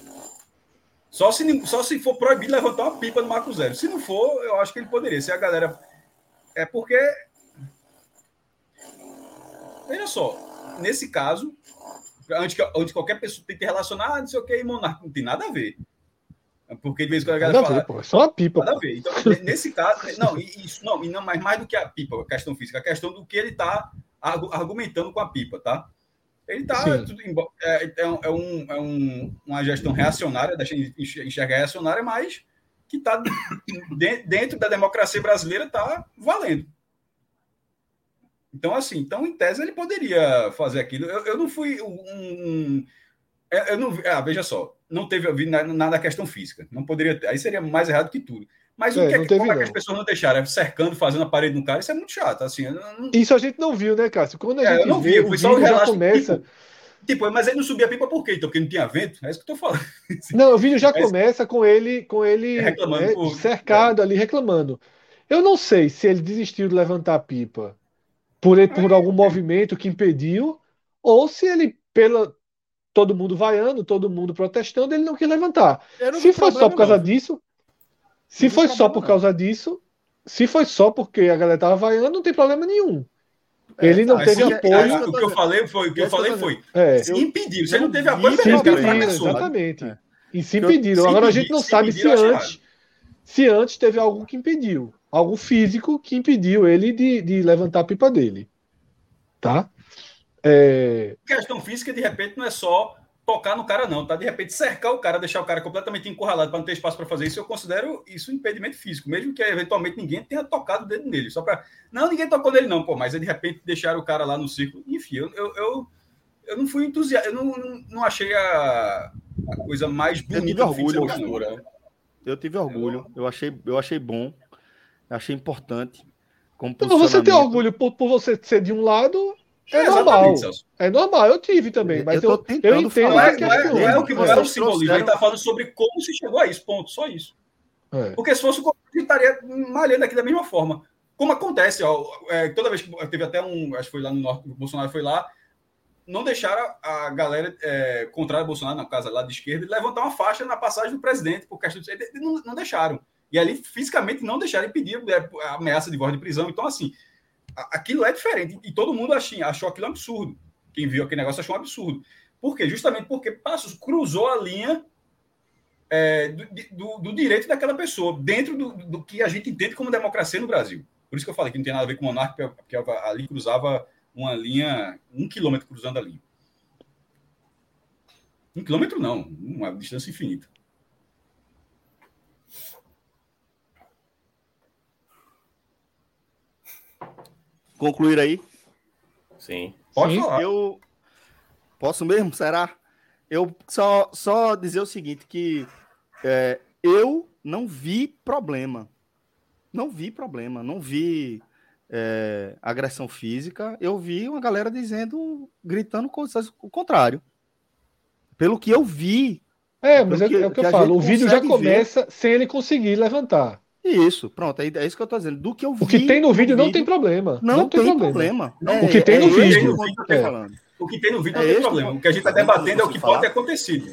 [1.10, 3.76] Só se, só se for proibido levantar uma pipa do Marco Zero.
[3.76, 5.22] Se não for, eu acho que ele poderia.
[5.22, 5.80] Se a galera.
[6.56, 6.98] É porque.
[9.88, 11.56] Veja só, nesse caso,
[12.32, 15.24] onde, onde qualquer pessoa tem que relacionar, ah, não sei o que, monarca, não tem
[15.24, 15.78] nada a ver.
[16.82, 18.00] Porque de vez em quando a galera nada fala.
[18.00, 18.60] Ver, é só uma pipa.
[18.62, 18.78] Nada pô.
[18.78, 18.98] a ver.
[18.98, 19.14] Então,
[19.44, 22.56] nesse caso, não, isso não, e não, mas mais do que a pipa, a questão
[22.56, 25.88] física, a questão do que ele está argumentando com a pipa, tá?
[26.48, 26.84] Ele está.
[27.62, 32.44] É, é, é, um, é um, uma gestão reacionária, deixa enxergar reacionária, mas
[32.88, 33.22] que está
[34.28, 36.68] dentro da democracia brasileira está valendo.
[38.54, 41.06] Então, assim, então, em tese, ele poderia fazer aquilo.
[41.06, 41.96] Eu, eu não fui um.
[41.96, 42.86] um
[43.70, 46.68] eu não, ah, veja só, não teve nada da questão física.
[46.72, 47.28] Não poderia ter.
[47.28, 48.48] Aí seria mais errado que tudo.
[48.76, 50.40] Mas é, o que, é, como é que as pessoas não deixaram?
[50.40, 52.44] É cercando, fazendo a parede no cara, isso é muito chato.
[52.44, 53.12] Assim, não...
[53.14, 54.40] Isso a gente não viu, né, Cássio?
[54.40, 56.38] Quando a é, gente não vê, vi, o vídeo já começa.
[56.38, 56.48] Tipo,
[57.06, 58.34] tipo, mas ele não subia a pipa por quê?
[58.34, 59.24] Então, porque não tinha vento?
[59.24, 59.86] É isso que eu tô falando.
[60.34, 63.36] Não, o vídeo já começa com ele, com ele reclamando né, por...
[63.36, 64.80] cercado ali, reclamando.
[65.30, 67.78] Eu não sei se ele desistiu de levantar a pipa
[68.42, 70.60] por, por algum movimento que impediu,
[71.02, 72.36] ou se ele, pela
[72.94, 75.82] todo mundo vaiando, todo mundo protestando, ele não quis levantar.
[76.20, 77.04] Se foi só por causa não.
[77.04, 77.42] disso,
[78.34, 79.80] se foi só por causa disso,
[80.26, 83.06] se foi só porque a galera tava vaiando, não tem problema nenhum.
[83.78, 84.74] É, ele não teve apoio.
[84.74, 87.04] É, o que eu falei foi, o que eu falei foi, é.
[87.04, 87.68] se impediu.
[87.68, 89.86] Se ele não teve apoio, se impediram, exatamente.
[89.86, 89.98] É.
[90.34, 91.08] E se impediram.
[91.08, 92.60] Agora a gente não se sabe se antes,
[93.24, 97.84] se antes teve algo que impediu, algo físico que impediu ele de, de levantar a
[97.84, 98.50] pipa dele,
[99.40, 99.70] tá?
[100.42, 101.18] É...
[101.28, 102.96] Questão física de repente não é só
[103.26, 104.16] tocar no cara, não, tá?
[104.16, 107.06] De repente, cercar o cara, deixar o cara completamente encurralado para não ter espaço para
[107.06, 110.88] fazer isso, eu considero isso um impedimento físico, mesmo que eventualmente ninguém tenha tocado o
[110.88, 111.64] dedo nele, só para.
[111.92, 114.84] Não, ninguém tocou nele, não, pô, mas de repente deixar o cara lá no círculo.
[114.86, 115.88] Enfim, eu, eu, eu,
[116.48, 119.12] eu não fui entusiasta, eu não, não, não achei a,
[119.50, 120.40] a, coisa mais bonita.
[120.40, 121.66] Eu tive orgulho, postura.
[122.26, 124.34] Eu tive orgulho, eu achei, eu achei bom,
[125.10, 126.06] achei importante.
[126.58, 129.36] Como você tem orgulho por, por você ser de um lado
[129.72, 130.36] é, é normal.
[130.80, 133.98] É normal, eu tive também, mas eu, eu, eu entendo falar, que é, é, é,
[133.98, 134.94] o que é o simbolismo.
[134.94, 137.36] Ele está falando sobre como se chegou a isso, ponto, só isso.
[137.92, 138.12] É.
[138.12, 138.64] Porque se fosse o
[138.94, 140.84] gente estaria malhando aqui da mesma forma.
[141.16, 144.20] Como acontece, ó, é, toda vez que teve até um, acho que foi lá no
[144.20, 145.28] norte, o Bolsonaro foi lá,
[146.06, 150.12] não deixaram a galera é, contrária ao Bolsonaro, na casa lá de esquerda, levantar uma
[150.12, 153.00] faixa na passagem do presidente, por questão de, não, não deixaram.
[153.32, 155.02] E ali, fisicamente, não deixaram impedir
[155.44, 156.50] a ameaça de voz de prisão.
[156.50, 156.92] Então, assim,
[157.56, 158.60] aquilo é diferente.
[158.64, 160.38] E todo mundo achou, achou aquilo absurdo.
[160.74, 162.04] Quem viu aquele negócio achou um absurdo.
[162.42, 162.68] Por quê?
[162.68, 164.86] Justamente porque Passos cruzou a linha
[165.90, 169.92] é, do, do, do, direito daquela pessoa, dentro do, do, que a gente entende como
[169.92, 170.86] democracia no Brasil.
[171.10, 173.28] Por isso que eu falei que não tem nada a ver com monarca, porque ali
[173.28, 176.22] cruzava uma linha, um quilômetro cruzando a linha.
[178.56, 180.48] Um quilômetro não, uma distância infinita.
[187.84, 188.40] Concluir aí?
[189.38, 189.74] Sim.
[189.94, 190.22] Pode Sim.
[190.22, 190.42] falar.
[190.42, 190.80] Eu
[191.78, 192.34] posso mesmo?
[192.34, 192.76] Será?
[193.30, 195.68] Eu só, só dizer o seguinte: que
[196.24, 198.88] é, eu não vi problema.
[199.72, 200.62] Não vi problema.
[200.64, 201.42] Não vi
[201.90, 203.78] é, agressão física.
[203.82, 207.22] Eu vi uma galera dizendo, gritando coisas o contrário.
[208.38, 209.42] Pelo que eu vi.
[209.82, 210.96] É, mas é, Porque- é o que que eu falo.
[210.96, 213.62] O vídeo já começa sem ele conseguir levantar.
[213.84, 214.62] Isso, pronto.
[214.62, 215.38] É, é isso que eu tô dizendo.
[215.40, 215.84] Do que eu vi.
[215.84, 217.40] O que tem no vídeo não tem problema.
[217.42, 218.54] Não, tem, problema.
[218.84, 219.76] O que tem no vídeo.
[220.80, 221.00] o que É.
[221.00, 221.92] tem no vídeo É não tem problema.
[221.92, 223.90] o- que a gente está Tá debatendo é o que você pode ter acontecido.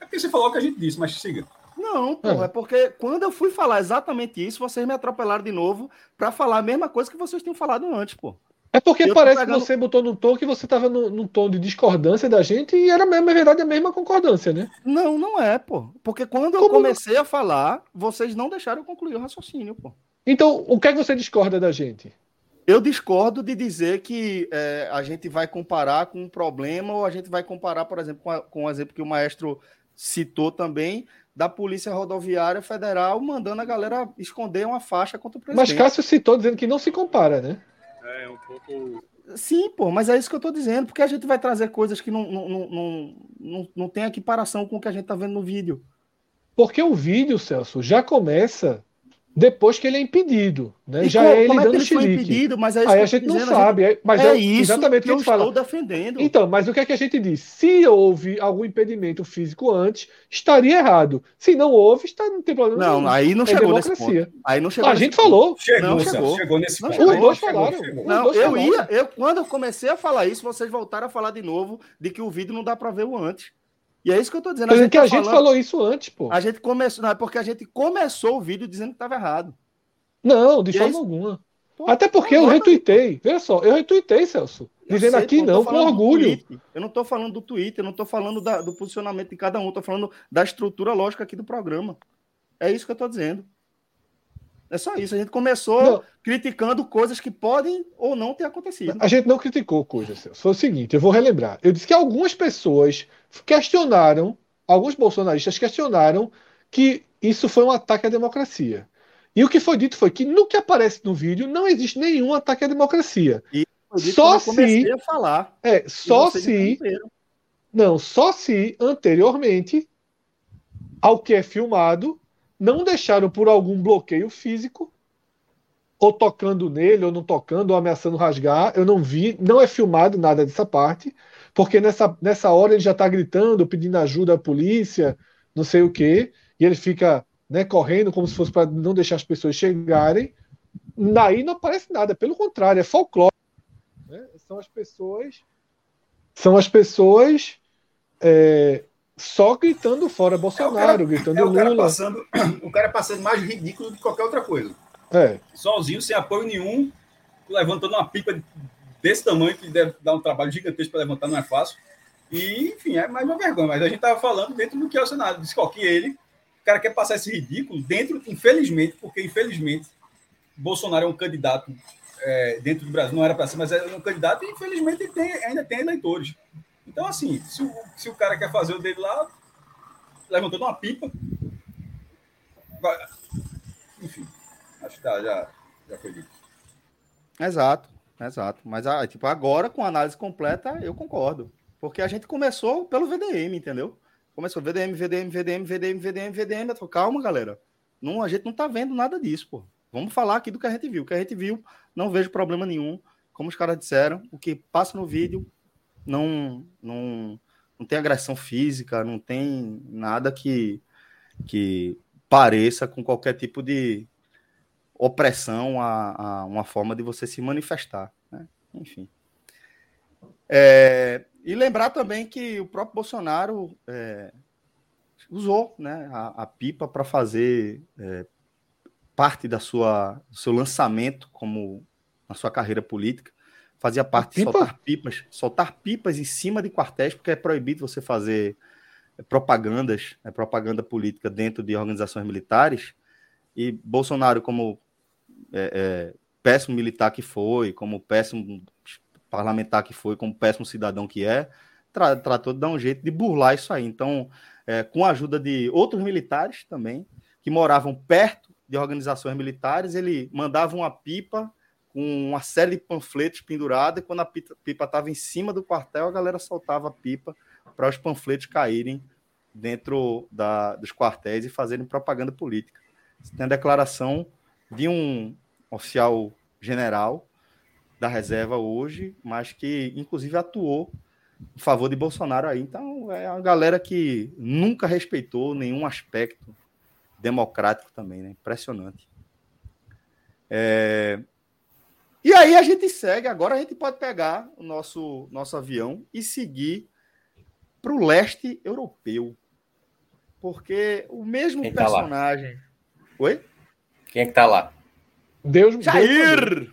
[0.00, 1.46] É porque você falou o que a gente disse, mas siga.
[1.76, 2.48] Não, pô, é.
[2.48, 6.62] porque quando eu fui falar exatamente isso, vocês me atropelaram de novo pra falar a
[6.62, 8.34] mesma coisa que vocês tinham falado antes, pô.
[8.72, 11.50] É porque Eu parece pegando- que você botou num tom que você estava num tom
[11.50, 14.70] de discordância da gente e era mesmo, na verdade, a mesma concordância, né?
[14.84, 15.88] Não, não é, pô.
[16.04, 19.92] Porque quando eu Como comecei a falar, vocês não deixaram eu concluir o raciocínio, pô.
[20.24, 22.12] Então, o que é que você discorda da gente?
[22.64, 27.10] Eu discordo de dizer que é, a gente vai comparar com um problema ou a
[27.10, 29.58] gente vai comparar, por exemplo, com, a- com o exemplo que o maestro
[29.96, 35.56] citou também, da Polícia Rodoviária Federal mandando a galera esconder uma faixa contra o Mas
[35.56, 35.78] presidente.
[35.78, 37.60] Cássio citou dizendo que não se compara, né?
[38.02, 39.04] É um pouco.
[39.36, 42.00] Sim, pô, mas é isso que eu tô dizendo, porque a gente vai trazer coisas
[42.00, 45.14] que não, não, não, não, não, não tem equiparação com o que a gente tá
[45.14, 45.84] vendo no vídeo.
[46.56, 48.84] Porque o vídeo, Celso, já começa
[49.34, 51.06] depois que ele é impedido, né?
[51.06, 52.96] E já co- é ele como é que dando ele impedido, mas é isso Aí
[52.98, 55.10] que a gente não dizendo, sabe, é- mas é, é, isso exatamente o que que
[55.10, 55.44] a eu gente fala.
[55.48, 56.20] estou defendendo.
[56.20, 57.40] Então, mas o que é que a gente diz?
[57.40, 61.22] Se houve algum impedimento físico antes, estaria errado.
[61.38, 63.08] Se não houve, está, não tem problema não, nenhum.
[63.08, 64.32] aí não É chegou nesse ponto.
[64.44, 65.22] Aí não chegou A nesse gente ponto.
[65.30, 65.56] falou.
[65.58, 66.36] Chegou, Não, chegou.
[66.36, 66.98] chegou nesse Não, ponto.
[66.98, 67.14] chegou.
[67.14, 67.84] Os dois Chegou, falaram.
[67.84, 68.04] chegou.
[68.06, 68.66] Não, dois eu falaram.
[68.66, 72.10] ia, eu, quando eu comecei a falar isso, vocês voltaram a falar de novo de
[72.10, 73.52] que o vídeo não dá para ver o antes.
[74.04, 74.68] E é isso que eu tô dizendo.
[74.68, 76.32] Tô dizendo que tá a gente falando- falou isso antes, pô.
[76.32, 79.54] A gente começou, não, é porque a gente começou o vídeo dizendo que estava errado.
[80.22, 81.40] Não, de E é forma isso- alguma.
[81.76, 83.20] Pô, Até porque eu retuitei.
[83.22, 84.70] Veja só, eu retuitei, Celso.
[84.86, 86.38] Eu Dizendo sei, aqui eu tô não, com orgulho.
[86.74, 89.58] Eu não estou falando do Twitter, eu não estou falando da- do posicionamento de cada
[89.60, 91.96] um, estou falando da estrutura lógica aqui do programa.
[92.58, 93.44] É isso que eu estou dizendo.
[94.70, 95.14] É só isso.
[95.14, 96.02] A gente começou Não.
[96.22, 98.96] criticando coisas que podem ou não ter acontecido.
[99.00, 100.28] A gente não criticou coisas.
[100.32, 101.58] Foi o seguinte, eu vou relembrar.
[101.62, 103.06] Eu disse que algumas pessoas
[103.44, 106.30] questionaram, alguns bolsonaristas questionaram
[106.70, 108.88] que isso foi um ataque à democracia.
[109.34, 112.32] E o que foi dito foi que no que aparece no vídeo não existe nenhum
[112.32, 113.42] ataque à democracia.
[113.52, 115.58] Dito só se- a falar.
[115.62, 117.10] É, E só se interromperam.
[117.72, 119.88] Não, só se anteriormente
[121.00, 122.19] ao que é filmado
[122.60, 124.92] não deixaram por algum bloqueio físico
[125.98, 128.72] ou tocando nele ou não tocando ou ameaçando rasgar.
[128.76, 131.14] Eu não vi, não é filmado nada dessa parte,
[131.54, 135.16] porque nessa, nessa hora ele já está gritando, pedindo ajuda à polícia,
[135.54, 139.16] não sei o quê, e ele fica né, correndo como se fosse para não deixar
[139.16, 140.34] as pessoas chegarem.
[140.96, 143.34] Daí não aparece nada, pelo contrário, é folclore.
[144.06, 144.26] né?
[144.36, 145.42] São as pessoas
[146.34, 147.58] são as pessoas
[148.20, 148.84] é,
[149.20, 151.84] só gritando fora Bolsonaro, gritando É o cara Lula.
[151.84, 152.26] passando,
[152.62, 154.74] o cara passando mais ridículo do que qualquer outra coisa.
[155.12, 156.90] É, Sozinho, sem apoio nenhum,
[157.48, 158.40] levantando uma pipa
[159.02, 161.76] desse tamanho que deve dar um trabalho gigantesco para levantar, não é fácil.
[162.30, 163.68] E, enfim, é mais uma vergonha.
[163.68, 165.40] Mas a gente estava falando dentro do que é o Senado.
[165.40, 169.88] Diz que ele, o cara quer passar esse ridículo dentro, infelizmente, porque infelizmente
[170.56, 171.74] Bolsonaro é um candidato
[172.22, 175.12] é, dentro do Brasil, não era para ser, mas é um candidato e infelizmente ele
[175.12, 176.34] tem, ainda tem eleitores.
[176.90, 179.28] Então, assim, se o, se o cara quer fazer o dele lá,
[180.28, 181.10] levantando uma pipa.
[182.82, 183.06] vai-
[184.02, 184.26] Enfim,
[184.82, 185.48] acho que tá, já,
[185.88, 186.28] já foi dito.
[187.38, 187.88] Exato,
[188.20, 188.60] exato.
[188.64, 191.50] Mas ah, tipo, agora, com a análise completa, eu concordo.
[191.80, 193.96] Porque a gente começou pelo VDM, entendeu?
[194.34, 196.74] Começou VDM, VDM, VDM, VDM, VDM, VDM.
[196.74, 197.58] Tô, Calma, galera.
[198.02, 199.62] Não, a gente não tá vendo nada disso, pô.
[199.92, 201.02] Vamos falar aqui do que a gente viu.
[201.02, 201.64] O que a gente viu,
[201.94, 203.00] não vejo problema nenhum.
[203.32, 205.46] Como os caras disseram, o que passa no vídeo
[206.06, 207.40] não, não,
[207.78, 210.82] não tem agressão física, não tem nada que,
[211.46, 211.98] que
[212.28, 214.06] pareça com qualquer tipo de
[214.94, 218.12] opressão a, a uma forma de você se manifestar.
[218.30, 218.46] Né?
[218.74, 219.08] Enfim.
[220.48, 224.32] É, e lembrar também que o próprio Bolsonaro é,
[225.30, 228.26] usou né, a, a pipa para fazer é,
[229.16, 231.86] parte da sua, do seu lançamento como
[232.28, 233.32] na sua carreira política.
[233.80, 234.52] Fazia parte de pipa?
[234.52, 238.56] soltar pipas, soltar pipas em cima de quartéis, porque é proibido você fazer
[239.26, 242.94] propagandas, né, propaganda política dentro de organizações militares.
[243.56, 244.78] E Bolsonaro, como
[245.50, 248.62] é, é, péssimo militar que foi, como péssimo
[249.30, 251.48] parlamentar que foi, como péssimo cidadão que é,
[251.90, 253.86] tra tratou de dar um jeito de burlar isso aí.
[253.86, 254.28] Então,
[254.66, 257.06] é, com a ajuda de outros militares também,
[257.40, 261.50] que moravam perto de organizações militares, ele mandava uma pipa
[261.92, 266.08] com uma série de panfletos pendurados, e quando a pipa estava em cima do quartel,
[266.08, 267.34] a galera soltava a pipa
[267.76, 269.02] para os panfletos caírem
[269.54, 272.80] dentro da, dos quartéis e fazerem propaganda política.
[273.36, 274.26] Tem a declaração
[274.70, 275.36] de um
[275.70, 277.28] oficial general
[277.98, 280.92] da reserva hoje, mas que inclusive atuou
[281.56, 282.60] em favor de Bolsonaro aí.
[282.60, 286.54] Então é uma galera que nunca respeitou nenhum aspecto
[287.18, 288.30] democrático também, né?
[288.30, 289.08] Impressionante.
[290.48, 291.20] É...
[292.22, 296.22] E aí a gente segue, agora a gente pode pegar o nosso, nosso avião e
[296.22, 296.88] seguir
[297.80, 299.36] para o leste europeu.
[300.40, 302.58] Porque o mesmo Quem tá personagem.
[303.18, 303.40] Oi?
[304.08, 304.72] Quem é que tá lá?
[305.42, 306.72] Deus, Deus Jair!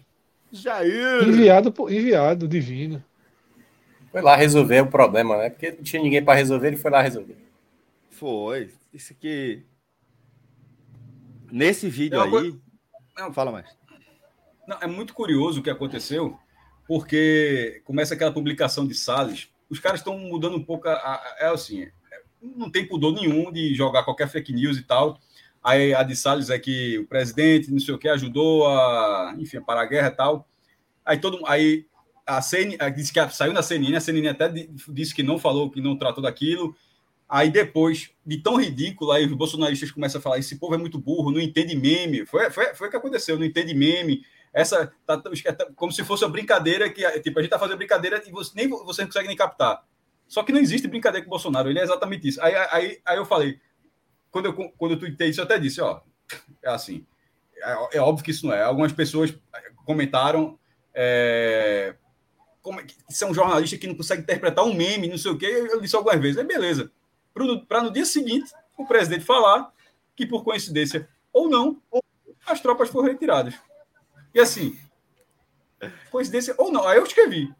[0.51, 1.23] Jair!
[1.27, 3.03] enviado, por- enviado divino.
[4.11, 5.49] Foi lá resolver o problema, né?
[5.49, 7.37] Porque não tinha ninguém para resolver, ele foi lá resolver.
[8.09, 8.73] Foi.
[8.93, 9.65] Isso aqui.
[11.51, 12.59] Nesse vídeo É uma aí.
[13.17, 13.31] Não.
[13.31, 13.77] Fala mais.
[14.67, 16.37] Não, é muito curioso o que aconteceu,
[16.87, 19.49] porque começa aquela publicação de Salles.
[19.69, 20.87] Os caras estão mudando um pouco.
[20.87, 21.87] A, a- é assim,
[22.41, 25.19] não tem pudor nenhum de jogar qualquer fake news e tal.
[25.63, 29.57] Aí a de Salles é que o presidente, não sei o que, ajudou a, enfim,
[29.57, 30.47] a parar a guerra e tal.
[31.05, 31.85] Aí todo aí
[32.25, 35.39] a CNN a- disse que saiu na CNN, a CNN até di- disse que não
[35.39, 36.75] falou, que não tratou daquilo.
[37.29, 40.97] Aí depois, de tão ridículo, aí os bolsonaristas começam a falar: esse povo é muito
[40.99, 42.25] burro, não entende meme.
[42.25, 44.23] Foi, foi, foi o que aconteceu, não entende meme.
[44.57, 45.21] Essa tá,
[45.75, 48.67] como se fosse uma brincadeira que tipo, a gente tá fazendo brincadeira e você, nem
[48.67, 49.85] você não consegue nem captar.
[50.27, 52.41] Só que não existe brincadeira com o Bolsonaro, ele é exatamente isso.
[52.41, 53.59] Aí, aí, aí eu falei,
[54.31, 56.01] quando eu, quando eu tuitei isso, eu até disse: ó,
[56.63, 57.05] é assim,
[57.57, 58.63] é, é óbvio que isso não é.
[58.63, 59.31] Algumas pessoas
[59.85, 60.57] comentaram.
[60.91, 61.95] É,
[62.59, 65.45] como é que são jornalistas que não conseguem interpretar um meme, não sei o quê.
[65.45, 66.91] Eu disse algumas vezes, é beleza.
[67.67, 69.71] Para no dia seguinte o presidente falar
[70.15, 71.79] que, por coincidência ou não,
[72.47, 73.53] as tropas foram retiradas.
[74.37, 74.77] E assim,
[76.11, 77.51] coincidência ou não, aí eu escrevi.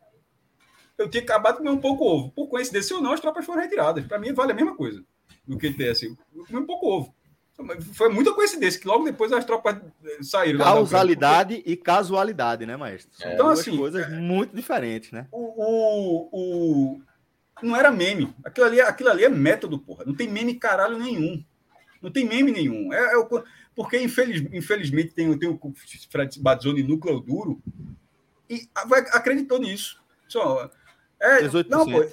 [0.95, 2.31] Eu tinha acabado de comer um pouco ovo.
[2.31, 4.05] Por coincidência ou não, as tropas foram retiradas.
[4.05, 5.03] Para mim, vale a mesma coisa
[5.47, 6.15] do que ter assim.
[6.35, 7.15] Eu comi um pouco ovo.
[7.95, 10.59] Foi muita coincidência que logo depois as tropas eh, saíram.
[10.59, 13.09] Causalidade e casualidade, né, maestro?
[13.17, 13.33] São É.
[13.33, 15.25] Então, duas assim, coisas muito diferentes, né?
[15.31, 17.01] o, o, o-
[17.63, 18.31] não era meme.
[18.45, 20.03] Aquilo ali, aquilo ali é método, porra.
[20.05, 21.43] Não tem meme caralho nenhum.
[22.03, 22.93] Não tem meme nenhum.
[22.93, 23.43] É, é o-
[23.77, 25.73] porque, infeliz, infelizmente, tem, tem o
[26.09, 27.61] Fred Bazzoni núcleo duro
[28.49, 28.67] e
[29.13, 30.01] acreditou nisso.
[30.27, 30.69] Só,
[31.21, 31.67] é, 18%.
[31.69, 32.03] não, pô,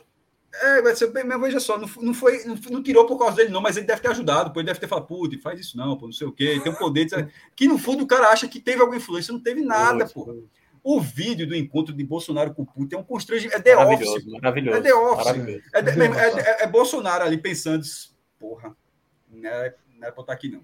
[0.62, 3.36] é, vai ser bem, mas veja só, não, não foi, não, não tirou por causa
[3.36, 5.76] dele, não, mas ele deve ter ajudado, pô, ele deve ter falado, putz, faz isso
[5.76, 7.06] não, pô, não sei o quê, tem um poder.
[7.06, 10.44] de- Que no fundo o cara acha que teve alguma influência, não teve nada, pô.
[10.82, 13.56] O vídeo do encontro de Bolsonaro com o Putin é um constrangimento.
[13.56, 14.06] É The Office.
[14.06, 14.78] Maravilhoso, maravilhoso.
[14.78, 15.24] É The Office.
[15.26, 15.64] Maravilhoso.
[15.72, 17.82] É, é- é- é Bolsonaro ali pensando,
[18.38, 18.76] porra,
[19.30, 20.62] não era, não era pra eu estar aqui, não.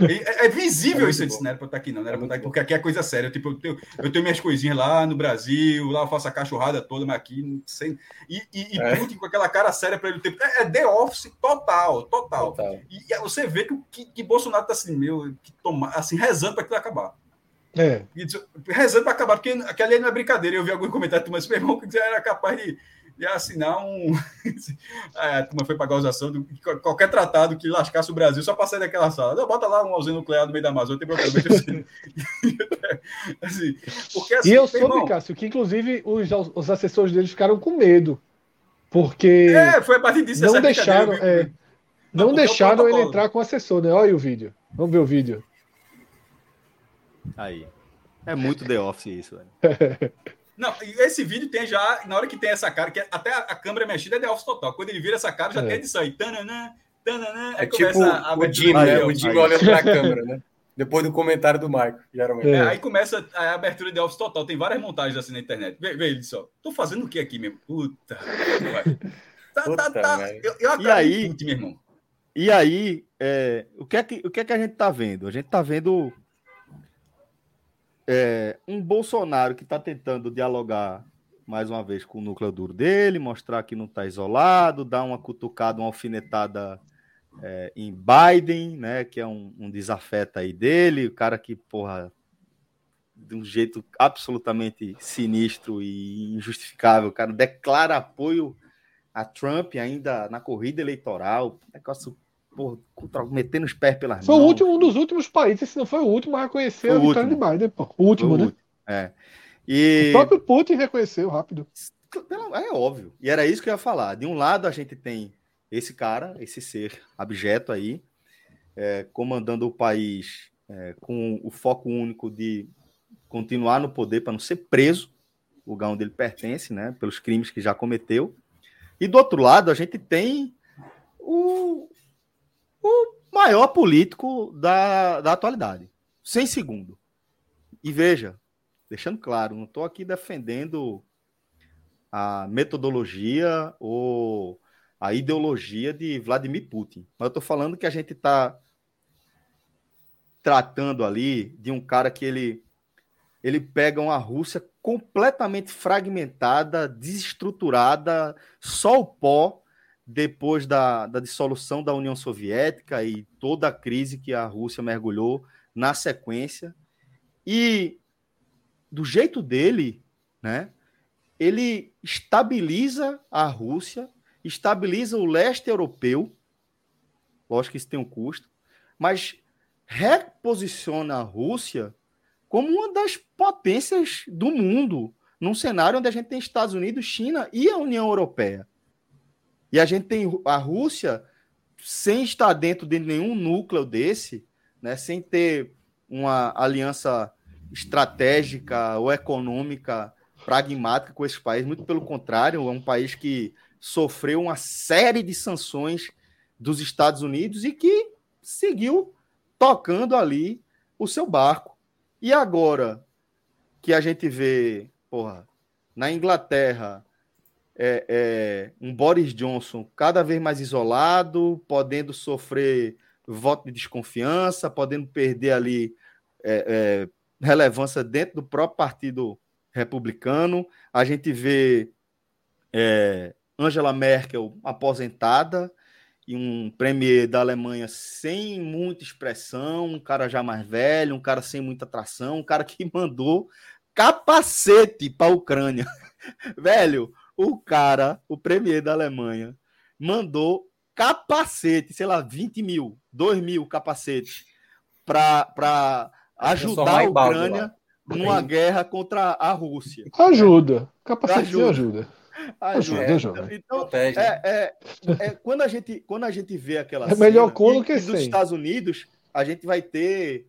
[0.00, 2.02] É, é visível É isso, muito disse, não era pra eu estar aqui, não.
[2.02, 3.26] não era É pra eu estar aqui, porque aqui é coisa séria.
[3.28, 6.30] Eu, tipo, eu, tenho, eu tenho minhas coisinhas lá no Brasil, lá eu faço a
[6.30, 7.98] cachorrada toda, mas aqui sem.
[8.28, 8.96] E, e, e É.
[8.96, 10.38] Putin com aquela cara séria para ele o tempo.
[10.42, 12.52] É, é The Office total, total.
[12.52, 12.78] Total.
[12.90, 16.16] E, e você vê que, o- que, que Bolsonaro tá assim, meu, que toma, assim,
[16.16, 17.14] rezando para aquilo acabar.
[17.76, 18.02] É.
[18.16, 18.26] E
[18.68, 20.56] rezando para acabar, porque aquele ali não é brincadeira.
[20.56, 22.76] Eu vi algum comentário do meu irmão que era capaz de,
[23.20, 24.14] de assinar um.
[25.14, 26.42] É, a turma foi pagar a usação de
[26.82, 29.34] qualquer tratado que lascasse o Brasil só para sair daquela sala.
[29.34, 31.30] Não, bota lá um usina nuclear no meio da Amazônia, tem problema.
[33.42, 33.76] assim,
[34.14, 37.76] porque assim, E eu soube, irmão, Cássio, que inclusive os, os assessores deles ficaram com
[37.76, 38.18] medo.
[38.88, 41.50] Porque É, foi a partir disso não essa deixaram, é,
[42.12, 43.92] não, porque é o deixaram ele entrar com o assessor, né?
[43.92, 44.54] Olha o vídeo.
[44.74, 45.44] Vamos ver o vídeo.
[47.36, 47.66] Aí.
[48.24, 50.12] É muito The Office isso, velho.
[50.60, 53.86] Não, esse vídeo tem já, na hora que tem essa cara, que até a, câmera
[53.86, 54.74] mexida é The Office total.
[54.74, 55.66] Quando ele vira essa cara, já É.
[55.66, 56.10] tem edição aí.
[56.12, 56.72] Tananã,
[57.02, 59.02] tananã, É aí tipo começa a o de né?
[59.02, 59.36] O Aí.
[59.38, 60.42] olhando para a câmera, né?
[60.76, 62.48] Depois do comentário do Marco, geralmente.
[62.48, 62.56] É.
[62.56, 64.44] É, aí começa a abertura de Office total.
[64.46, 65.76] Tem várias montagens assim na internet.
[65.80, 66.48] Vê, vê ele só.
[66.62, 67.58] Tô fazendo o que aqui mesmo?
[67.66, 68.18] Puta.
[68.72, 68.84] vai.
[69.54, 70.30] Tá, Puta tá, tá.
[70.42, 71.78] Eu, eu E aí- acredito, meu irmão.
[72.36, 75.26] E aí, é, o, que é que, o que é que a gente tá vendo?
[75.26, 76.12] A gente tá vendo
[78.12, 81.06] é, um Bolsonaro que tá tentando dialogar
[81.46, 85.16] mais uma vez com o núcleo duro dele, mostrar que não tá isolado, dar uma
[85.16, 86.80] cutucada, uma alfinetada
[87.40, 89.04] é, em Biden, né?
[89.04, 92.12] Que é um, um desafeto aí dele, o cara que, porra,
[93.14, 98.56] de um jeito absolutamente sinistro e injustificável, o cara declara apoio
[99.14, 102.16] a Trump ainda na corrida eleitoral, negócio,
[102.54, 102.78] porra,
[103.30, 104.48] metendo os pés pelas Foi o mãos.
[104.48, 107.22] último, um dos últimos países, se não foi o último, a reconhecer Foi a vitória
[107.28, 107.44] último.
[107.46, 107.94] de Biden, pô.
[107.96, 108.44] O último, Foi o né?
[108.46, 109.10] último, É.
[109.68, 111.66] E O próprio Putin reconheceu rápido.
[112.52, 113.12] É óbvio.
[113.20, 114.16] E era isso que eu ia falar.
[114.16, 115.32] De um lado, a gente tem
[115.70, 118.02] esse cara, esse ser abjeto aí,
[118.74, 122.68] é, comandando o país é, com o foco único de
[123.28, 125.08] continuar no poder para não ser preso,
[125.64, 128.34] lugar onde ele pertence, né, pelos crimes que já cometeu.
[129.00, 130.52] E do outro lado, a gente tem
[131.18, 131.88] o,
[132.82, 135.90] o maior político da, da atualidade,
[136.22, 136.98] sem segundo.
[137.82, 138.38] E veja,
[138.88, 141.02] deixando claro, não estou aqui defendendo
[142.10, 144.60] a metodologia ou
[144.98, 148.58] a ideologia de Vladimir Putin, mas eu estou falando que a gente está
[150.42, 152.64] tratando ali de um cara que ele
[153.42, 159.62] ele pega uma Rússia completamente fragmentada, desestruturada, só o pó
[160.12, 165.44] depois da, da dissolução da União Soviética e toda a crise que a Rússia mergulhou
[165.72, 166.74] na sequência.
[167.46, 168.00] E
[168.90, 170.02] do jeito dele,
[170.42, 170.72] né,
[171.38, 174.10] ele estabiliza a Rússia,
[174.42, 176.36] estabiliza o leste europeu,
[177.48, 178.50] lógico que isso tem um custo,
[178.98, 179.36] mas
[179.86, 181.94] reposiciona a Rússia
[182.48, 187.48] como uma das potências do mundo, num cenário onde a gente tem Estados Unidos, China
[187.52, 188.66] e a União Europeia.
[189.72, 191.24] E a gente tem a Rússia
[191.78, 194.44] sem estar dentro de nenhum núcleo desse,
[194.82, 195.72] né, sem ter
[196.08, 197.32] uma aliança
[197.72, 200.12] estratégica ou econômica
[200.44, 205.34] pragmática com esses países, muito pelo contrário, é um país que sofreu uma série de
[205.34, 206.10] sanções
[206.58, 209.14] dos Estados Unidos e que seguiu
[209.58, 210.62] tocando ali
[210.98, 211.76] o seu barco.
[212.20, 213.04] E agora
[213.80, 215.46] que a gente vê, porra,
[215.94, 217.04] na Inglaterra,
[217.82, 225.06] é, é, um Boris Johnson cada vez mais isolado, podendo sofrer voto de desconfiança, podendo
[225.06, 225.94] perder ali
[226.44, 227.08] é,
[227.42, 229.40] é relevância dentro do próprio partido
[229.72, 230.66] republicano.
[230.92, 231.90] A gente vê
[232.70, 235.72] é, Angela Merkel aposentada,
[236.28, 241.40] e um premier da Alemanha sem muita expressão, um cara já mais velho, um cara
[241.40, 243.48] sem muita atração, um cara que mandou
[243.94, 245.86] capacete para a Ucrânia.
[246.56, 247.12] velho,
[247.42, 249.56] o cara, o premier da Alemanha,
[249.98, 254.44] mandou capacete, sei lá, 20 mil, 2 mil capacetes
[255.06, 257.74] para ajudar a Ucrânia
[258.06, 260.04] numa guerra contra a Rússia.
[260.18, 260.86] Ajuda.
[261.02, 261.70] Capacete ajuda.
[261.70, 262.08] ajuda.
[262.60, 263.48] Ajuda, é, ajuda.
[263.54, 264.74] Então, é, é,
[265.18, 267.10] é, quando, a gente, quando a gente vê aquela.
[267.10, 267.52] É melhor
[267.84, 268.12] que sem.
[268.12, 270.46] Nos Estados Unidos, a gente vai ter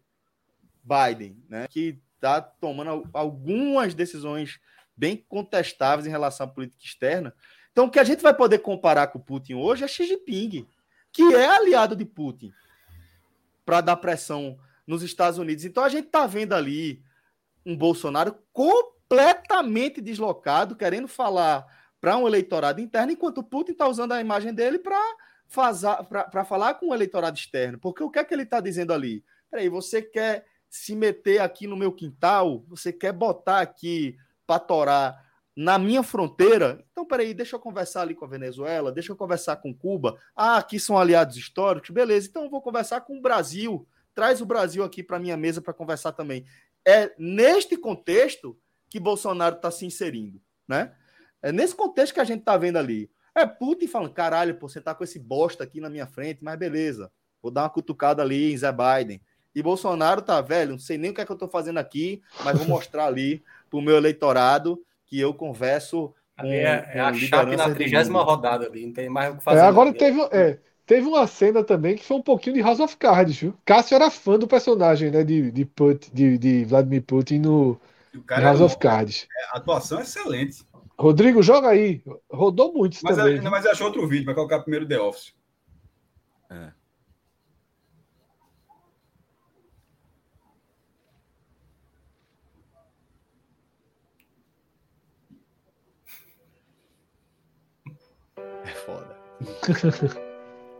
[0.83, 4.59] Biden, né, que está tomando algumas decisões
[5.01, 7.33] bem contestáveis em relação à política externa.
[7.71, 10.67] Então, o que a gente vai poder comparar com o Putin hoje é Xi Jinping,
[11.11, 12.53] que é aliado de Putin,
[13.65, 15.65] para dar pressão nos Estados Unidos.
[15.65, 17.01] Então, a gente está vendo ali
[17.65, 21.65] um Bolsonaro completamente deslocado, querendo falar
[21.99, 26.93] para um eleitorado interno, enquanto Putin está usando a imagem dele para falar com o
[26.93, 27.79] eleitorado externo.
[27.79, 29.25] Porque o que é que ele está dizendo ali?
[29.49, 32.63] Peraí, você quer se meter aqui no meu quintal?
[32.67, 34.15] Você quer botar aqui
[34.51, 35.25] para torar
[35.55, 36.83] na minha fronteira?
[36.91, 40.17] Então, peraí, deixa eu conversar ali com a Venezuela, deixa eu conversar com Cuba.
[40.35, 42.27] Ah, aqui são aliados históricos, beleza.
[42.27, 43.87] Então, eu vou conversar com o Brasil.
[44.13, 46.45] Traz o Brasil aqui para minha mesa para conversar também.
[46.85, 48.59] É neste contexto
[48.89, 50.91] que Bolsonaro está se inserindo, né?
[51.41, 53.09] É nesse contexto que a gente tá vendo ali.
[53.33, 56.59] É Putin falando, caralho, pô, você tá com esse bosta aqui na minha frente, mas
[56.59, 57.09] beleza.
[57.41, 59.21] Vou dar uma cutucada ali em Zé Biden.
[59.53, 62.21] E Bolsonaro tá, velho, não sei nem o que é que eu tô fazendo aqui,
[62.43, 64.77] mas vou mostrar ali pro meu eleitorado
[65.07, 66.47] que eu converso com.
[66.47, 69.59] É, é a chave na trigésima rodada ali, não tem mais o que fazer.
[69.59, 72.97] É, agora teve, é, teve uma cena também que foi um pouquinho de House of
[72.97, 73.55] Cards, viu?
[73.65, 77.79] Cássio era fã do personagem, né, de, de, Putin, de, de Vladimir Putin no
[78.29, 79.27] House of Cards.
[79.35, 80.65] É, a atuação é excelente.
[80.99, 82.03] Rodrigo, joga aí.
[82.29, 83.35] Rodou muito mas também.
[83.35, 85.33] Ainda mais achou outro vídeo, vai colocar primeiro The Office.
[86.49, 86.80] É.
[98.71, 99.17] É foda.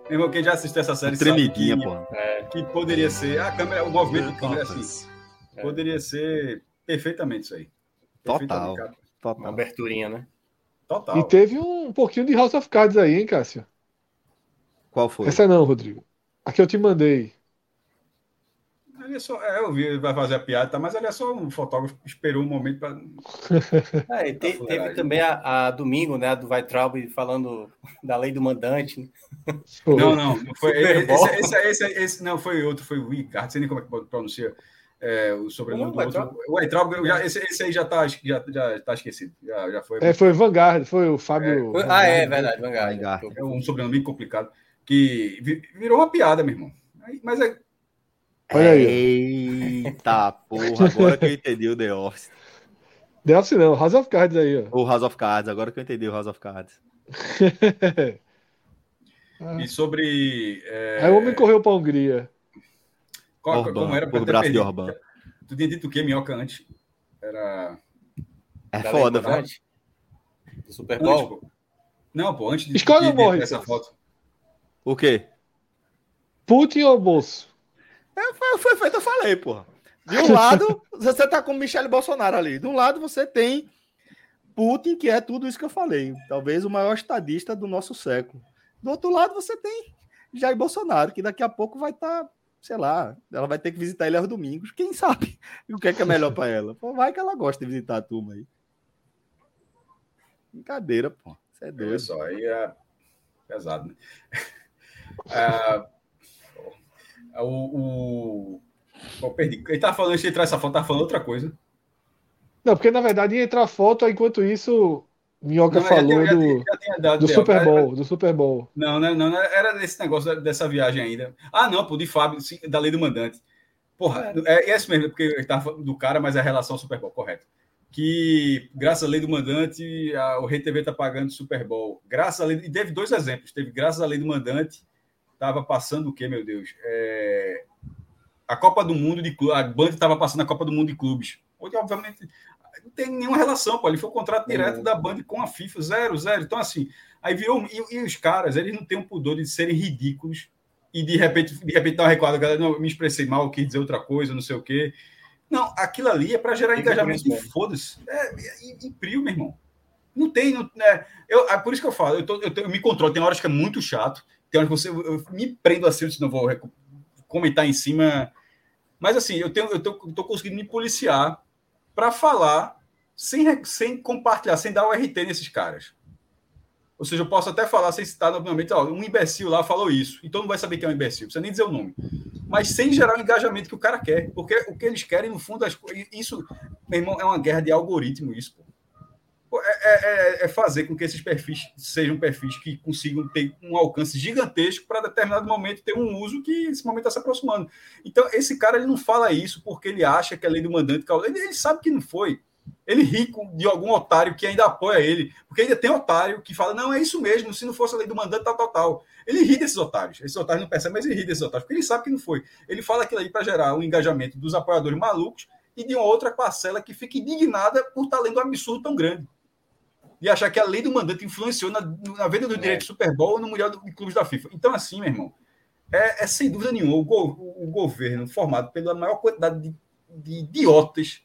[0.04, 1.94] Meu irmão, quem já assistiu essa série Tremidinha, que, pô.
[2.16, 3.40] É, que poderia ser.
[3.42, 5.08] A câmera, o movimento do câmera assim.
[5.58, 5.62] É.
[5.62, 7.70] Poderia ser perfeitamente isso aí.
[8.24, 8.76] Total.
[9.20, 9.36] Total.
[9.38, 10.28] Uma aberturinha, né?
[10.88, 11.18] Total.
[11.20, 13.66] E teve um pouquinho de House of Cards aí, hein, Cássio?
[14.90, 15.28] Qual foi?
[15.28, 16.06] Essa não, Rodrigo.
[16.46, 17.34] A que eu te mandei.
[19.04, 21.12] Ali é só, é, eu vi, ele vai fazer a piada, tá, mas ali é
[21.12, 23.00] só um fotógrafo que esperou um momento para.
[24.12, 27.72] É, te, teve também a, a, domingo, né, a do Weitraub falando
[28.04, 29.00] da lei do mandante.
[29.00, 29.08] Né?
[29.86, 30.72] Não, não, não foi.
[30.72, 33.84] Esse, esse, esse, esse, não, foi outro, foi o Ricardo, não sei nem como é
[33.84, 34.56] que pronuncia
[35.02, 36.38] é, o sobrenome do outro.
[36.48, 39.34] O Eitraub, já, esse, esse, aí já está já, já tá esquecido.
[39.44, 40.00] Já, já foi.
[40.02, 41.76] É, foi Vanguard, foi o Fábio.
[41.80, 43.02] É, ah, é verdade, Vanguard.
[43.36, 44.50] É um sobrenome bem complicado.
[44.86, 45.40] Que
[45.76, 46.72] virou uma piada, meu irmão.
[47.24, 47.58] Mas é.
[48.54, 49.86] Olha aí.
[49.86, 52.32] Eita porra, agora que eu entendi o The Office.
[53.26, 54.68] The Office não, House of Cards aí, ó.
[54.72, 56.80] O House of Cards, agora que eu entendi o House of Cards.
[59.60, 60.62] E sobre.
[60.66, 61.00] É...
[61.04, 62.30] Aí o homem correu pra Hungria.
[63.42, 64.68] Qual, Orban, como era por pra ter braço de perdido?
[64.68, 64.96] Orban.
[65.48, 66.64] Tu tinha dito o que, Minhoca, antes?
[67.20, 67.78] Era.
[68.72, 69.48] É Da foda, velho.
[70.64, 71.42] Do Super Bowl.
[72.14, 73.44] Não, pô, antes de, Escolhe de, o de Morris.
[73.44, 73.96] essa foto.
[74.86, 75.26] O quê?
[76.46, 77.51] Putin ou bolso?
[78.22, 79.66] É, foi, foi feito, eu falei, porra.
[80.06, 82.60] De um lado, você tá com Michele Bolsonaro ali.
[82.60, 83.70] De um lado, você tem
[84.56, 86.14] Putin, que é tudo isso que eu falei.
[86.28, 88.44] Talvez o maior estadista do nosso século.
[88.82, 89.94] Do outro lado, você tem
[90.34, 92.30] Jair Bolsonaro, que daqui a pouco vai estar,
[92.62, 94.72] sei lá, ela vai ter que visitar ele aos domingos.
[94.72, 95.40] Quem sabe
[95.72, 96.76] o que é, que é melhor para ela?
[96.76, 98.46] Pô, vai que ela gosta de visitar a turma aí.
[100.54, 101.36] Brincadeira, pô.
[101.54, 102.00] Você é Olha doido.
[102.00, 102.72] só, aí é
[103.48, 103.96] pesado, né?
[105.30, 105.88] Ah,
[107.40, 107.46] o,
[108.58, 108.62] o...
[109.20, 109.64] Pô, perdi.
[109.68, 111.52] Ele tava falando, antes de entrar essa foto, tava falando outra coisa.
[112.64, 115.04] Não, porque na verdade ia entrar foto, enquanto isso,
[115.42, 116.64] Minhoca Não, falou já do,
[117.04, 117.28] já do.
[117.28, 118.70] Super Era- Bowl, do Super Bowl.
[118.76, 121.36] Não, não, não, não, era desse negócio da- dessa viagem ainda.
[121.52, 123.40] Ah, não, pô, de Fábio, sim, da lei do mandante.
[123.98, 126.76] Porra, é, é isso mesmo, porque ele tava falando do cara, mas é a relação
[126.76, 127.46] ao Super Bowl, correto.
[127.92, 132.02] Que, graças à lei do mandante, a- o Rei TV tá pagando Super Bowl.
[132.08, 132.58] Graças à lei.
[132.58, 133.52] E teve dois exemplos.
[133.52, 134.84] Teve, graças à lei do mandante,
[135.42, 136.76] tava passando o quê, meu Deus?
[136.84, 137.66] É,
[138.48, 139.58] a Copa do Mundo de clubes.
[139.58, 141.40] A Band estava passando a Copa do Mundo de clubes.
[141.60, 142.30] Onde, obviamente,
[142.84, 143.88] não tem nenhuma relação, pô.
[143.88, 146.44] Ali foi o contrato direto da Band com a FIFA, zero, zero.
[146.44, 146.88] Então, assim,
[147.24, 147.66] aí virou.
[147.66, 150.48] E, e os caras, eles não têm o pudor de serem ridículos
[150.94, 153.80] e de repente, de repente dar uma recuada, galera, não, me expressei mal, quis dizer
[153.80, 154.94] outra coisa, não sei o quê.
[155.50, 157.98] Não, aquilo ali é para gerar engajamento e foda-se.
[158.08, 159.58] É, e, e prio, meu irmão.
[160.16, 160.54] Não tem.
[160.54, 162.80] Não, é, eu, é por isso que eu falo, eu, tô- eu tô- eu me
[162.80, 163.12] controlo.
[163.12, 166.50] Tem horas que é muito chato, tem você, eu, me prendo assim, eu não vou
[167.28, 168.32] comentar em cima.
[169.00, 171.42] Mas assim, eu, tenho, eu, tô, tô conseguindo me policiar
[171.96, 172.78] para falar
[173.16, 175.94] sem, sem compartilhar, sem dar o RT nesses caras.
[176.98, 180.20] Ou seja, eu posso até falar sem citar novamente, ó, um imbecil lá falou isso,
[180.24, 181.96] então não vai saber quem é um imbecil, precisa nem dizer o nome.
[182.48, 185.40] Mas sem gerar o engajamento que o cara quer, porque o que eles querem, no
[185.40, 185.66] fundo,
[186.12, 186.46] isso,
[186.88, 188.71] meu irmão, é uma guerra de algoritmo, isso, pô.
[189.54, 193.76] É, é- é- é fazer com que esses perfis sejam perfis que consigam ter um
[193.76, 197.70] alcance gigantesco para determinado momento ter um uso que esse momento está se aproximando.
[198.06, 201.06] Então, esse cara ele não fala isso porque ele acha que a lei do mandante.
[201.26, 202.40] Ele, ele sabe que não foi.
[202.86, 206.54] Ele ri com- de algum otário que ainda apoia ele, porque ainda tem otário que
[206.54, 209.04] fala: não, é isso mesmo, se não fosse a lei do mandante, tal, tal, tal.
[209.28, 210.20] Ele ri desses otários.
[210.22, 212.44] Esses otários não percebem, mas ele ri desses otários, porque ele sabe que não foi.
[212.70, 216.32] Ele fala aquilo aí para gerar um engajamento dos apoiadores malucos e de uma outra
[216.32, 219.28] parcela que fica indignada por estar lendo um absurdo tão grande.
[220.22, 223.16] E achar que a lei do mandante influenciou na, na venda do direito do Super
[223.16, 224.50] Bowl ou no Mundial de Clubes da FIFA.
[224.54, 225.34] Então, assim, meu irmão,
[225.92, 229.76] é, é sem dúvida nenhuma o, go- o governo formado pela maior quantidade de,
[230.10, 231.24] de idiotas.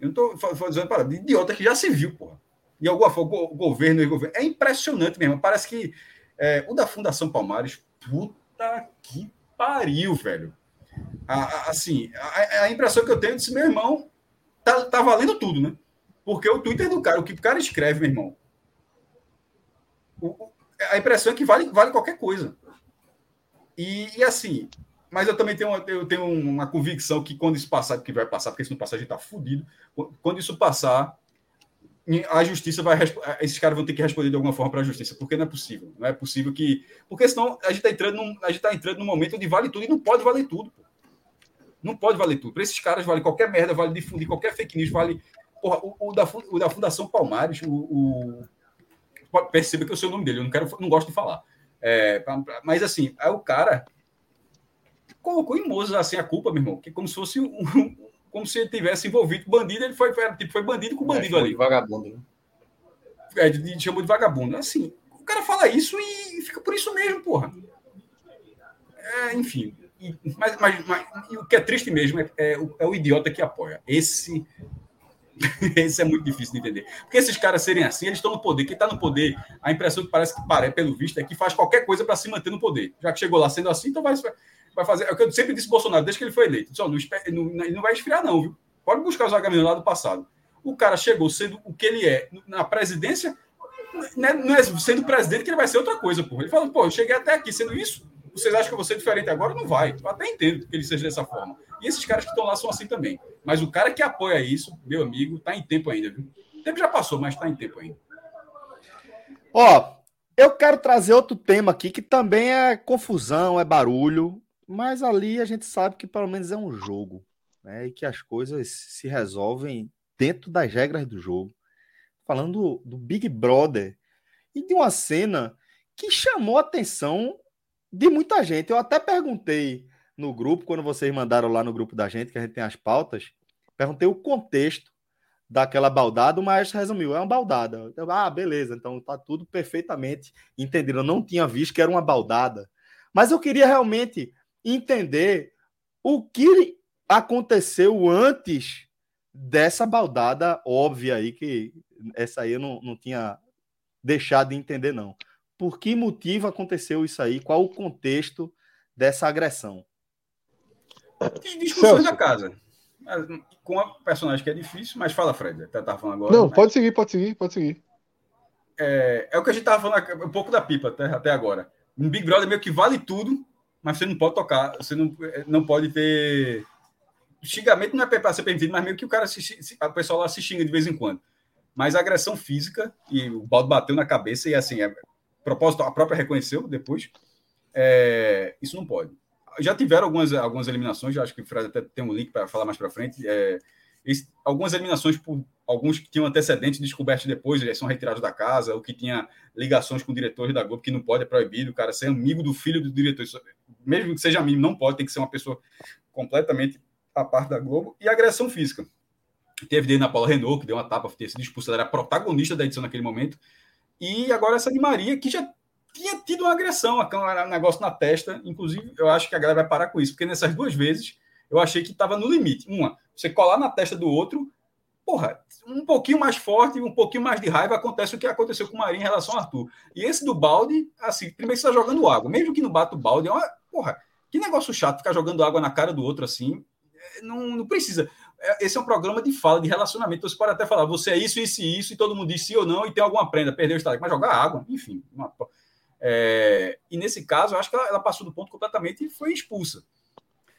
[0.00, 2.40] Eu não estou dizendo para de idiotas que já se viu, porra.
[2.80, 4.34] De alguma forma, o go- o governo e governo.
[4.36, 5.40] É impressionante mesmo.
[5.40, 5.92] Parece que
[6.38, 10.54] é, o da Fundação Palmares, puta que pariu, velho.
[11.26, 14.08] A- a- assim, a, a impressão que eu tenho é desse meu irmão
[14.62, 15.74] tá, tá valendo tudo, né?
[16.24, 18.36] Porque o Twitter do cara, o que o cara escreve, meu irmão,
[20.20, 20.50] o-
[20.90, 22.56] a impressão é que vale, vale qualquer coisa.
[23.76, 24.68] E, e assim,
[25.10, 28.26] mas eu também tenho, uma- eu tenho uma convicção que quando isso passar, que vai
[28.26, 29.66] passar, porque se não passar a gente tá fudido,
[30.22, 31.18] quando isso passar,
[32.30, 32.98] a justiça vai
[33.40, 35.48] esses caras vão ter que responder de alguma forma para a justiça, porque não é
[35.48, 38.74] possível, não é possível que, porque senão a gente está entrando num, a gente tá
[38.74, 40.72] entrando num momento onde vale tudo e não pode valer tudo.
[41.82, 42.54] Não pode valer tudo.
[42.54, 45.22] Para esses caras vale qualquer merda, vale difundir qualquer fake news, vale
[45.64, 48.48] porra, o, o da, o da Fundação Palmares, o, o-
[49.50, 51.42] perceba que eu sei o nome dele, eu não quero, não gosto de falar.
[51.80, 52.22] É,
[52.62, 53.86] mas assim, aí o cara
[55.22, 57.96] colocou em Mozart assim a culpa, meu irmão, que como se fosse um,
[58.30, 61.40] como se ele tivesse envolvido bandido, ele foi, foi, tipo, foi bandido com bandido É,
[61.40, 61.54] ali.
[61.54, 62.10] Vagabundo.
[62.10, 62.18] né?
[63.36, 64.56] É, de, de, chamou de vagabundo.
[64.56, 67.52] Assim, o cara fala isso e fica por isso mesmo, porra.
[68.98, 69.74] É, enfim.
[70.00, 73.30] E- mas, mas, mas- o que é triste mesmo é, é o, é o idiota
[73.30, 73.82] que apoia.
[73.88, 74.46] Esse.
[75.76, 76.86] Esse é muito difícil de entender.
[77.02, 78.64] Porque esses caras serem assim, eles estão no poder.
[78.64, 81.54] Quem está no poder, a impressão que parece que parece, pelo visto, é que faz
[81.54, 82.94] qualquer coisa para se manter no poder.
[83.00, 84.14] Já que chegou lá sendo assim, então vai,
[84.74, 85.04] vai fazer.
[85.04, 86.70] É o que eu sempre disse Bolsonaro, desde que ele foi eleito.
[86.70, 88.56] Disse, não, não, não vai esfriar, não, viu?
[88.84, 90.26] Pode buscar os Agamenon lá do passado.
[90.62, 93.36] O cara chegou sendo o que ele é na presidência,
[94.16, 96.42] não é, não é sendo presidente que ele vai ser outra coisa, porra.
[96.42, 98.06] Ele fala, pô, eu cheguei até aqui sendo isso.
[98.32, 99.54] Vocês acham que eu vou ser diferente agora?
[99.54, 99.94] Não vai.
[100.02, 101.56] Eu até entendo que ele seja dessa forma.
[101.84, 103.20] E esses caras que estão lá são assim também.
[103.44, 106.26] Mas o cara que apoia isso, meu amigo, tá em tempo ainda, viu?
[106.58, 107.98] O tempo já passou, mas tá em tempo ainda.
[109.52, 109.96] Ó,
[110.36, 115.44] eu quero trazer outro tema aqui que também é confusão, é barulho, mas ali a
[115.44, 117.24] gente sabe que pelo menos é um jogo.
[117.64, 121.54] né, e que as coisas se resolvem dentro das regras do jogo.
[122.26, 123.98] Falando do Big Brother
[124.54, 125.56] e de uma cena
[125.96, 127.38] que chamou a atenção
[127.92, 128.70] de muita gente.
[128.70, 132.40] Eu até perguntei no grupo, quando vocês mandaram lá no grupo da gente, que a
[132.42, 133.32] gente tem as pautas,
[133.76, 134.92] perguntei o contexto
[135.48, 137.92] daquela baldada, o maestro resumiu, é uma baldada.
[137.96, 141.00] Eu, ah, beleza, então tá tudo perfeitamente entendido.
[141.00, 142.68] Eu não tinha visto que era uma baldada.
[143.12, 144.32] Mas eu queria realmente
[144.64, 145.52] entender
[146.02, 146.78] o que
[147.08, 148.88] aconteceu antes
[149.32, 151.72] dessa baldada óbvia aí, que
[152.14, 153.38] essa aí eu não, não tinha
[154.02, 155.16] deixado de entender, não.
[155.56, 157.40] Por que motivo aconteceu isso aí?
[157.40, 158.52] Qual o contexto
[158.96, 159.84] dessa agressão?
[161.58, 162.04] Discussões Celso.
[162.04, 162.52] da casa.
[163.62, 165.66] Com a personagem que é difícil, mas fala, Fred.
[165.68, 166.32] Tá, tá falando agora.
[166.32, 166.54] Não, mas...
[166.54, 167.82] pode seguir, pode seguir, pode seguir.
[168.78, 171.70] É, é o que a gente tava falando um pouco da pipa até, até agora.
[171.96, 173.44] Um Big Brother meio que vale tudo,
[173.82, 176.64] mas você não pode tocar, você não, não pode ter.
[177.42, 180.28] Xingamento não é para ser permitido, mas meio que o cara se, a pessoa lá
[180.28, 181.20] se xinga de vez em quando.
[181.74, 184.94] Mas agressão física, e o balde bateu na cabeça, e assim, é,
[185.44, 187.10] propósito, a própria reconheceu depois,
[187.74, 189.10] é, isso não pode
[189.60, 192.64] já tiveram algumas, algumas eliminações, acho que o Fred até tem um link para falar
[192.64, 193.26] mais para frente.
[193.26, 193.58] É,
[194.04, 198.74] esse, algumas eliminações por alguns que tinham antecedentes descobertos depois, eles são retirados da casa,
[198.74, 199.26] ou que tinha
[199.56, 202.52] ligações com diretores da Globo, que não pode, é proibido, o cara ser amigo do
[202.52, 203.24] filho do diretor,
[203.84, 205.58] mesmo que seja amigo, não pode, tem que ser uma pessoa
[206.12, 206.78] completamente
[207.14, 208.84] a parte da Globo, e agressão física.
[209.70, 212.64] Teve dele na Paula Renault, que deu uma tapa, ter sido expulsa, era protagonista da
[212.64, 213.38] edição naquele momento,
[214.00, 215.48] e agora essa de Maria, que já
[215.94, 218.42] tinha tido uma agressão, um negócio na testa.
[218.44, 221.16] Inclusive, eu acho que a galera vai parar com isso, porque nessas duas vezes
[221.48, 222.68] eu achei que estava no limite.
[222.68, 224.50] Uma, você colar na testa do outro,
[225.06, 228.76] porra, um pouquinho mais forte, um pouquinho mais de raiva, acontece o que aconteceu com
[228.76, 229.70] o Marinho em relação ao Arthur.
[229.94, 232.98] E esse do balde, assim, primeiro você está jogando água, mesmo que não bata o
[232.98, 233.96] balde, é uma, porra,
[234.30, 236.64] que negócio chato ficar jogando água na cara do outro assim,
[236.96, 238.10] é, não, não precisa.
[238.40, 240.28] É, esse é um programa de fala, de relacionamento.
[240.28, 242.56] Você pode até falar, você é isso, isso e isso, e todo mundo diz sim
[242.56, 245.04] ou não, e tem alguma prenda, perdeu o estado, mas jogar água, enfim.
[245.12, 245.32] Uma,
[246.06, 249.32] é, e nesse caso, eu acho que ela, ela, passou do ponto completamente e foi
[249.32, 249.82] expulsa.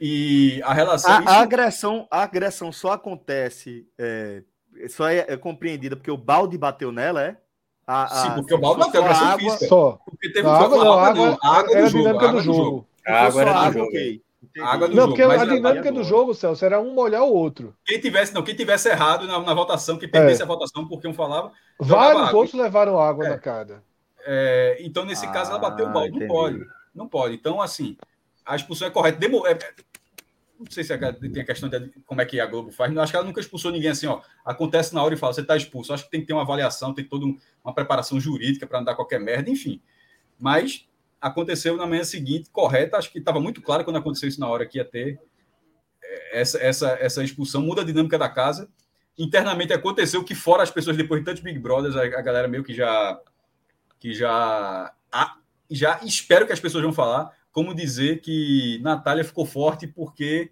[0.01, 1.11] E a relação.
[1.11, 1.29] A, isso...
[1.29, 4.41] a agressão, a agressão só acontece, é,
[4.89, 7.37] só é, é, compreendida porque o balde bateu nela, é?
[7.85, 9.67] A, a, Sim, porque o balde bateu a agressão água, física.
[9.67, 9.99] Só.
[10.03, 12.09] Porque teve a água, não, a água, não, a água do jogo.
[12.09, 12.87] Água do jogo.
[13.05, 13.89] A água era do jogo.
[13.89, 14.21] Okay.
[14.61, 17.75] Água do não, jogo, porque a dinâmica do jogo, Celso, era um molhar o outro.
[17.85, 20.43] Quem tivesse, não, quem tivesse errado na, na votação, que perdesse é.
[20.43, 21.51] a votação, porque um falava.
[21.79, 23.29] Vários outros levaram água é.
[23.29, 23.83] na cara.
[24.25, 26.19] É, então, nesse ah, caso, ela bateu o balde.
[26.19, 26.65] Não pode.
[26.93, 27.35] Não pode.
[27.35, 27.95] Então, assim,
[28.45, 29.19] a expulsão é correta.
[29.19, 29.57] Demo, é,
[30.59, 32.91] não sei se é, tem a questão de como é que a Globo faz.
[32.93, 34.21] Não, acho que ela nunca expulsou ninguém assim, ó.
[34.43, 35.93] Acontece na hora e fala, você está expulso.
[35.93, 38.85] Acho que tem que ter uma avaliação, tem toda um, uma preparação jurídica para não
[38.85, 39.81] dar qualquer merda, enfim.
[40.39, 40.87] Mas
[41.19, 42.97] aconteceu na manhã seguinte, correta.
[42.97, 45.19] Acho que estava muito claro quando aconteceu isso na hora que ia ter
[46.01, 48.69] é, essa, essa, essa expulsão, muda a dinâmica da casa.
[49.17, 52.63] Internamente aconteceu que, fora as pessoas, depois de tantos Big Brothers, a, a galera meio
[52.63, 53.19] que já
[53.99, 54.93] que já,
[55.69, 60.51] já espero que as pessoas vão falar, como dizer que Natália ficou forte porque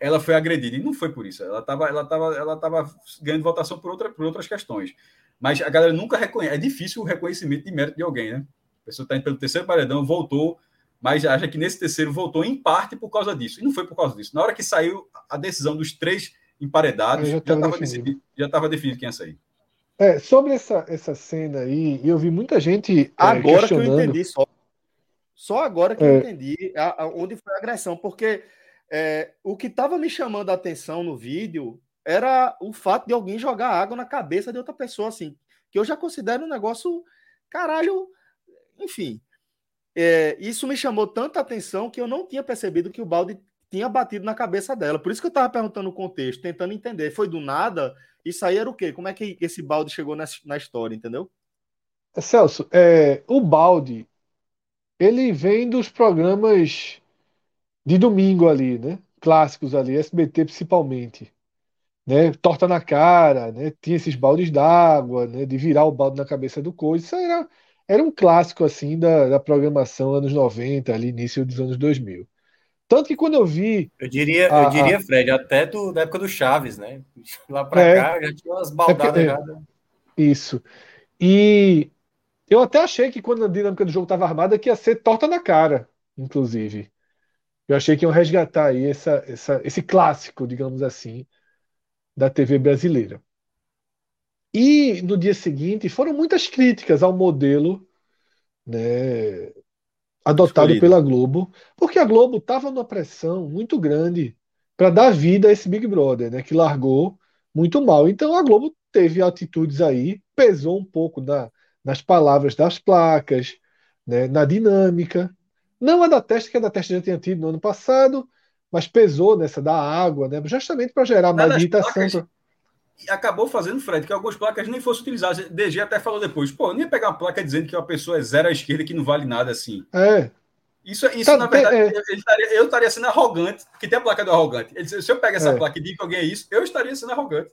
[0.00, 0.76] ela foi agredida.
[0.76, 1.42] E não foi por isso.
[1.42, 4.94] Ela estava ela tava, ela tava ganhando votação por, outra, por outras questões.
[5.40, 6.54] Mas a galera nunca reconhece.
[6.54, 8.46] É difícil o reconhecimento de mérito de alguém, né?
[8.82, 10.58] A pessoa está indo pelo terceiro paredão, voltou,
[11.00, 13.60] mas acha que nesse terceiro voltou em parte por causa disso.
[13.60, 14.34] E não foi por causa disso.
[14.34, 18.20] Na hora que saiu a decisão dos três emparedados, já estava definido.
[18.36, 19.38] definido, definido quem ia sair.
[19.96, 23.02] É, sobre essa, essa cena aí, eu vi muita gente.
[23.02, 24.46] É, agora que eu entendi só.
[25.34, 26.08] Só agora que é.
[26.08, 28.44] eu entendi a, a, onde foi a agressão, porque
[28.90, 33.38] é, o que estava me chamando a atenção no vídeo era o fato de alguém
[33.38, 35.36] jogar água na cabeça de outra pessoa, assim,
[35.70, 37.04] que eu já considero um negócio,
[37.48, 38.08] caralho,
[38.78, 39.20] enfim.
[39.96, 43.38] É, isso me chamou tanta atenção que eu não tinha percebido que o balde
[43.74, 45.00] tinha batido na cabeça dela.
[45.00, 47.10] Por isso que eu estava perguntando o contexto, tentando entender.
[47.10, 47.92] Foi do nada?
[48.24, 48.92] Isso aí era o quê?
[48.92, 51.28] Como é que esse balde chegou na, na história, entendeu?
[52.20, 54.06] Celso, é, o balde
[55.00, 57.02] ele vem dos programas
[57.84, 59.00] de domingo ali, né?
[59.20, 61.32] Clássicos ali, SBT principalmente.
[62.06, 62.32] Né?
[62.34, 63.72] Torta na cara, né?
[63.80, 65.46] Tinha esses baldes d'água, né?
[65.46, 67.04] De virar o balde na cabeça do coisa.
[67.06, 67.48] Isso era,
[67.88, 72.28] era um clássico assim da, da programação anos 90, ali início dos anos 2000.
[72.94, 73.90] Tanto que quando eu vi.
[73.98, 77.02] Eu diria, a, eu diria Fred, até do, da época do Chaves, né?
[77.50, 79.26] Lá para é, cá já tinha umas baldadas.
[79.26, 80.62] É, é, isso.
[81.20, 81.90] E
[82.48, 85.26] eu até achei que quando a dinâmica do jogo estava armada, que ia ser torta
[85.26, 86.88] na cara, inclusive.
[87.66, 91.26] Eu achei que iam resgatar aí essa, essa, esse clássico, digamos assim,
[92.16, 93.20] da TV brasileira.
[94.52, 97.84] E no dia seguinte foram muitas críticas ao modelo
[98.64, 99.52] né,
[100.24, 100.80] adotado Escolhido.
[100.80, 104.36] pela Globo, porque a Globo estava numa pressão muito grande
[104.76, 106.42] para dar vida a esse Big Brother, né?
[106.42, 107.18] Que largou
[107.54, 108.08] muito mal.
[108.08, 111.50] Então a Globo teve atitudes aí, pesou um pouco na,
[111.84, 113.56] nas palavras das placas,
[114.06, 114.26] né?
[114.26, 115.30] Na dinâmica.
[115.80, 118.26] Não a da testa, que a da testa já tinha tido no ano passado,
[118.72, 120.40] mas pesou nessa da água, né?
[120.46, 121.92] Justamente para gerar mais irritação.
[121.92, 122.24] placas,
[123.08, 125.48] acabou fazendo, Fred, que algumas placas nem fossem utilizadas.
[125.50, 128.18] DG até falou depois, pô, eu nem ia pegar uma placa dizendo que uma pessoa
[128.18, 129.84] é zero à esquerda que não vale nada assim.
[129.92, 130.30] É,
[130.84, 131.90] Isso, isso Tá, na verdade, é.
[131.90, 134.74] eu, estaria, eu estaria sendo arrogante, porque tem a placa do arrogante.
[134.76, 135.54] Ele se eu pegar essa É.
[135.54, 137.50] placa e digo que alguém é isso, eu estaria sendo arrogante.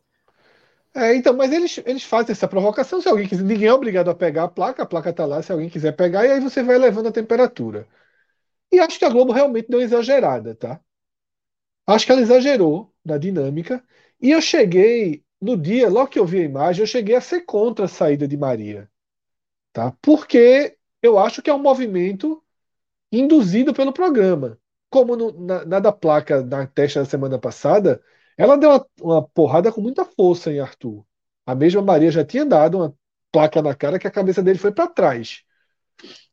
[0.93, 3.01] É, então, mas eles, eles fazem essa provocação.
[3.01, 5.51] Se alguém quiser, ninguém é obrigado a pegar a placa, a placa tá lá, se
[5.51, 7.87] alguém quiser pegar, e aí você vai elevando a temperatura.
[8.71, 10.81] E acho que a Globo realmente deu uma exagerada, tá?
[11.87, 13.83] Acho que ela exagerou na dinâmica.
[14.21, 17.41] E eu cheguei, no dia, logo que eu vi a imagem, eu cheguei a ser
[17.41, 18.89] contra a saída de Maria,
[19.73, 19.93] tá?
[20.01, 22.43] Porque eu acho que é um movimento
[23.11, 24.59] induzido pelo programa.
[24.89, 28.01] Como no- na, na da placa na testa da semana passada,
[28.37, 31.05] ela deu uma, uma porrada com muita força em Arthur.
[31.45, 32.95] A mesma Maria já tinha dado uma
[33.31, 35.43] placa na cara que a cabeça dele foi para trás.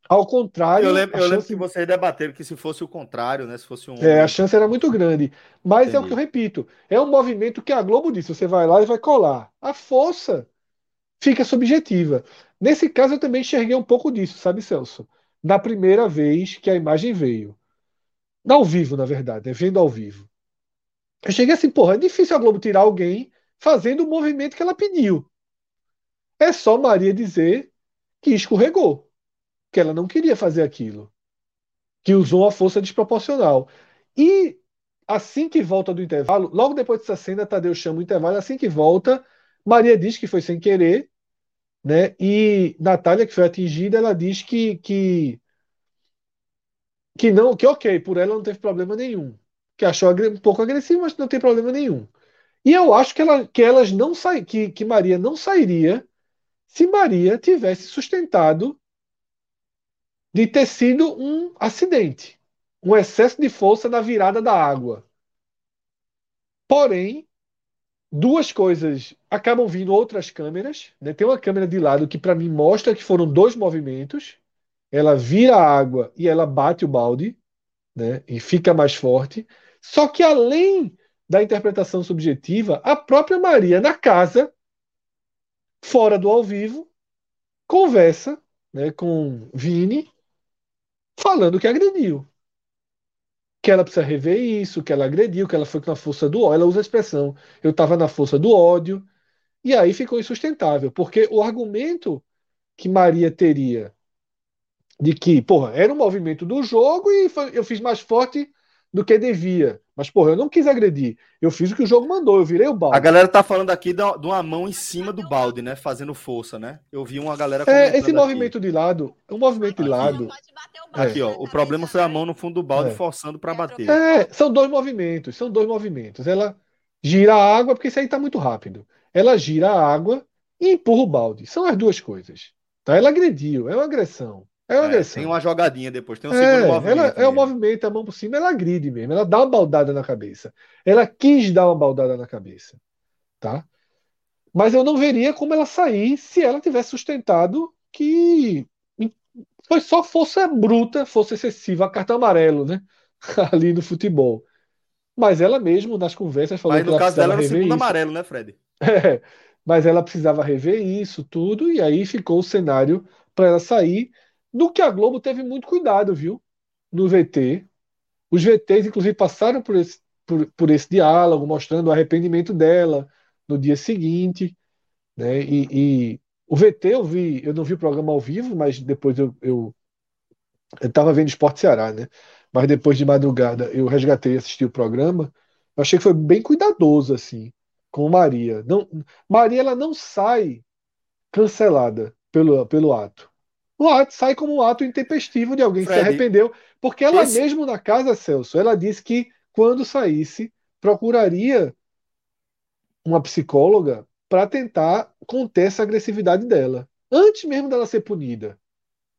[0.08, 3.46] Ao contrário, Eu lembro, eu lembro chance- que vocês debateram que se fosse o contrário,
[3.46, 3.56] né?
[3.58, 3.96] Se fosse um.
[4.00, 5.32] é, a chance era muito grande.
[5.62, 6.12] Mas é o que Entendi.
[6.12, 9.52] eu repito: é um movimento que a Globo disse: você vai lá e vai colar.
[9.60, 10.48] A força
[11.22, 12.24] fica subjetiva.
[12.60, 15.08] Nesse caso, eu também enxerguei um pouco disso, sabe, Celso?
[15.42, 17.56] Na primeira vez que a imagem veio.
[18.48, 20.28] Ao vivo, na verdade, é vendo ao vivo.
[21.24, 24.74] Eu cheguei assim, porra, é difícil a Globo tirar alguém fazendo o movimento que ela
[24.74, 25.26] pediu.
[26.40, 27.72] É só Maria dizer
[28.20, 29.07] que escorregou,
[29.72, 31.12] que ela não queria fazer aquilo,
[32.02, 33.68] que usou uma força desproporcional.
[34.16, 34.58] E
[35.06, 38.68] assim que volta do intervalo, logo depois dessa cena, Tadeu chama o intervalo, assim que
[38.68, 39.24] volta,
[39.64, 41.10] Maria diz que foi sem querer,
[41.84, 42.14] né?
[42.20, 45.40] E Natália, que foi atingida, ela diz que, que,
[47.18, 49.36] que não, que ok, por ela não teve problema nenhum.
[49.76, 52.06] Que achou um pouco agressivo, mas não tem problema nenhum.
[52.64, 56.06] E eu acho que, ela, que elas não sai, que, que Maria não sairia
[56.66, 58.78] se Maria tivesse sustentado
[60.32, 62.38] de ter sido um acidente,
[62.82, 65.04] um excesso de força na virada da água.
[66.66, 67.26] Porém,
[68.12, 71.12] duas coisas acabam vindo outras câmeras, né?
[71.12, 74.36] Tem uma câmera de lado que para mim mostra que foram dois movimentos.
[74.90, 77.36] Ela vira a água e ela bate o balde,
[77.94, 78.22] né?
[78.26, 79.46] E fica mais forte.
[79.80, 80.96] Só que além
[81.28, 84.52] da interpretação subjetiva, a própria Maria na casa,
[85.82, 86.90] fora do ao vivo,
[87.66, 88.40] conversa,
[88.72, 90.10] né, com Vini,
[91.24, 92.26] falando que agrediu.
[93.62, 96.42] Que ela precisa rever isso, que ela agrediu, que ela foi com a força do
[96.42, 96.54] ódio.
[96.54, 99.06] Ela usa a expressão, eu estava na força do ódio.
[99.64, 102.24] E aí ficou insustentável, porque o argumento
[102.76, 103.94] que Maria teria
[105.00, 108.50] de que, porra, era um movimento do jogo e foi- eu fiz mais forte
[108.92, 109.80] do que devia.
[109.94, 111.16] Mas, porra, eu não quis agredir.
[111.42, 113.00] Eu fiz o que o jogo mandou, eu virei o A balde.
[113.00, 115.74] galera tá falando aqui de uma mão em cima do balde, né?
[115.74, 116.78] Fazendo força, né?
[116.92, 118.12] Eu vi uma galera É, esse aqui.
[118.12, 119.88] movimento de lado, um movimento de Aqui.
[119.90, 120.28] lado.
[120.92, 121.32] Aqui, ó.
[121.32, 122.94] O problema foi a mão no fundo do balde É.
[122.94, 123.88] forçando pra bater.
[123.90, 126.26] É, são dois movimentos, são dois movimentos.
[126.26, 126.56] Ela
[127.02, 128.86] gira a água, porque isso aí está muito rápido.
[129.12, 130.24] Ela gira a água
[130.60, 131.46] e empurra o balde.
[131.46, 132.52] São as duas coisas.
[132.84, 132.96] Tá?
[132.96, 134.46] Ela agrediu, é uma agressão.
[134.68, 135.24] É É, agressão.
[135.24, 137.16] tem uma jogadinha depois, tem um É, segundo ela movimento.
[137.16, 139.12] é o movimento, a mão por cima, ela agride mesmo.
[139.14, 140.52] Ela dá uma baldada na cabeça.
[140.84, 142.78] Ela quis dar uma baldada na cabeça.
[143.40, 143.66] Tá?
[144.54, 148.66] Mas eu não veria como ela sair se ela tivesse sustentado que
[149.66, 152.82] foi só força bruta, força excessiva, cartão amarelo, né?
[153.52, 154.44] Ali no futebol.
[155.16, 157.72] Mas ela mesmo, nas conversas, falou Mas que no ela caso dela era o segundo
[157.74, 157.74] isso.
[157.74, 158.56] amarelo, né, Fred?
[158.82, 159.22] É,
[159.64, 164.10] mas ela precisava rever isso tudo, e aí ficou o cenário para ela sair.
[164.52, 166.42] No que a Globo teve muito cuidado, viu?
[166.92, 167.66] No VT.
[168.30, 173.08] Os VTs, inclusive, passaram por esse, por, por esse diálogo, mostrando o arrependimento dela
[173.48, 174.56] no dia seguinte.
[175.16, 175.42] Né?
[175.42, 179.18] E, e o VT eu vi, eu não vi o programa ao vivo, mas depois
[179.18, 179.74] eu, eu,
[180.80, 182.08] eu tava vendo Esporte Ceará, né?
[182.52, 185.32] Mas depois de madrugada eu resgatei e assisti o programa.
[185.76, 187.52] Eu achei que foi bem cuidadoso, assim,
[187.90, 188.62] com Maria.
[188.64, 188.88] Não,
[189.28, 190.62] Maria ela não sai
[191.32, 193.30] cancelada pelo, pelo ato.
[193.78, 197.24] O ato sai como um ato intempestivo de alguém que se Fred, arrependeu, porque ela
[197.24, 201.74] esse- mesmo na casa, Celso, ela disse que quando saísse procuraria
[203.04, 208.58] uma psicóloga para tentar conter essa agressividade dela, antes mesmo dela ser punida,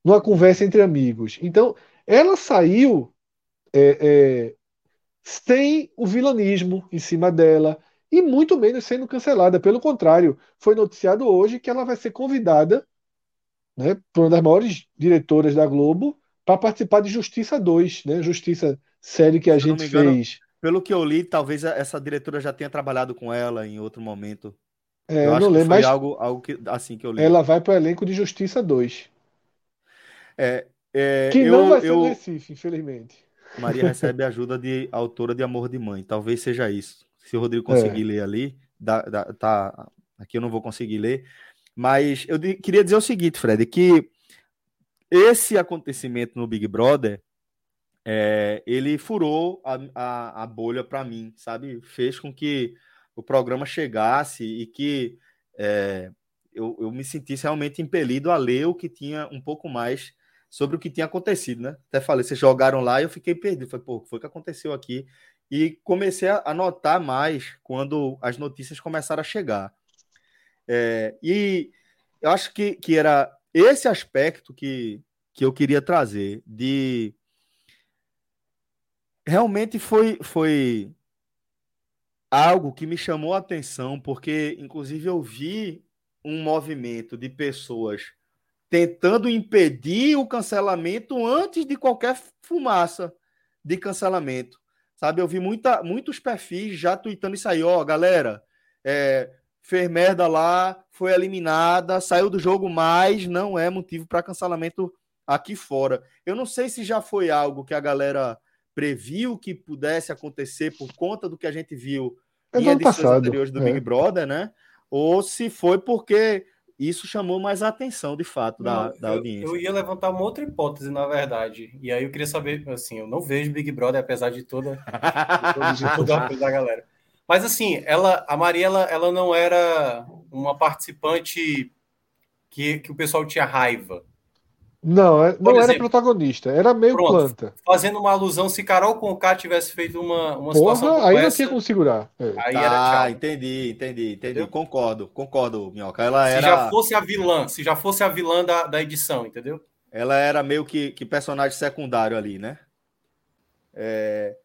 [0.03, 1.40] numa conversa entre amigos.
[1.41, 1.76] Então,
[2.07, 3.14] ela saiu
[3.73, 4.56] é, é,
[5.23, 7.80] sem o vilanismo em cima dela
[8.11, 9.60] e muito menos sendo cancelada.
[9.60, 12.88] Pelo contrário, foi noticiado hoje que ela vai ser convidada,
[13.80, 18.77] né, por uma das maiores diretoras da Globo, para participar de Justiça 2, né, Justiça
[19.01, 20.39] série que a Se gente engano, fez.
[20.61, 24.53] pelo que eu li, talvez essa diretora já tenha trabalhado com ela em outro momento.
[25.07, 27.11] É, eu eu acho não que lembro, foi mas algo, algo que, assim que eu
[27.11, 27.22] li.
[27.23, 29.10] ela vai para o elenco de Justiça 2.
[30.38, 33.15] É, é, Que eu, não vai ser eu- Recife, infelizmente.
[33.57, 36.03] Maria recebe ajuda de autora de Amor de Mãe.
[36.03, 37.06] Talvez seja isso.
[37.23, 37.76] Se o Rodrigo É.
[37.76, 41.26] conseguir ler ali, dá- dá- tá, aqui eu não vou conseguir ler.
[41.80, 44.10] Mas eu queria dizer o seguinte, Fred, que
[45.10, 47.23] esse acontecimento no Big Brother,
[48.03, 51.80] é, ele furou a, a, a bolha para mim, sabe?
[51.81, 52.73] Fez com que
[53.15, 55.18] o programa chegasse e que
[55.57, 56.11] é,
[56.53, 60.14] eu, eu me sentisse realmente impelido a ler o que tinha um pouco mais
[60.49, 61.77] sobre o que tinha acontecido, né?
[61.88, 63.69] Até falei, vocês jogaram lá e eu fiquei perdido.
[63.69, 65.06] Falei, pô, o que foi que aconteceu aqui?
[65.49, 69.78] E comecei a notar mais quando as notícias começaram a chegar.
[70.72, 71.72] É, e
[72.22, 75.02] eu acho que, que era esse aspecto que,
[75.34, 77.16] que eu queria trazer, de
[79.26, 80.94] realmente foi, foi
[82.30, 85.84] algo que me chamou a atenção, porque, inclusive, eu vi
[86.24, 88.04] um movimento de pessoas
[88.70, 93.12] tentando impedir o cancelamento antes de qualquer fumaça
[93.66, 94.60] de cancelamento.
[94.96, 98.44] Sabe, eu vi muita, muitos perfis já tweetando isso aí, ó, galera,
[98.84, 104.91] é, fez merda lá, foi eliminada, saiu do jogo, mas não é motivo para cancelamento
[105.27, 106.02] aqui fora.
[106.26, 108.38] Eu não sei se já foi algo que a galera
[108.73, 112.15] previu que pudesse acontecer por conta do que a gente viu
[112.53, 113.18] É em edições passado.
[113.19, 113.65] anteriores do é.
[113.65, 114.52] Big Brother, né?
[114.90, 116.45] Ou se foi porque
[116.80, 119.45] isso chamou mais a atenção, de fato, da, Não, da eu- audiência.
[119.48, 121.77] Eu ia levantar uma outra hipótese, na verdade.
[121.81, 124.76] E aí eu queria saber, assim, eu não vejo Big Brother, apesar de toda,
[125.76, 126.86] de toda a coisa da galera.
[127.30, 131.72] Mas assim, ela, a Maria, ela, ela não era uma participante
[132.49, 134.06] que, que o pessoal tinha raiva.
[134.84, 137.07] Não, é- não Por era exemplo, protagonista, era meio pronto.
[137.07, 137.53] planta.
[137.65, 141.31] Fazendo uma alusão, se Carol Conká tivesse feito uma, uma situação Porra, como aí não
[141.31, 142.11] tinha como segurar.
[142.19, 142.34] É.
[142.35, 143.11] aí era Ah, tchau.
[143.11, 144.18] entendi, entendi, entendi.
[144.31, 144.47] Entendeu?
[144.47, 146.03] Concordo, concordo, Minhoca.
[146.03, 149.26] Ela Se era, já fosse a vilã, se já fosse a vilã da, da edição,
[149.26, 149.61] entendeu?
[149.91, 152.57] ela era meio que, que personagem secundário ali, né?
[153.73, 154.38] É,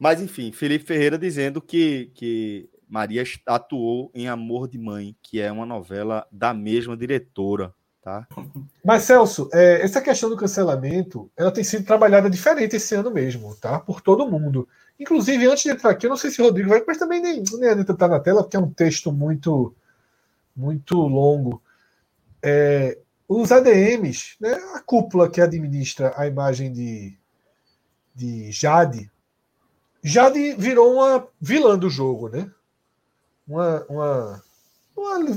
[0.00, 5.52] Mas, enfim, Felipe Ferreira dizendo que, que Maria atuou em Amor de Mãe, que é
[5.52, 8.26] uma novela da mesma diretora, tá?
[8.82, 13.54] Mas, Celso, é, essa questão do cancelamento, ela tem sido trabalhada diferente esse ano mesmo,
[13.56, 13.78] tá?
[13.78, 14.66] Por todo mundo.
[14.98, 17.42] Inclusive, antes de entrar aqui, eu não sei se o Rodrigo vai, mas também nem,
[17.58, 19.74] nem adianta estar na tela, porque é um texto muito,
[20.56, 21.62] muito longo.
[22.42, 22.96] É,
[23.28, 27.18] os ADMs, né, a cúpula que administra a imagem de,
[28.14, 29.09] de Jade,
[30.02, 32.50] Jade virou uma vilã do jogo, né?
[33.46, 34.42] Uma, uma,
[34.96, 35.36] uma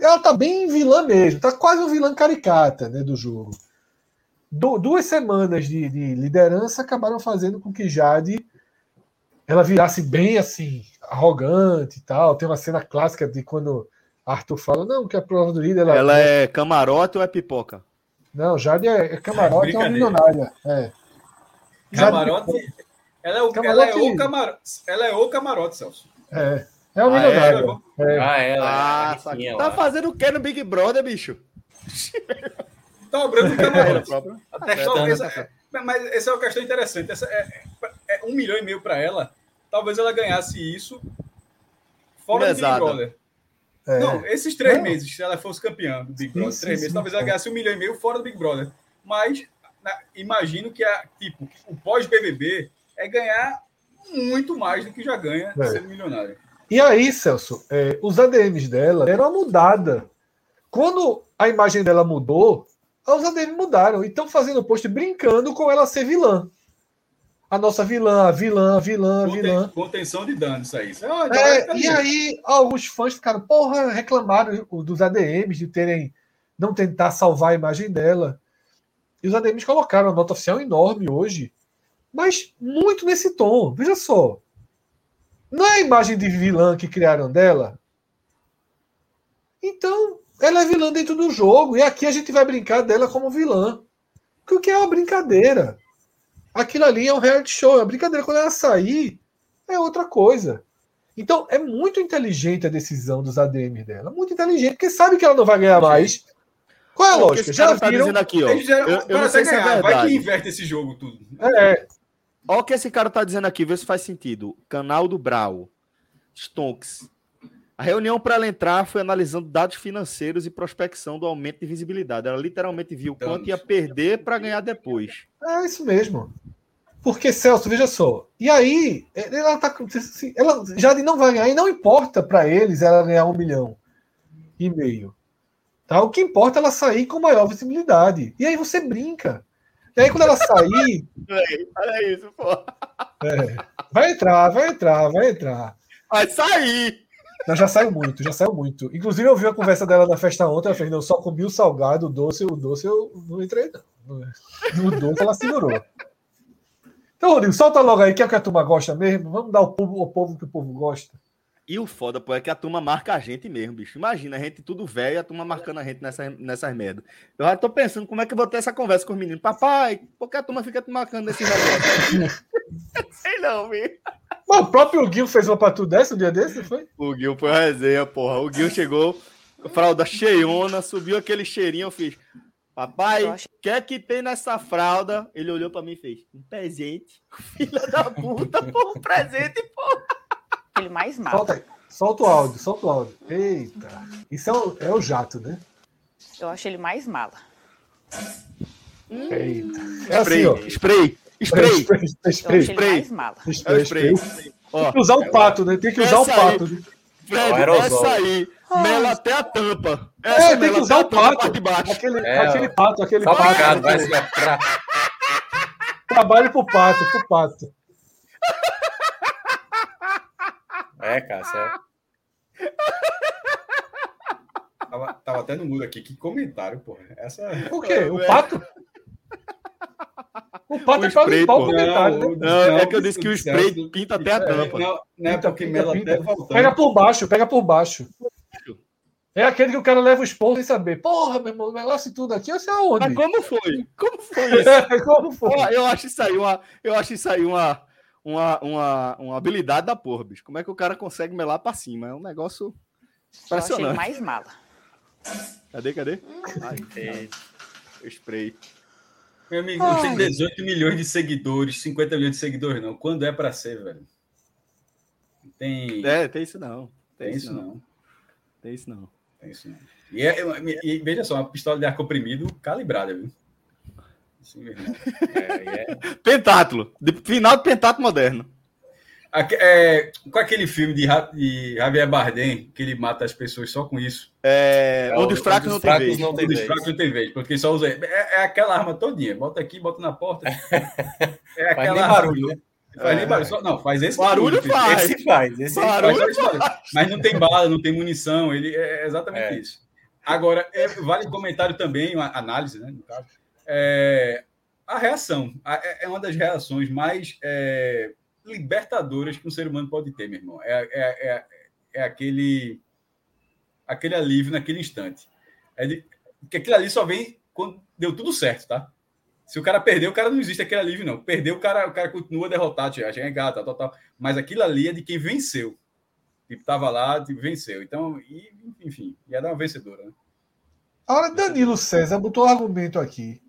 [0.00, 3.50] ela tá bem vilã mesmo, tá quase uma vilã caricata né, do jogo.
[4.50, 8.44] Du- duas semanas de, de liderança acabaram fazendo com que Jade
[9.46, 12.34] ela virasse bem assim, arrogante e tal.
[12.36, 13.88] Tem uma cena clássica de quando
[14.24, 15.86] Arthur fala, não, que a prova do líder.
[15.86, 17.82] Ela é camarote ou é pipoca?
[18.34, 19.90] Não, Jade é, é camarote, é uma Brincadeira.
[19.90, 20.52] milionária.
[20.64, 20.92] É.
[21.92, 22.74] Jade- Camarote.
[23.22, 26.08] Ela é, o, Camarote- ela, é o camarote, ela é o camarote, Celso.
[26.32, 26.66] É, é
[26.96, 27.04] Ah, é?
[27.10, 27.80] milionária.
[27.98, 28.18] É.
[28.18, 28.66] Ah, ela.
[28.70, 31.36] Ah, riquinha tá fazendo o que no Big Brother, bicho?
[33.10, 34.06] Dobrando o Ela camarote.
[34.08, 34.36] própria.
[34.52, 35.48] Até Talvez, tá- é,
[35.82, 37.10] mas essa é uma questão interessante.
[37.10, 37.62] Essa é,
[38.08, 39.32] é um milhão e meio para ela.
[39.70, 41.00] Talvez ela ganhasse isso
[42.26, 42.74] fora do Big.
[42.76, 43.16] Brother.
[43.86, 43.98] É.
[43.98, 44.82] Não, esses três Não.
[44.82, 46.94] meses, se ela fosse campeã do Big Brother, Sim, três sim, meses, sim.
[46.94, 48.70] talvez ela ganhasse um milhão e meio fora do Big Brother.
[49.04, 49.42] Mas
[49.82, 52.70] na- imagino que a, tipo, o pós-BBB
[53.00, 53.62] é ganhar
[54.12, 55.66] muito mais do que já ganha É.
[55.66, 56.36] sendo milionário.
[56.70, 60.08] E aí, Celso, é, os ADMs dela deram uma mudada.
[60.70, 62.66] Quando a imagem dela mudou,
[63.06, 66.48] os ADMs mudaram e estão fazendo post brincando com ela ser vilã.
[67.50, 69.68] A nossa vilã, a vilã, a vilã, a vilã.
[69.74, 70.90] contenção de danos, isso aí.
[70.90, 75.66] Isso é uma É, galera e aí, alguns fãs ficaram, porra, reclamaram dos ADMs de
[75.66, 76.14] terem
[76.56, 78.40] não tentar salvar a imagem dela.
[79.20, 81.52] E os ADMs colocaram uma nota oficial enorme hoje,
[82.12, 83.72] mas muito nesse tom.
[83.74, 84.40] Veja só.
[85.50, 87.78] Não é a imagem de vilã que criaram dela?
[89.62, 91.76] Então, ela é vilã dentro do jogo.
[91.76, 93.82] E aqui a gente vai brincar dela como vilã.
[94.50, 95.78] O que é uma brincadeira?
[96.54, 97.72] Aquilo ali é um reality show.
[97.74, 98.24] É uma brincadeira.
[98.24, 99.20] Quando ela sair,
[99.68, 100.64] é outra coisa.
[101.16, 104.10] Então, é muito inteligente a decisão dos ADM dela.
[104.10, 106.24] Muito inteligente, porque sabe que ela não vai ganhar mais.
[106.94, 107.52] Qual é a que lógica?
[107.52, 108.04] Já tá viram?
[108.06, 108.48] dizendo aqui, ó.
[108.50, 110.14] Eles já- Eu, eu não sei se é ganhar, vai que verdade.
[110.16, 111.18] inverte esse jogo tudo.
[111.40, 111.86] É,
[112.48, 114.56] Olha o que esse cara tá dizendo aqui, vê se faz sentido.
[114.68, 115.68] Canal do Brau.
[116.34, 117.08] Stonks.
[117.76, 122.28] A reunião para ela entrar foi analisando dados financeiros e prospecção do aumento de visibilidade.
[122.28, 125.26] Ela literalmente viu quanto ia perder para ganhar depois.
[125.42, 126.32] é isso mesmo.
[127.02, 128.28] Porque, Celso, veja só.
[128.38, 129.74] E aí, ela, tá,
[130.36, 133.74] ela já não vai ganhar, e não importa para eles ela ganhar um milhão
[134.58, 135.14] e meio.
[135.86, 136.02] Tá?
[136.02, 138.34] O que importa é ela sair com maior visibilidade.
[138.38, 139.44] E aí você brinca.
[139.96, 141.06] E aí, quando ela sair.
[141.76, 142.50] Olha isso, pô.
[143.24, 143.56] É,
[143.92, 145.76] vai entrar, vai entrar, vai entrar.
[146.10, 147.06] Vai sair!
[147.46, 148.94] Ela já saiu muito, já saiu muito.
[148.94, 150.68] Inclusive, eu vi a conversa dela na festa ontem.
[150.68, 153.70] Ela fez: não, só comi o salgado, o doce, o doce eu não entrei,
[154.06, 154.20] não.
[154.76, 155.80] No doce ela segurou.
[157.16, 159.30] Então, Rodrigo, solta logo aí, que é o que a turma gosta mesmo.
[159.30, 161.18] Vamos dar o povo, o povo que o povo gosta.
[161.70, 163.96] E o foda, pô, é que a turma marca a gente mesmo, bicho.
[163.96, 167.04] Imagina, a gente tudo velho e a turma marcando a gente nessas, nessas merdas.
[167.38, 169.40] Eu já tô pensando como é que eu vou ter essa conversa com os meninos.
[169.40, 172.44] Papai, por que a turma fica te marcando nesse negócio?
[173.22, 174.00] Sei não, bicho.
[174.48, 176.88] Mas o próprio Gil fez uma pra tu dessa um dia desse, foi?
[176.98, 178.40] O Gil foi uma resenha, porra.
[178.40, 179.16] O Gil chegou,
[179.72, 182.18] fralda cheiona, subiu aquele cheirinho, eu fiz.
[182.74, 185.30] Papai, o que é que tem nessa fralda?
[185.32, 187.22] Ele olhou pra mim e fez: um presente.
[187.56, 189.62] Filha da puta, pô, um presente,
[190.80, 190.86] pô.
[190.86, 191.36] Ele mais mal.
[191.36, 193.16] Solta, solta o áudio, solta o áudio.
[193.28, 193.88] Eita.
[194.30, 195.58] Isso é o, é o jato, né?
[196.40, 197.32] Eu acho ele mais mala.
[199.10, 199.80] Eita.
[200.08, 200.68] É spray, assim, ó.
[200.68, 202.90] spray, spray, spray, spray, spray, spray.
[202.90, 203.36] mais mala.
[203.46, 204.14] spray, é spray.
[204.14, 204.52] spray.
[204.72, 205.76] Tem que usar o pato, né?
[205.76, 206.66] Tem que usar o pato.
[206.66, 206.82] Né?
[207.26, 208.48] Fred, essa aí,
[208.82, 210.10] mela até a tampa.
[210.22, 211.50] Essa é, tem que usar o pato.
[211.50, 211.92] De baixo.
[211.92, 213.82] Aquele, é, aquele pato, aquele pato.
[213.82, 214.08] Vai se
[216.08, 217.72] Trabalho pro pato, pro pato.
[221.02, 221.72] É, Cássio, é.
[224.90, 226.02] Tava, tava até no mudo aqui.
[226.02, 227.00] Que comentário, porra.
[227.16, 227.48] Essa...
[227.70, 228.10] O quê?
[228.10, 228.60] O pato?
[230.68, 232.18] O pato o é pra limpar o comentário.
[232.18, 232.36] Não, né?
[232.36, 234.78] não, é que eu disse que o spray pinta até a é, tampa.
[234.78, 236.48] Não, não é porque Mela até voltando.
[236.48, 238.08] Pega por baixo, pega por baixo.
[239.32, 241.00] É aquele que o cara leva os pontos sem saber.
[241.00, 243.08] Porra, meu irmão, o negócio tudo aqui, você aonde?
[243.08, 243.86] Mas como foi?
[243.96, 244.68] Como foi isso?
[244.68, 245.74] É, como foi?
[245.74, 247.80] Eu acho isso aí uma, eu acho isso aí uma,
[248.24, 250.44] uma, uma, uma habilidade da porra, bicho.
[250.44, 252.08] Como é que o cara consegue melar pra cima?
[252.08, 252.74] É um negócio
[253.44, 253.96] impressionante.
[253.96, 254.52] Mais mala.
[255.72, 256.20] Cadê, cadê?
[256.62, 256.76] Ai,
[258.04, 258.08] é.
[258.08, 258.56] spray.
[259.50, 260.16] Meu amigo, Ai.
[260.16, 262.96] tem 18 milhões de seguidores, 50 milhões de seguidores, não.
[262.96, 264.06] Quando é pra ser, velho?
[265.58, 266.04] Tem.
[266.06, 266.86] É, tem isso não.
[267.18, 267.62] Tem, tem isso não.
[267.62, 267.82] não.
[268.62, 269.08] Tem isso não.
[269.40, 269.78] Tem isso não.
[270.12, 270.36] E, é,
[270.84, 273.30] e, veja só, uma pistola de ar comprimido calibrada, viu?
[274.40, 274.96] Assim mesmo.
[275.34, 275.94] É, é...
[276.22, 276.92] Pentátulo.
[277.00, 278.46] De, final de pentátulo moderno.
[279.32, 283.98] É, com aquele filme de, de, Javier Bardem, que ele mata as pessoas só com
[283.98, 284.32] isso.
[284.42, 286.18] É, onde os fracos, não, fracos tem vez.
[286.18, 286.60] não tem vez.
[286.62, 287.88] fracos não tem vez, porque só usa.
[287.88, 289.36] É, é, aquela arma todinha.
[289.36, 290.48] Bota aqui, bota na porta.
[291.56, 292.58] É aquela faz barulho, né?
[292.96, 293.48] Faz nem barulho.
[293.48, 294.60] Só, não, faz esse barulho.
[294.60, 295.10] barulho faz.
[295.10, 295.60] Esse faz.
[295.60, 296.80] Esse barulho faz, faz.
[296.92, 298.52] Mas não tem bala, não tem munição.
[298.52, 299.78] Ele é exatamente isso.
[300.26, 300.66] Agora,
[301.02, 303.28] vale comentário também, uma análise, né, no caso.
[304.86, 305.54] A reação.
[306.00, 307.38] é uma das reações mais
[308.44, 310.62] libertadoras que um ser humano pode ter, meu irmão.
[310.62, 311.44] É, é, é,
[311.94, 312.80] é aquele,
[313.86, 315.28] aquele alívio naquele instante.
[315.76, 316.04] É de,
[316.40, 318.90] porque aquilo ali só vem quando deu tudo certo, tá?
[319.46, 321.20] Se o cara perdeu, o cara não existe aquele alívio, não.
[321.22, 323.92] Perdeu, o cara, o cara continua derrotado, já é gata, tal, tal.
[324.18, 325.76] Mas aquilo ali é de quem venceu.
[326.46, 327.82] Tipo, tava lá, tipo, venceu.
[327.82, 330.12] Então, e, enfim, ia dar uma vencedora, né?
[331.06, 333.42] Agora, Danilo César botou um argumento aqui.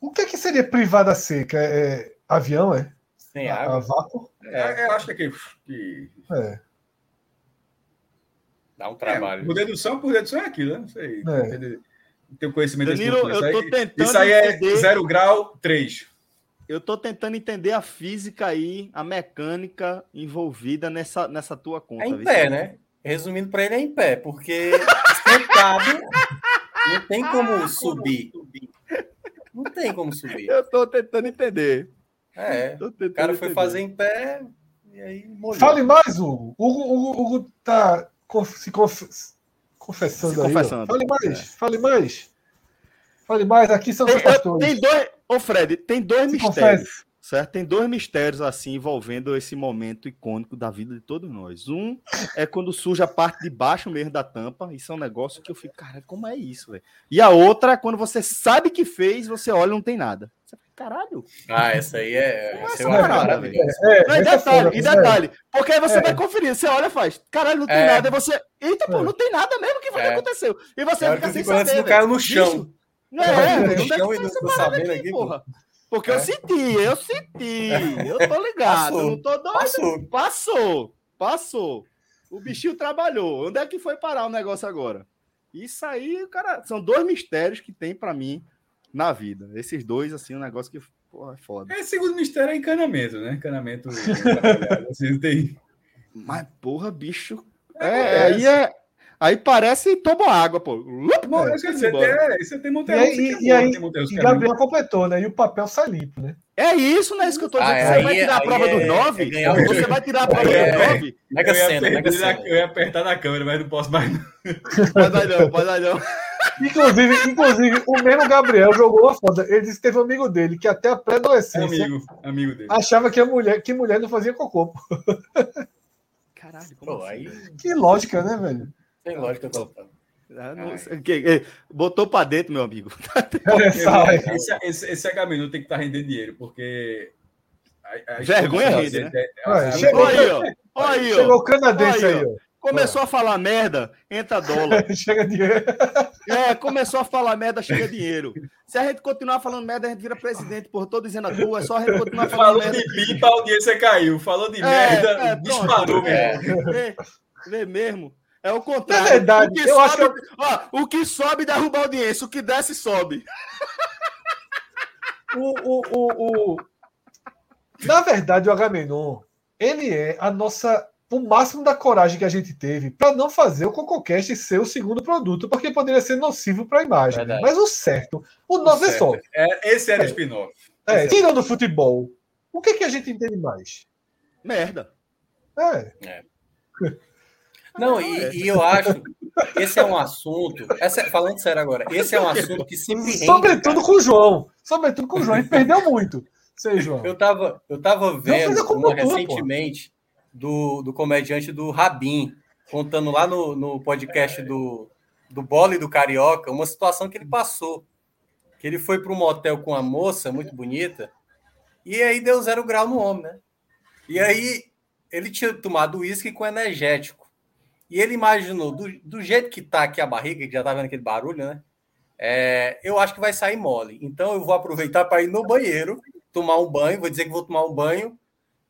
[0.00, 1.58] O que, é que seria privada seca?
[1.58, 2.92] É, avião, é?
[3.16, 3.76] Sem água.
[3.76, 4.30] A vácuo?
[4.44, 5.30] É, eu acho que.
[5.66, 6.10] que...
[6.32, 6.60] É.
[8.76, 9.42] Dá um trabalho.
[9.42, 10.78] É, por dedução, por dedução é aquilo, né?
[10.78, 11.22] Não sei.
[11.26, 11.78] É.
[12.38, 14.06] Tem conhecimento Danilo, eu tô tentando.
[14.06, 14.76] Isso aí é entender...
[14.76, 16.06] zero grau 3.
[16.68, 22.04] Eu tô tentando entender a física aí, a mecânica envolvida nessa, nessa tua conta.
[22.04, 22.74] É em pé, né?
[23.02, 24.72] Resumindo para ele, é em pé, porque
[25.26, 26.00] sentado
[26.88, 28.30] não tem como subir.
[29.62, 30.48] Não tem como subir.
[30.48, 31.90] Eu tô tentando entender.
[32.36, 34.42] É, o cara foi fazer em pé
[34.92, 35.58] e aí molhou.
[35.58, 36.54] Fale mais, Hugo.
[36.56, 38.08] Hugo, Hugo, Hugo tá
[38.46, 39.02] se conf...
[39.76, 40.82] confessando se confessando.
[40.82, 40.86] aí.
[40.86, 41.42] Fale mais, é.
[41.42, 42.30] fale mais.
[43.26, 44.66] Fale mais, aqui são tem, pastores.
[44.66, 46.80] Tem dois, ô Fred, tem dois se mistérios.
[46.82, 47.07] Confesse.
[47.28, 47.50] Certo?
[47.50, 51.68] Tem dois mistérios assim envolvendo esse momento icônico da vida de todos nós.
[51.68, 52.00] Um
[52.34, 54.72] é quando surge a parte de baixo mesmo da tampa.
[54.72, 56.82] Isso é um negócio que eu fico, cara, como é isso, velho?
[57.10, 60.32] E a outra é quando você sabe que fez, você olha e não tem nada.
[60.46, 61.22] Você caralho.
[61.50, 62.62] Ah, essa aí é.
[62.62, 63.54] Essa é uma parada, velho.
[63.54, 65.30] É, é, e detalhe, e detalhe.
[65.52, 66.02] Porque aí você é.
[66.02, 67.86] vai conferir, você olha e faz, caralho, não tem é.
[67.88, 68.08] nada.
[68.08, 69.02] E você, eita, pô, é.
[69.02, 70.12] não tem nada mesmo que foi que é.
[70.14, 70.56] aconteceu.
[70.74, 71.64] E você fica sem saber.
[71.66, 72.72] Você caiu no chão.
[73.12, 75.44] Não é, no chão e não tô sabendo aqui, porra.
[75.90, 77.70] Porque eu senti, eu senti.
[78.06, 78.92] Eu tô ligado.
[78.92, 79.52] Passou, não tô doido.
[79.52, 80.02] Passou.
[80.04, 80.94] Passou.
[81.18, 81.86] Passou.
[82.30, 83.48] O bichinho trabalhou.
[83.48, 85.06] Onde é que foi parar o negócio agora?
[85.52, 88.44] Isso aí, cara, são dois mistérios que tem para mim
[88.92, 89.50] na vida.
[89.54, 90.78] Esses dois, assim, um negócio que
[91.10, 91.74] Porra, é foda.
[91.74, 93.34] É, segundo mistério, é encanamento, né?
[93.34, 93.88] Encanamento.
[94.90, 95.58] assim, tem...
[96.14, 97.44] Mas, porra, bicho.
[97.80, 98.70] É, É, aí é.
[99.20, 100.74] Aí parece tomou água, pô.
[100.74, 103.00] Lup, Bom, é, tem, você tem E Monteiro.
[103.00, 105.20] aí, e, aí, e é Gabriel completou, né?
[105.20, 106.36] E o papel sai limpo, né?
[106.56, 107.28] É isso, né?
[107.28, 107.74] Isso que eu tô dizendo.
[107.76, 109.30] Ah, você aí vai é- tirar a prova é- dos é nove?
[109.66, 111.16] você vai tirar a prova é- dos nove?
[111.32, 112.40] Mega cena, mega cena.
[112.46, 114.08] eu ia apertar na câmera, mas não posso mais.
[114.12, 114.20] não.
[114.94, 116.00] Pode dar não, pode dar não.
[116.62, 119.44] Inclusive, inclusive, o mesmo Gabriel jogou uma foda.
[119.48, 122.68] Ele disse que teve um amigo dele que até a pré-adolescência Amigo, amigo dele.
[122.70, 124.68] achava que a mulher, que mulher não fazia cocô.
[124.68, 124.80] pô.
[126.34, 127.28] Caralho, Pô, aí
[127.60, 128.68] Que lógica, né, velho?
[129.08, 129.88] Tem lógica total.
[130.36, 130.54] Ah.
[131.02, 132.90] Que- que- Botou pra dentro, meu amigo.
[133.64, 134.24] Essa live.
[134.34, 137.12] Esse, esse, esse H-Menu tem que estar rendendo dinheiro, porque.
[137.84, 139.10] a- a Vergonha rende, né?
[139.46, 140.42] Ué, a- chegou Olha aí, ó.
[140.84, 142.28] Aí, Chegou o canadense Aí, aí, ó.
[142.28, 142.36] ó.
[142.60, 144.84] Começou a falar merda, entra dólar.
[144.94, 145.64] Chega dinheiro.
[146.28, 148.34] É, começou a falar merda, chega dinheiro.
[148.66, 151.60] Se a gente continuar falando merda, a gente vira presidente, por tô dizendo a tua,
[151.60, 152.76] é só a gente continuar falando Falou merda.
[152.78, 154.18] de pipa, a audiência caiu.
[154.18, 156.02] Falou de É, merda, é, disparou, pronto.
[156.02, 156.74] meu irmão.
[156.74, 156.96] É,
[157.48, 158.12] vê mesmo.
[158.42, 159.04] É o contrário.
[159.04, 162.26] Na verdade, o que, eu sobe, acho que ó, o que sobe derruba a audiência,
[162.26, 163.24] o que desce sobe.
[165.36, 166.56] O, o, o, o...
[167.84, 169.20] Na verdade, o Agamenon,
[169.58, 170.88] ele é a nossa.
[171.10, 174.66] O máximo da coragem que a gente teve para não fazer o CocoCast ser o
[174.66, 177.20] segundo produto, porque poderia ser nocivo para a imagem.
[177.20, 177.34] né?
[177.34, 177.42] Verdade.
[177.42, 179.14] Mas o certo, o nosso é só.
[179.34, 180.08] É, esse era o É.
[180.08, 180.52] spin-off.
[180.86, 182.10] É, tirando o futebol,
[182.52, 183.86] o que, que a gente entende mais?
[184.44, 184.92] Merda.
[185.58, 186.22] É,
[187.78, 189.00] Não, e, e eu acho
[189.56, 190.66] esse é um assunto.
[190.80, 193.26] Essa, falando sério agora, esse é um assunto que sempre rende.
[193.26, 193.86] sobretudo cara.
[193.86, 194.50] com o João.
[194.62, 195.36] Sobretudo com o João.
[195.36, 196.24] Gente perdeu muito.
[196.56, 197.04] Sei, João.
[197.04, 199.92] Eu tava, eu tava vendo uma recentemente
[200.32, 202.34] do, do comediante do Rabin,
[202.70, 204.90] contando lá no, no podcast do,
[205.30, 207.84] do Bola e do Carioca, uma situação que ele passou.
[208.58, 211.10] Que ele foi para um motel com uma moça muito bonita,
[211.86, 213.38] e aí deu zero grau no homem, né?
[214.08, 214.64] E aí
[215.12, 217.17] ele tinha tomado uísque com energético.
[217.90, 220.84] E ele imaginou, do, do jeito que tá aqui a barriga, que já tá vendo
[220.86, 221.62] aquele barulho, né?
[222.18, 223.98] É, eu acho que vai sair mole.
[224.02, 226.00] Então eu vou aproveitar para ir no banheiro,
[226.32, 228.18] tomar um banho, vou dizer que vou tomar um banho,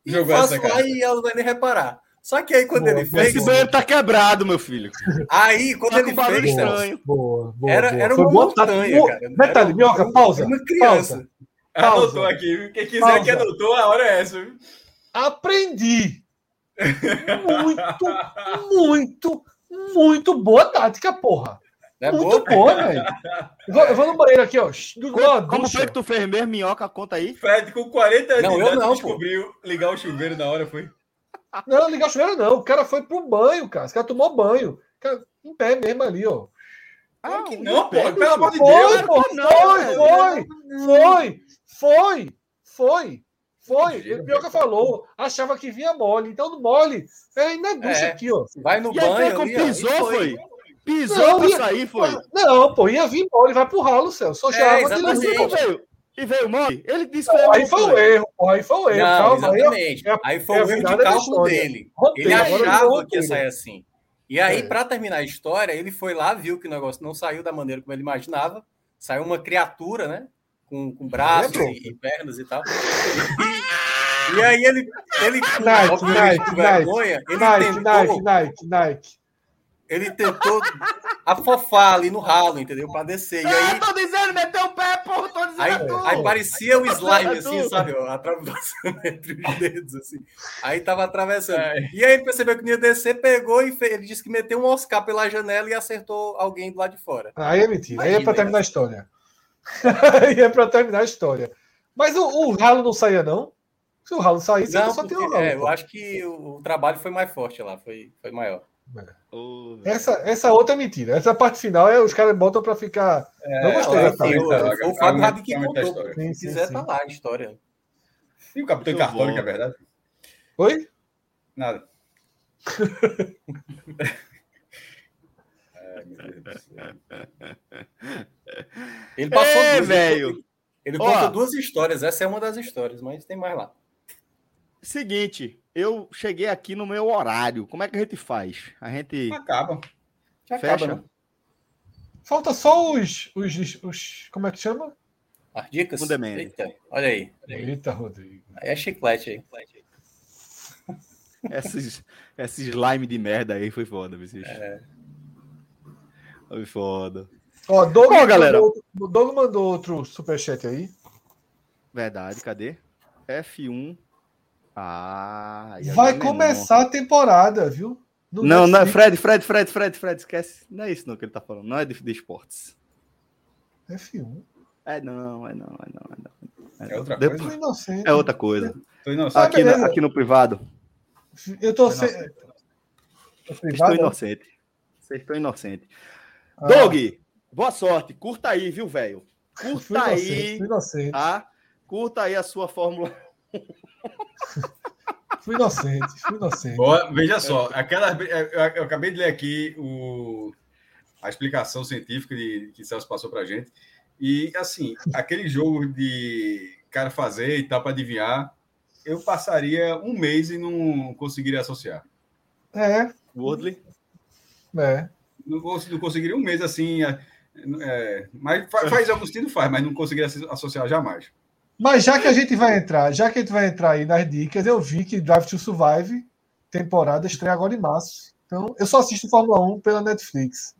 [0.05, 0.87] e Jogou faço essa lá cara.
[0.87, 1.99] e ela não vai nem reparar.
[2.21, 4.91] Só que aí quando Boa, ele boa, fez, Esse banheiro tá quebrado, meu filho.
[5.29, 6.99] aí quando Tá ele fez, estranho.
[7.03, 8.03] Boa, boa, Era- boa.
[8.03, 9.19] era uma boa montanha, tática.
[9.19, 9.29] cara.
[9.29, 10.45] Detalhe, Era Minhoca, uma- pausa.
[10.45, 11.27] uma criança.
[11.73, 12.03] Pausa.
[12.03, 12.71] Anotou aqui.
[12.73, 13.23] Quem quiser Pausa.
[13.23, 14.47] que anotou, a hora é essa.
[15.13, 16.23] Aprendi.
[17.63, 18.05] Muito,
[18.71, 19.45] muito,
[19.93, 21.59] muito boa tática, porra.
[22.01, 22.73] É muito boa?
[22.73, 23.03] boa, velho.
[23.67, 24.71] Eu vou, no banheiro aqui, ó.
[24.95, 26.87] Do, Como, do, como foi que tu fez mesmo, minhoca?
[26.87, 27.33] Conta aí.
[27.35, 28.93] Fred, com 40 anos Não, de eu não, pô.
[28.93, 30.89] descobriu ligar o chuveiro na hora, foi?
[31.67, 32.53] Não, ligar o chuveiro não.
[32.53, 33.85] O cara foi pro banho, cara.
[33.85, 34.79] Esse cara tomou banho.
[34.99, 36.47] Cara, em pé mesmo ali, ó.
[37.21, 38.13] Claro que não, pô.
[38.13, 39.01] Pelo amor de Foi, Deus.
[39.01, 40.47] pô, que não, foi, foi,
[40.87, 42.33] foi, foi,
[42.63, 43.23] foi,
[43.73, 43.93] foi.
[43.97, 44.51] Mentira, O velho.
[44.51, 46.29] falou, achava que vinha mole.
[46.29, 47.05] Então, no mole,
[47.37, 48.11] é aí na ducha É.
[48.11, 48.45] aqui, ó.
[48.57, 49.35] Vai no E aí, banho.
[49.35, 50.37] como ali, pisou, e foi?
[50.83, 52.09] Pisou Não, pra ia- sair, foi.
[52.33, 54.41] Não, pô, ia vir mole, vai pro ralo, Celso.
[54.41, 55.03] Só É, de exatamente.
[55.03, 55.81] Mas luz, e veio,
[56.17, 56.83] e veio mole?
[56.87, 58.99] Ele disse que Não, foi aí foi o erro, pô, aí foi o erro.
[58.99, 60.07] Não, Calma, aí, exatamente.
[60.07, 61.91] é a- Aí foi é o erro de cálculo dele.
[61.95, 63.85] Roteiro, Ele achava que ia sair assim.
[64.27, 64.63] E aí, É.
[64.63, 67.81] para terminar a história, ele foi lá, viu que o negócio não saiu da maneira
[67.81, 68.63] como ele imaginava.
[68.97, 70.27] Saiu uma criatura, né?
[70.69, 71.71] Com, com braços pronto.
[71.71, 72.61] e, e pernas e tal.
[74.31, 74.87] E, e aí ele,
[75.23, 79.09] ele Nike, obviamente, Nike, vergonha, ele Nike, tentou, Nike, Nike, Nike.
[79.89, 80.61] ele tentou
[81.25, 82.87] afofar ali no ralo, entendeu?
[82.91, 83.43] Para descer.
[83.43, 85.71] E aí, Eu tô dizendo, meteu o pé, porra, tô dizendo Aí,
[86.17, 87.47] aí parecia o slime, Tu.
[87.49, 87.93] assim, sabe?
[87.93, 90.17] ó, Atravessando entre os dedos, assim.
[90.61, 91.59] Aí tava atravessando.
[91.59, 91.89] É.
[91.93, 94.59] E aí ele percebeu que não ia descer, pegou e fe- ele disse que meteu
[94.61, 97.31] um Oscar pela janela e acertou alguém do lado de fora.
[97.35, 99.07] Aí é mentira, aí é pra terminar a história.
[100.23, 101.51] Aí é pra terminar a história.
[101.95, 103.51] Mas o, o ralo não saía, não?
[104.03, 105.43] Se o ralo saísse, Não, só porque, tem o ralo.
[105.43, 108.63] é, eu acho que o, o trabalho foi mais forte lá, foi, foi maior.
[108.87, 109.15] Velho.
[109.85, 111.15] Essa, essa outra é mentira.
[111.15, 113.29] Essa parte final é os caras botam pra ficar.
[113.45, 114.85] não gostei Olha, da assim, tática.
[114.85, 116.13] o, o, o Fábio Rabi que tá, contou.
[116.15, 116.73] Sim, Se sim, quiser, sim.
[116.73, 117.59] tá lá a história.
[118.55, 119.31] E o Capitão bom.
[119.31, 119.75] que é verdade?
[120.57, 120.89] Oi?
[121.55, 121.87] Nada.
[125.75, 126.95] Ai, meu Deus do céu.
[129.17, 129.87] Ele passou É, duas.
[129.87, 130.43] velho.
[130.85, 131.05] Ele Ó.
[131.05, 132.03] conta duas histórias.
[132.03, 133.71] Essa é uma das histórias, mas tem mais lá.
[134.81, 137.67] Seguinte, eu cheguei aqui no meu horário.
[137.67, 138.71] Como é que a gente faz?
[138.79, 139.81] A gente Acaba.
[140.49, 140.75] Já fecha?
[140.75, 141.03] acaba, né?
[142.23, 144.29] Falta só os, os, os.
[144.31, 144.95] Como é que chama?
[145.53, 145.99] As dicas?
[145.99, 146.39] Fundamento.
[146.39, 147.33] Eita, olha aí.
[147.43, 147.69] Olha aí.
[147.69, 148.43] Eita, Rodrigo.
[148.55, 149.43] Aí é chiclete aí.
[151.51, 152.03] Esses,
[152.37, 154.45] esses slime de merda aí foi foda, vocês.
[154.45, 154.81] É.
[156.49, 157.29] Foi foda.
[157.69, 158.59] Ó, Doug, Bom, galera.
[158.59, 160.89] Mandou Doug mandou outro superchat aí.
[161.93, 162.77] Verdade, cadê?
[163.27, 163.97] F1.
[164.75, 168.01] Ah, Vai começar a temporada, viu?
[168.31, 168.85] No Não, não, é.
[168.85, 170.65] Fred, Fred, Fred, Fred, Fred, esquece.
[170.69, 171.65] Não é isso não que ele tá falando.
[171.67, 172.75] Não é de, de esportes.
[173.89, 174.41] F1.
[174.85, 176.87] É não, é não, é não, é não.
[176.87, 177.55] É outra Depois- coisa?
[177.57, 178.07] Inocente.
[178.07, 178.73] É outra coisa.
[179.03, 179.37] Tô inocente.
[179.37, 180.59] Ah, Aqui, aqui no privado.
[181.61, 182.09] Eu tô Tô sem.
[182.09, 182.29] É
[183.49, 184.45] Estou inocente.
[184.99, 185.87] Vocês estão inocentes.
[186.57, 186.95] Ah, Doug,
[187.51, 188.13] boa sorte.
[188.13, 189.25] Curta aí, viu, velho?
[189.59, 191.11] Curta inocente, aí, fui inocente.
[191.11, 191.49] tá?
[191.87, 193.15] Curta aí a sua Fórmula.
[195.41, 196.75] Fui inocente, fui inocente.
[196.79, 200.51] Ó, veja só, aquela, eu, eu acabei de ler aqui o,
[201.21, 203.71] a explicação científica de, que Celso passou pra gente.
[204.19, 208.53] E, assim, aquele jogo de cara fazer e tal para adivinhar,
[209.05, 212.03] eu passaria um mês e não conseguiria associar.
[212.73, 213.81] É, Woodley.
[214.77, 215.09] é.
[215.45, 216.99] Não, não conseguiria um mês assim.
[217.55, 221.27] É, é, mas fa- faz algum sentido, faz, mas não conseguiria se- associar jamais.
[221.79, 224.29] Mas já que a gente vai entrar, já que a gente vai entrar aí nas
[224.29, 226.25] dicas, eu vi que Drive to Survive,
[226.69, 228.33] temporada, estreia agora em março.
[228.45, 230.75] Então, eu só assisto Fórmula 1 pela Netflix.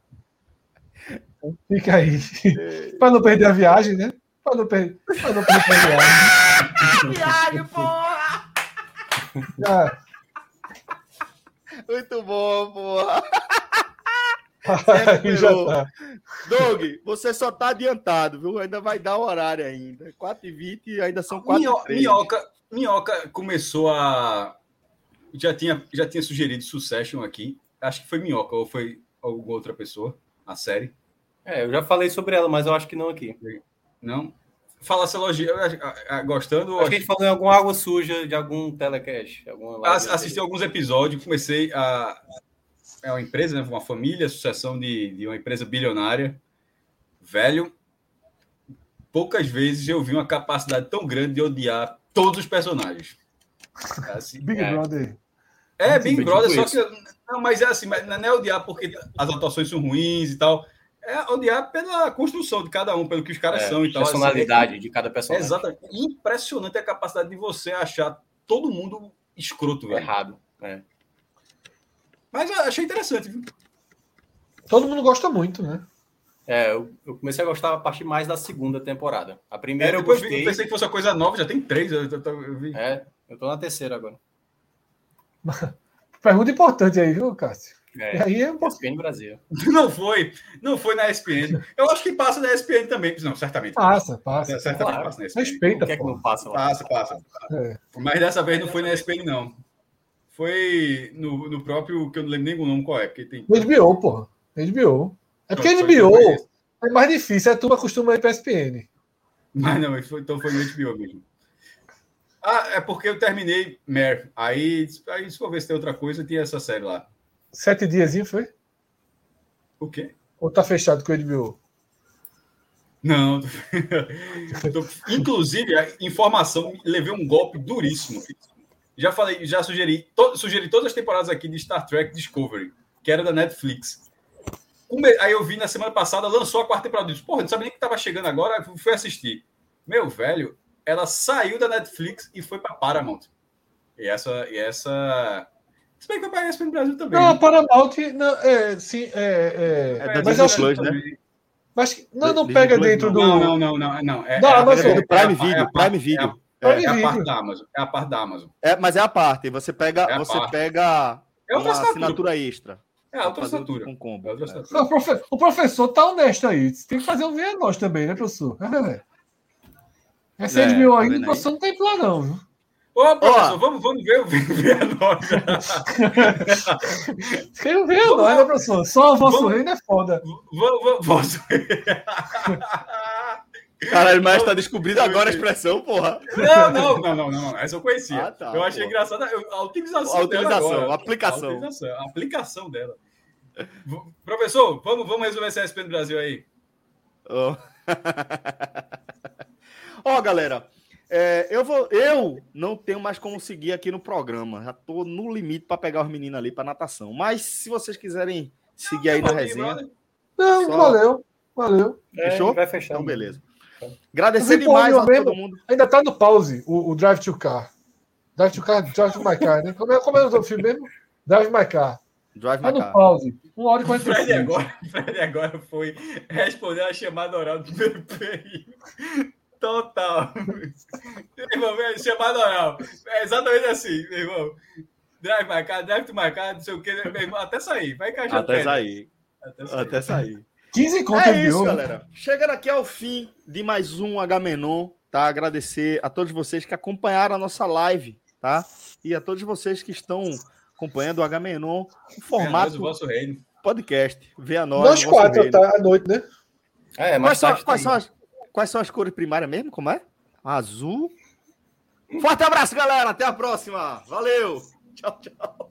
[1.37, 2.19] Então, fica aí.
[2.99, 4.11] Para não perder a viagem, né?
[4.43, 4.97] Para não, per...
[5.05, 7.13] pra não perder a viagem.
[7.13, 8.51] Viagem, porra!
[9.57, 9.97] Já-
[11.87, 13.23] Muito bom, porra.
[15.65, 15.85] Tá.
[16.49, 18.59] Doug, você só tá adiantado, viu?
[18.59, 20.13] Ainda vai dar o horário ainda.
[20.19, 24.55] 4h20 e ainda são 4 Minho- h 03 Minhoca, Minhoca começou a.
[25.33, 27.57] Já tinha, já tinha sugerido Succession aqui.
[27.79, 30.93] Acho que foi Minhoca ou foi alguma outra pessoa, a série.
[31.45, 33.37] É, eu já falei sobre ela, mas eu acho que não aqui.
[34.01, 34.33] Não?
[34.81, 35.51] Fala se elogia.
[36.25, 36.73] Gostando?
[36.73, 39.49] ou Acho que a gente falou em alguma água suja de algum telecast.
[39.49, 42.21] Alguma Assisti alguns episódios, comecei a.
[43.03, 43.67] É uma empresa, né?
[43.67, 46.39] uma família, sucessão de, de uma empresa bilionária.
[47.21, 47.73] Velho,
[49.11, 53.17] poucas vezes eu vi uma capacidade tão grande de odiar todos os personagens.
[54.13, 54.71] Assim, Big É.
[54.71, 55.17] Brother.
[55.77, 56.89] é, Tipo Big Brother, só isso.
[56.89, 57.09] que.
[57.31, 60.65] Não, mas é assim, mas não é odiar porque as atuações são ruins e tal.
[61.01, 64.01] É odiar pela construção de cada um, pelo que os caras É, são e tal.
[64.03, 65.45] Assim, personalidade de cada é personagem.
[65.45, 65.79] exatamente.
[65.93, 69.99] Impressionante a capacidade de você achar todo mundo escroto, velho.
[69.99, 70.39] Errado.
[70.61, 70.81] É.
[72.31, 73.41] Mas eu achei interessante, viu?
[74.67, 75.81] Todo mundo gosta muito, né?
[76.45, 79.39] É, eu, eu comecei a gostar a partir mais da segunda temporada.
[79.49, 80.41] A primeira É, eu depois gostei.
[80.41, 81.91] eu pensei que fosse uma coisa nova, já tem três.
[81.91, 82.75] Eu, eu- eu vi.
[82.75, 84.15] É, eu tô na terceira agora.
[86.21, 87.77] Pergunta importante aí, viu, Cássio?
[87.95, 88.73] E É, aí é um pouco.
[88.75, 89.39] ESPN Brasil.
[89.67, 90.31] Não foi,
[90.61, 91.59] não foi na ESPN.
[91.75, 93.15] Eu acho que passa na ESPN também.
[93.21, 93.73] Não, certamente.
[93.73, 94.53] Passa, passa.
[94.53, 95.03] É, certamente claro.
[95.05, 95.39] passa na ESPN.
[95.41, 96.55] Respeita, O que é que não passa lá?
[96.55, 97.17] Passa, passa.
[97.51, 97.77] É.
[97.97, 99.55] Mas dessa vez não foi na ESPN, não.
[100.39, 103.43] Foi no, no próprio, que eu não lembro nem o nome qual é, porque tem.
[103.43, 104.25] HBO, porra.
[104.55, 105.17] HBO.
[105.49, 106.17] É porque Foi- HBO
[106.81, 108.87] é mais difícil, a turma costuma ir pra SPN.
[109.53, 111.21] Mas não, foi- então foi no HBO mesmo.
[112.41, 114.29] Ah, é porque eu terminei Mare.
[114.33, 117.05] Aí, aí se for ver se tem outra coisa, tinha essa série lá.
[117.51, 118.47] Sete diazinho foi?
[119.77, 120.15] O quê?
[120.39, 121.59] Ou tá fechado com o HBO?
[123.03, 123.41] Não.
[123.41, 128.23] Tô- Inclusive, a informação, levei um golpe duríssimo.
[128.99, 133.09] Já falei, já sugeri, to- sugeri todas as temporadas aqui de Star Trek Discovery, que
[133.09, 134.11] era da Netflix.
[134.89, 137.09] Come- Aí eu vi na semana passada, lançou a quarta temporada.
[137.09, 139.45] Eu disse, Porra, não sabia nem que estava chegando agora, fui assistir.
[139.87, 143.21] Meu velho, ela saiu da Netflix e foi para Paramount.
[143.97, 144.45] E essa.
[144.49, 145.47] E essa...
[145.97, 147.19] Se bem que foi para no Brasil também.
[147.21, 147.39] Não, a né?
[147.39, 150.83] Paramount, não, é, sim, é, é, É da mas Disney Plus, né?
[150.91, 151.17] também.
[151.73, 153.19] mas não, não Disney pega Plus dentro do.
[153.19, 154.27] Não, não, não, não, não.
[154.27, 154.85] É, Da é Amazon.
[154.91, 156.41] é do Prime é Video, é Prime é Video.
[156.59, 157.65] Prime É a parte da Amazon.
[157.77, 158.49] É a parte da Amazon.
[158.61, 159.49] É, mas é a parte.
[159.49, 160.51] Você pega, É você parte.
[160.51, 162.05] pega É outra uma assinatura.
[162.05, 162.79] assinatura extra.
[163.11, 163.85] É outra assinatura.
[163.85, 164.27] Com combo.
[164.27, 164.49] É outra É.
[164.49, 164.81] assinatura.
[164.83, 166.73] O, profe- o professor tá honesto aí.
[166.73, 168.57] Você tem que fazer um ver a nós também, né, professor?
[168.61, 169.01] É.
[170.37, 172.21] Essa É, HBO tá aí, vendo o professor não tem plano, não.
[172.21, 172.39] viu?
[172.95, 173.57] Ô, professor, Ó.
[173.57, 175.59] vamos, vamos ver o ver a nota.
[177.61, 178.85] Quem vê a nós, né, professor?
[178.85, 180.21] Só o vosso Vamos- reino é foda.
[180.51, 181.39] Vamos, vamos, vamos.
[183.89, 186.19] Caralho, mas tá descobrindo agora a expressão, porra.
[186.35, 188.25] Não, não, não, não, não, Essa eu conhecia.
[188.27, 190.91] Ah, tá, eu achei engraçado a, a utilização A utilização, dela agora.
[190.91, 191.49] a aplicação.
[191.49, 192.95] A, utilização, a aplicação dela.
[194.25, 196.43] Professor, vamos, vamos resolver esse SP no Brasil aí.
[197.29, 197.55] Ó,
[200.03, 200.67] Ó, galera,
[201.09, 204.63] é, eu vou, eu não tenho mais como seguir aqui no programa.
[204.63, 207.13] Já tô no limite para pegar os meninos ali para natação.
[207.13, 209.89] Mas se vocês quiserem seguir aí na resenha.
[210.37, 211.25] Não, Só- valeu.
[211.55, 212.01] Valeu.
[212.17, 212.53] É, Fechou?
[212.53, 212.93] vai fechar.
[212.93, 213.41] então beleza.
[214.13, 215.57] Agradecer demais a mesmo- todo mundo.
[215.67, 217.71] Ainda tá no pause o, o Drive to Car.
[218.35, 219.73] Drive to Car, Drive to My Car, né?
[219.73, 220.87] Como é, como é o filme mesmo?
[221.25, 221.99] Drive My Car.
[222.35, 222.93] Drive Tá my no car.
[222.93, 223.37] pause.
[223.57, 224.39] Uma hora e Fred 45.
[224.53, 225.95] agora, Fred agora foi
[226.29, 228.67] responder a chamada oral do PPI.
[229.59, 230.33] Total.
[230.35, 232.77] Meu irmão, é chamada oral.
[233.07, 234.55] É exatamente assim, meu irmão.
[235.21, 237.95] Drive marcado, drive to marcado, não sei o que, meu irmão, até sair.
[237.95, 239.09] Vai encaixar Até sair.
[239.43, 239.79] Até sair.
[239.81, 240.45] Até sair.
[240.73, 241.65] 15 contas É isso, viu?
[241.65, 242.07] galera.
[242.13, 245.23] Chegando aqui ao fim de mais um H-Menon, tá?
[245.27, 248.63] Agradecer a todos vocês que acompanharam a nossa live, tá?
[249.03, 250.29] E a todos vocês que estão
[250.75, 251.85] acompanhando o H-Menon,
[252.17, 253.37] o formato o vosso reino.
[253.63, 254.31] podcast.
[254.37, 254.83] Vê a nós.
[254.83, 255.51] Nós quatro, reino.
[255.59, 255.75] tá?
[255.75, 256.21] À noite, né?
[256.97, 257.65] É, Quais mais são, tarde.
[257.65, 258.11] quais, são as,
[258.51, 259.71] quais são as cores primárias mesmo?
[259.71, 260.01] Como é?
[260.43, 261.09] Azul.
[262.21, 263.09] Forte abraço, galera.
[263.11, 264.03] Até a próxima.
[264.07, 264.61] Valeu.
[264.95, 265.68] Tchau, tchau.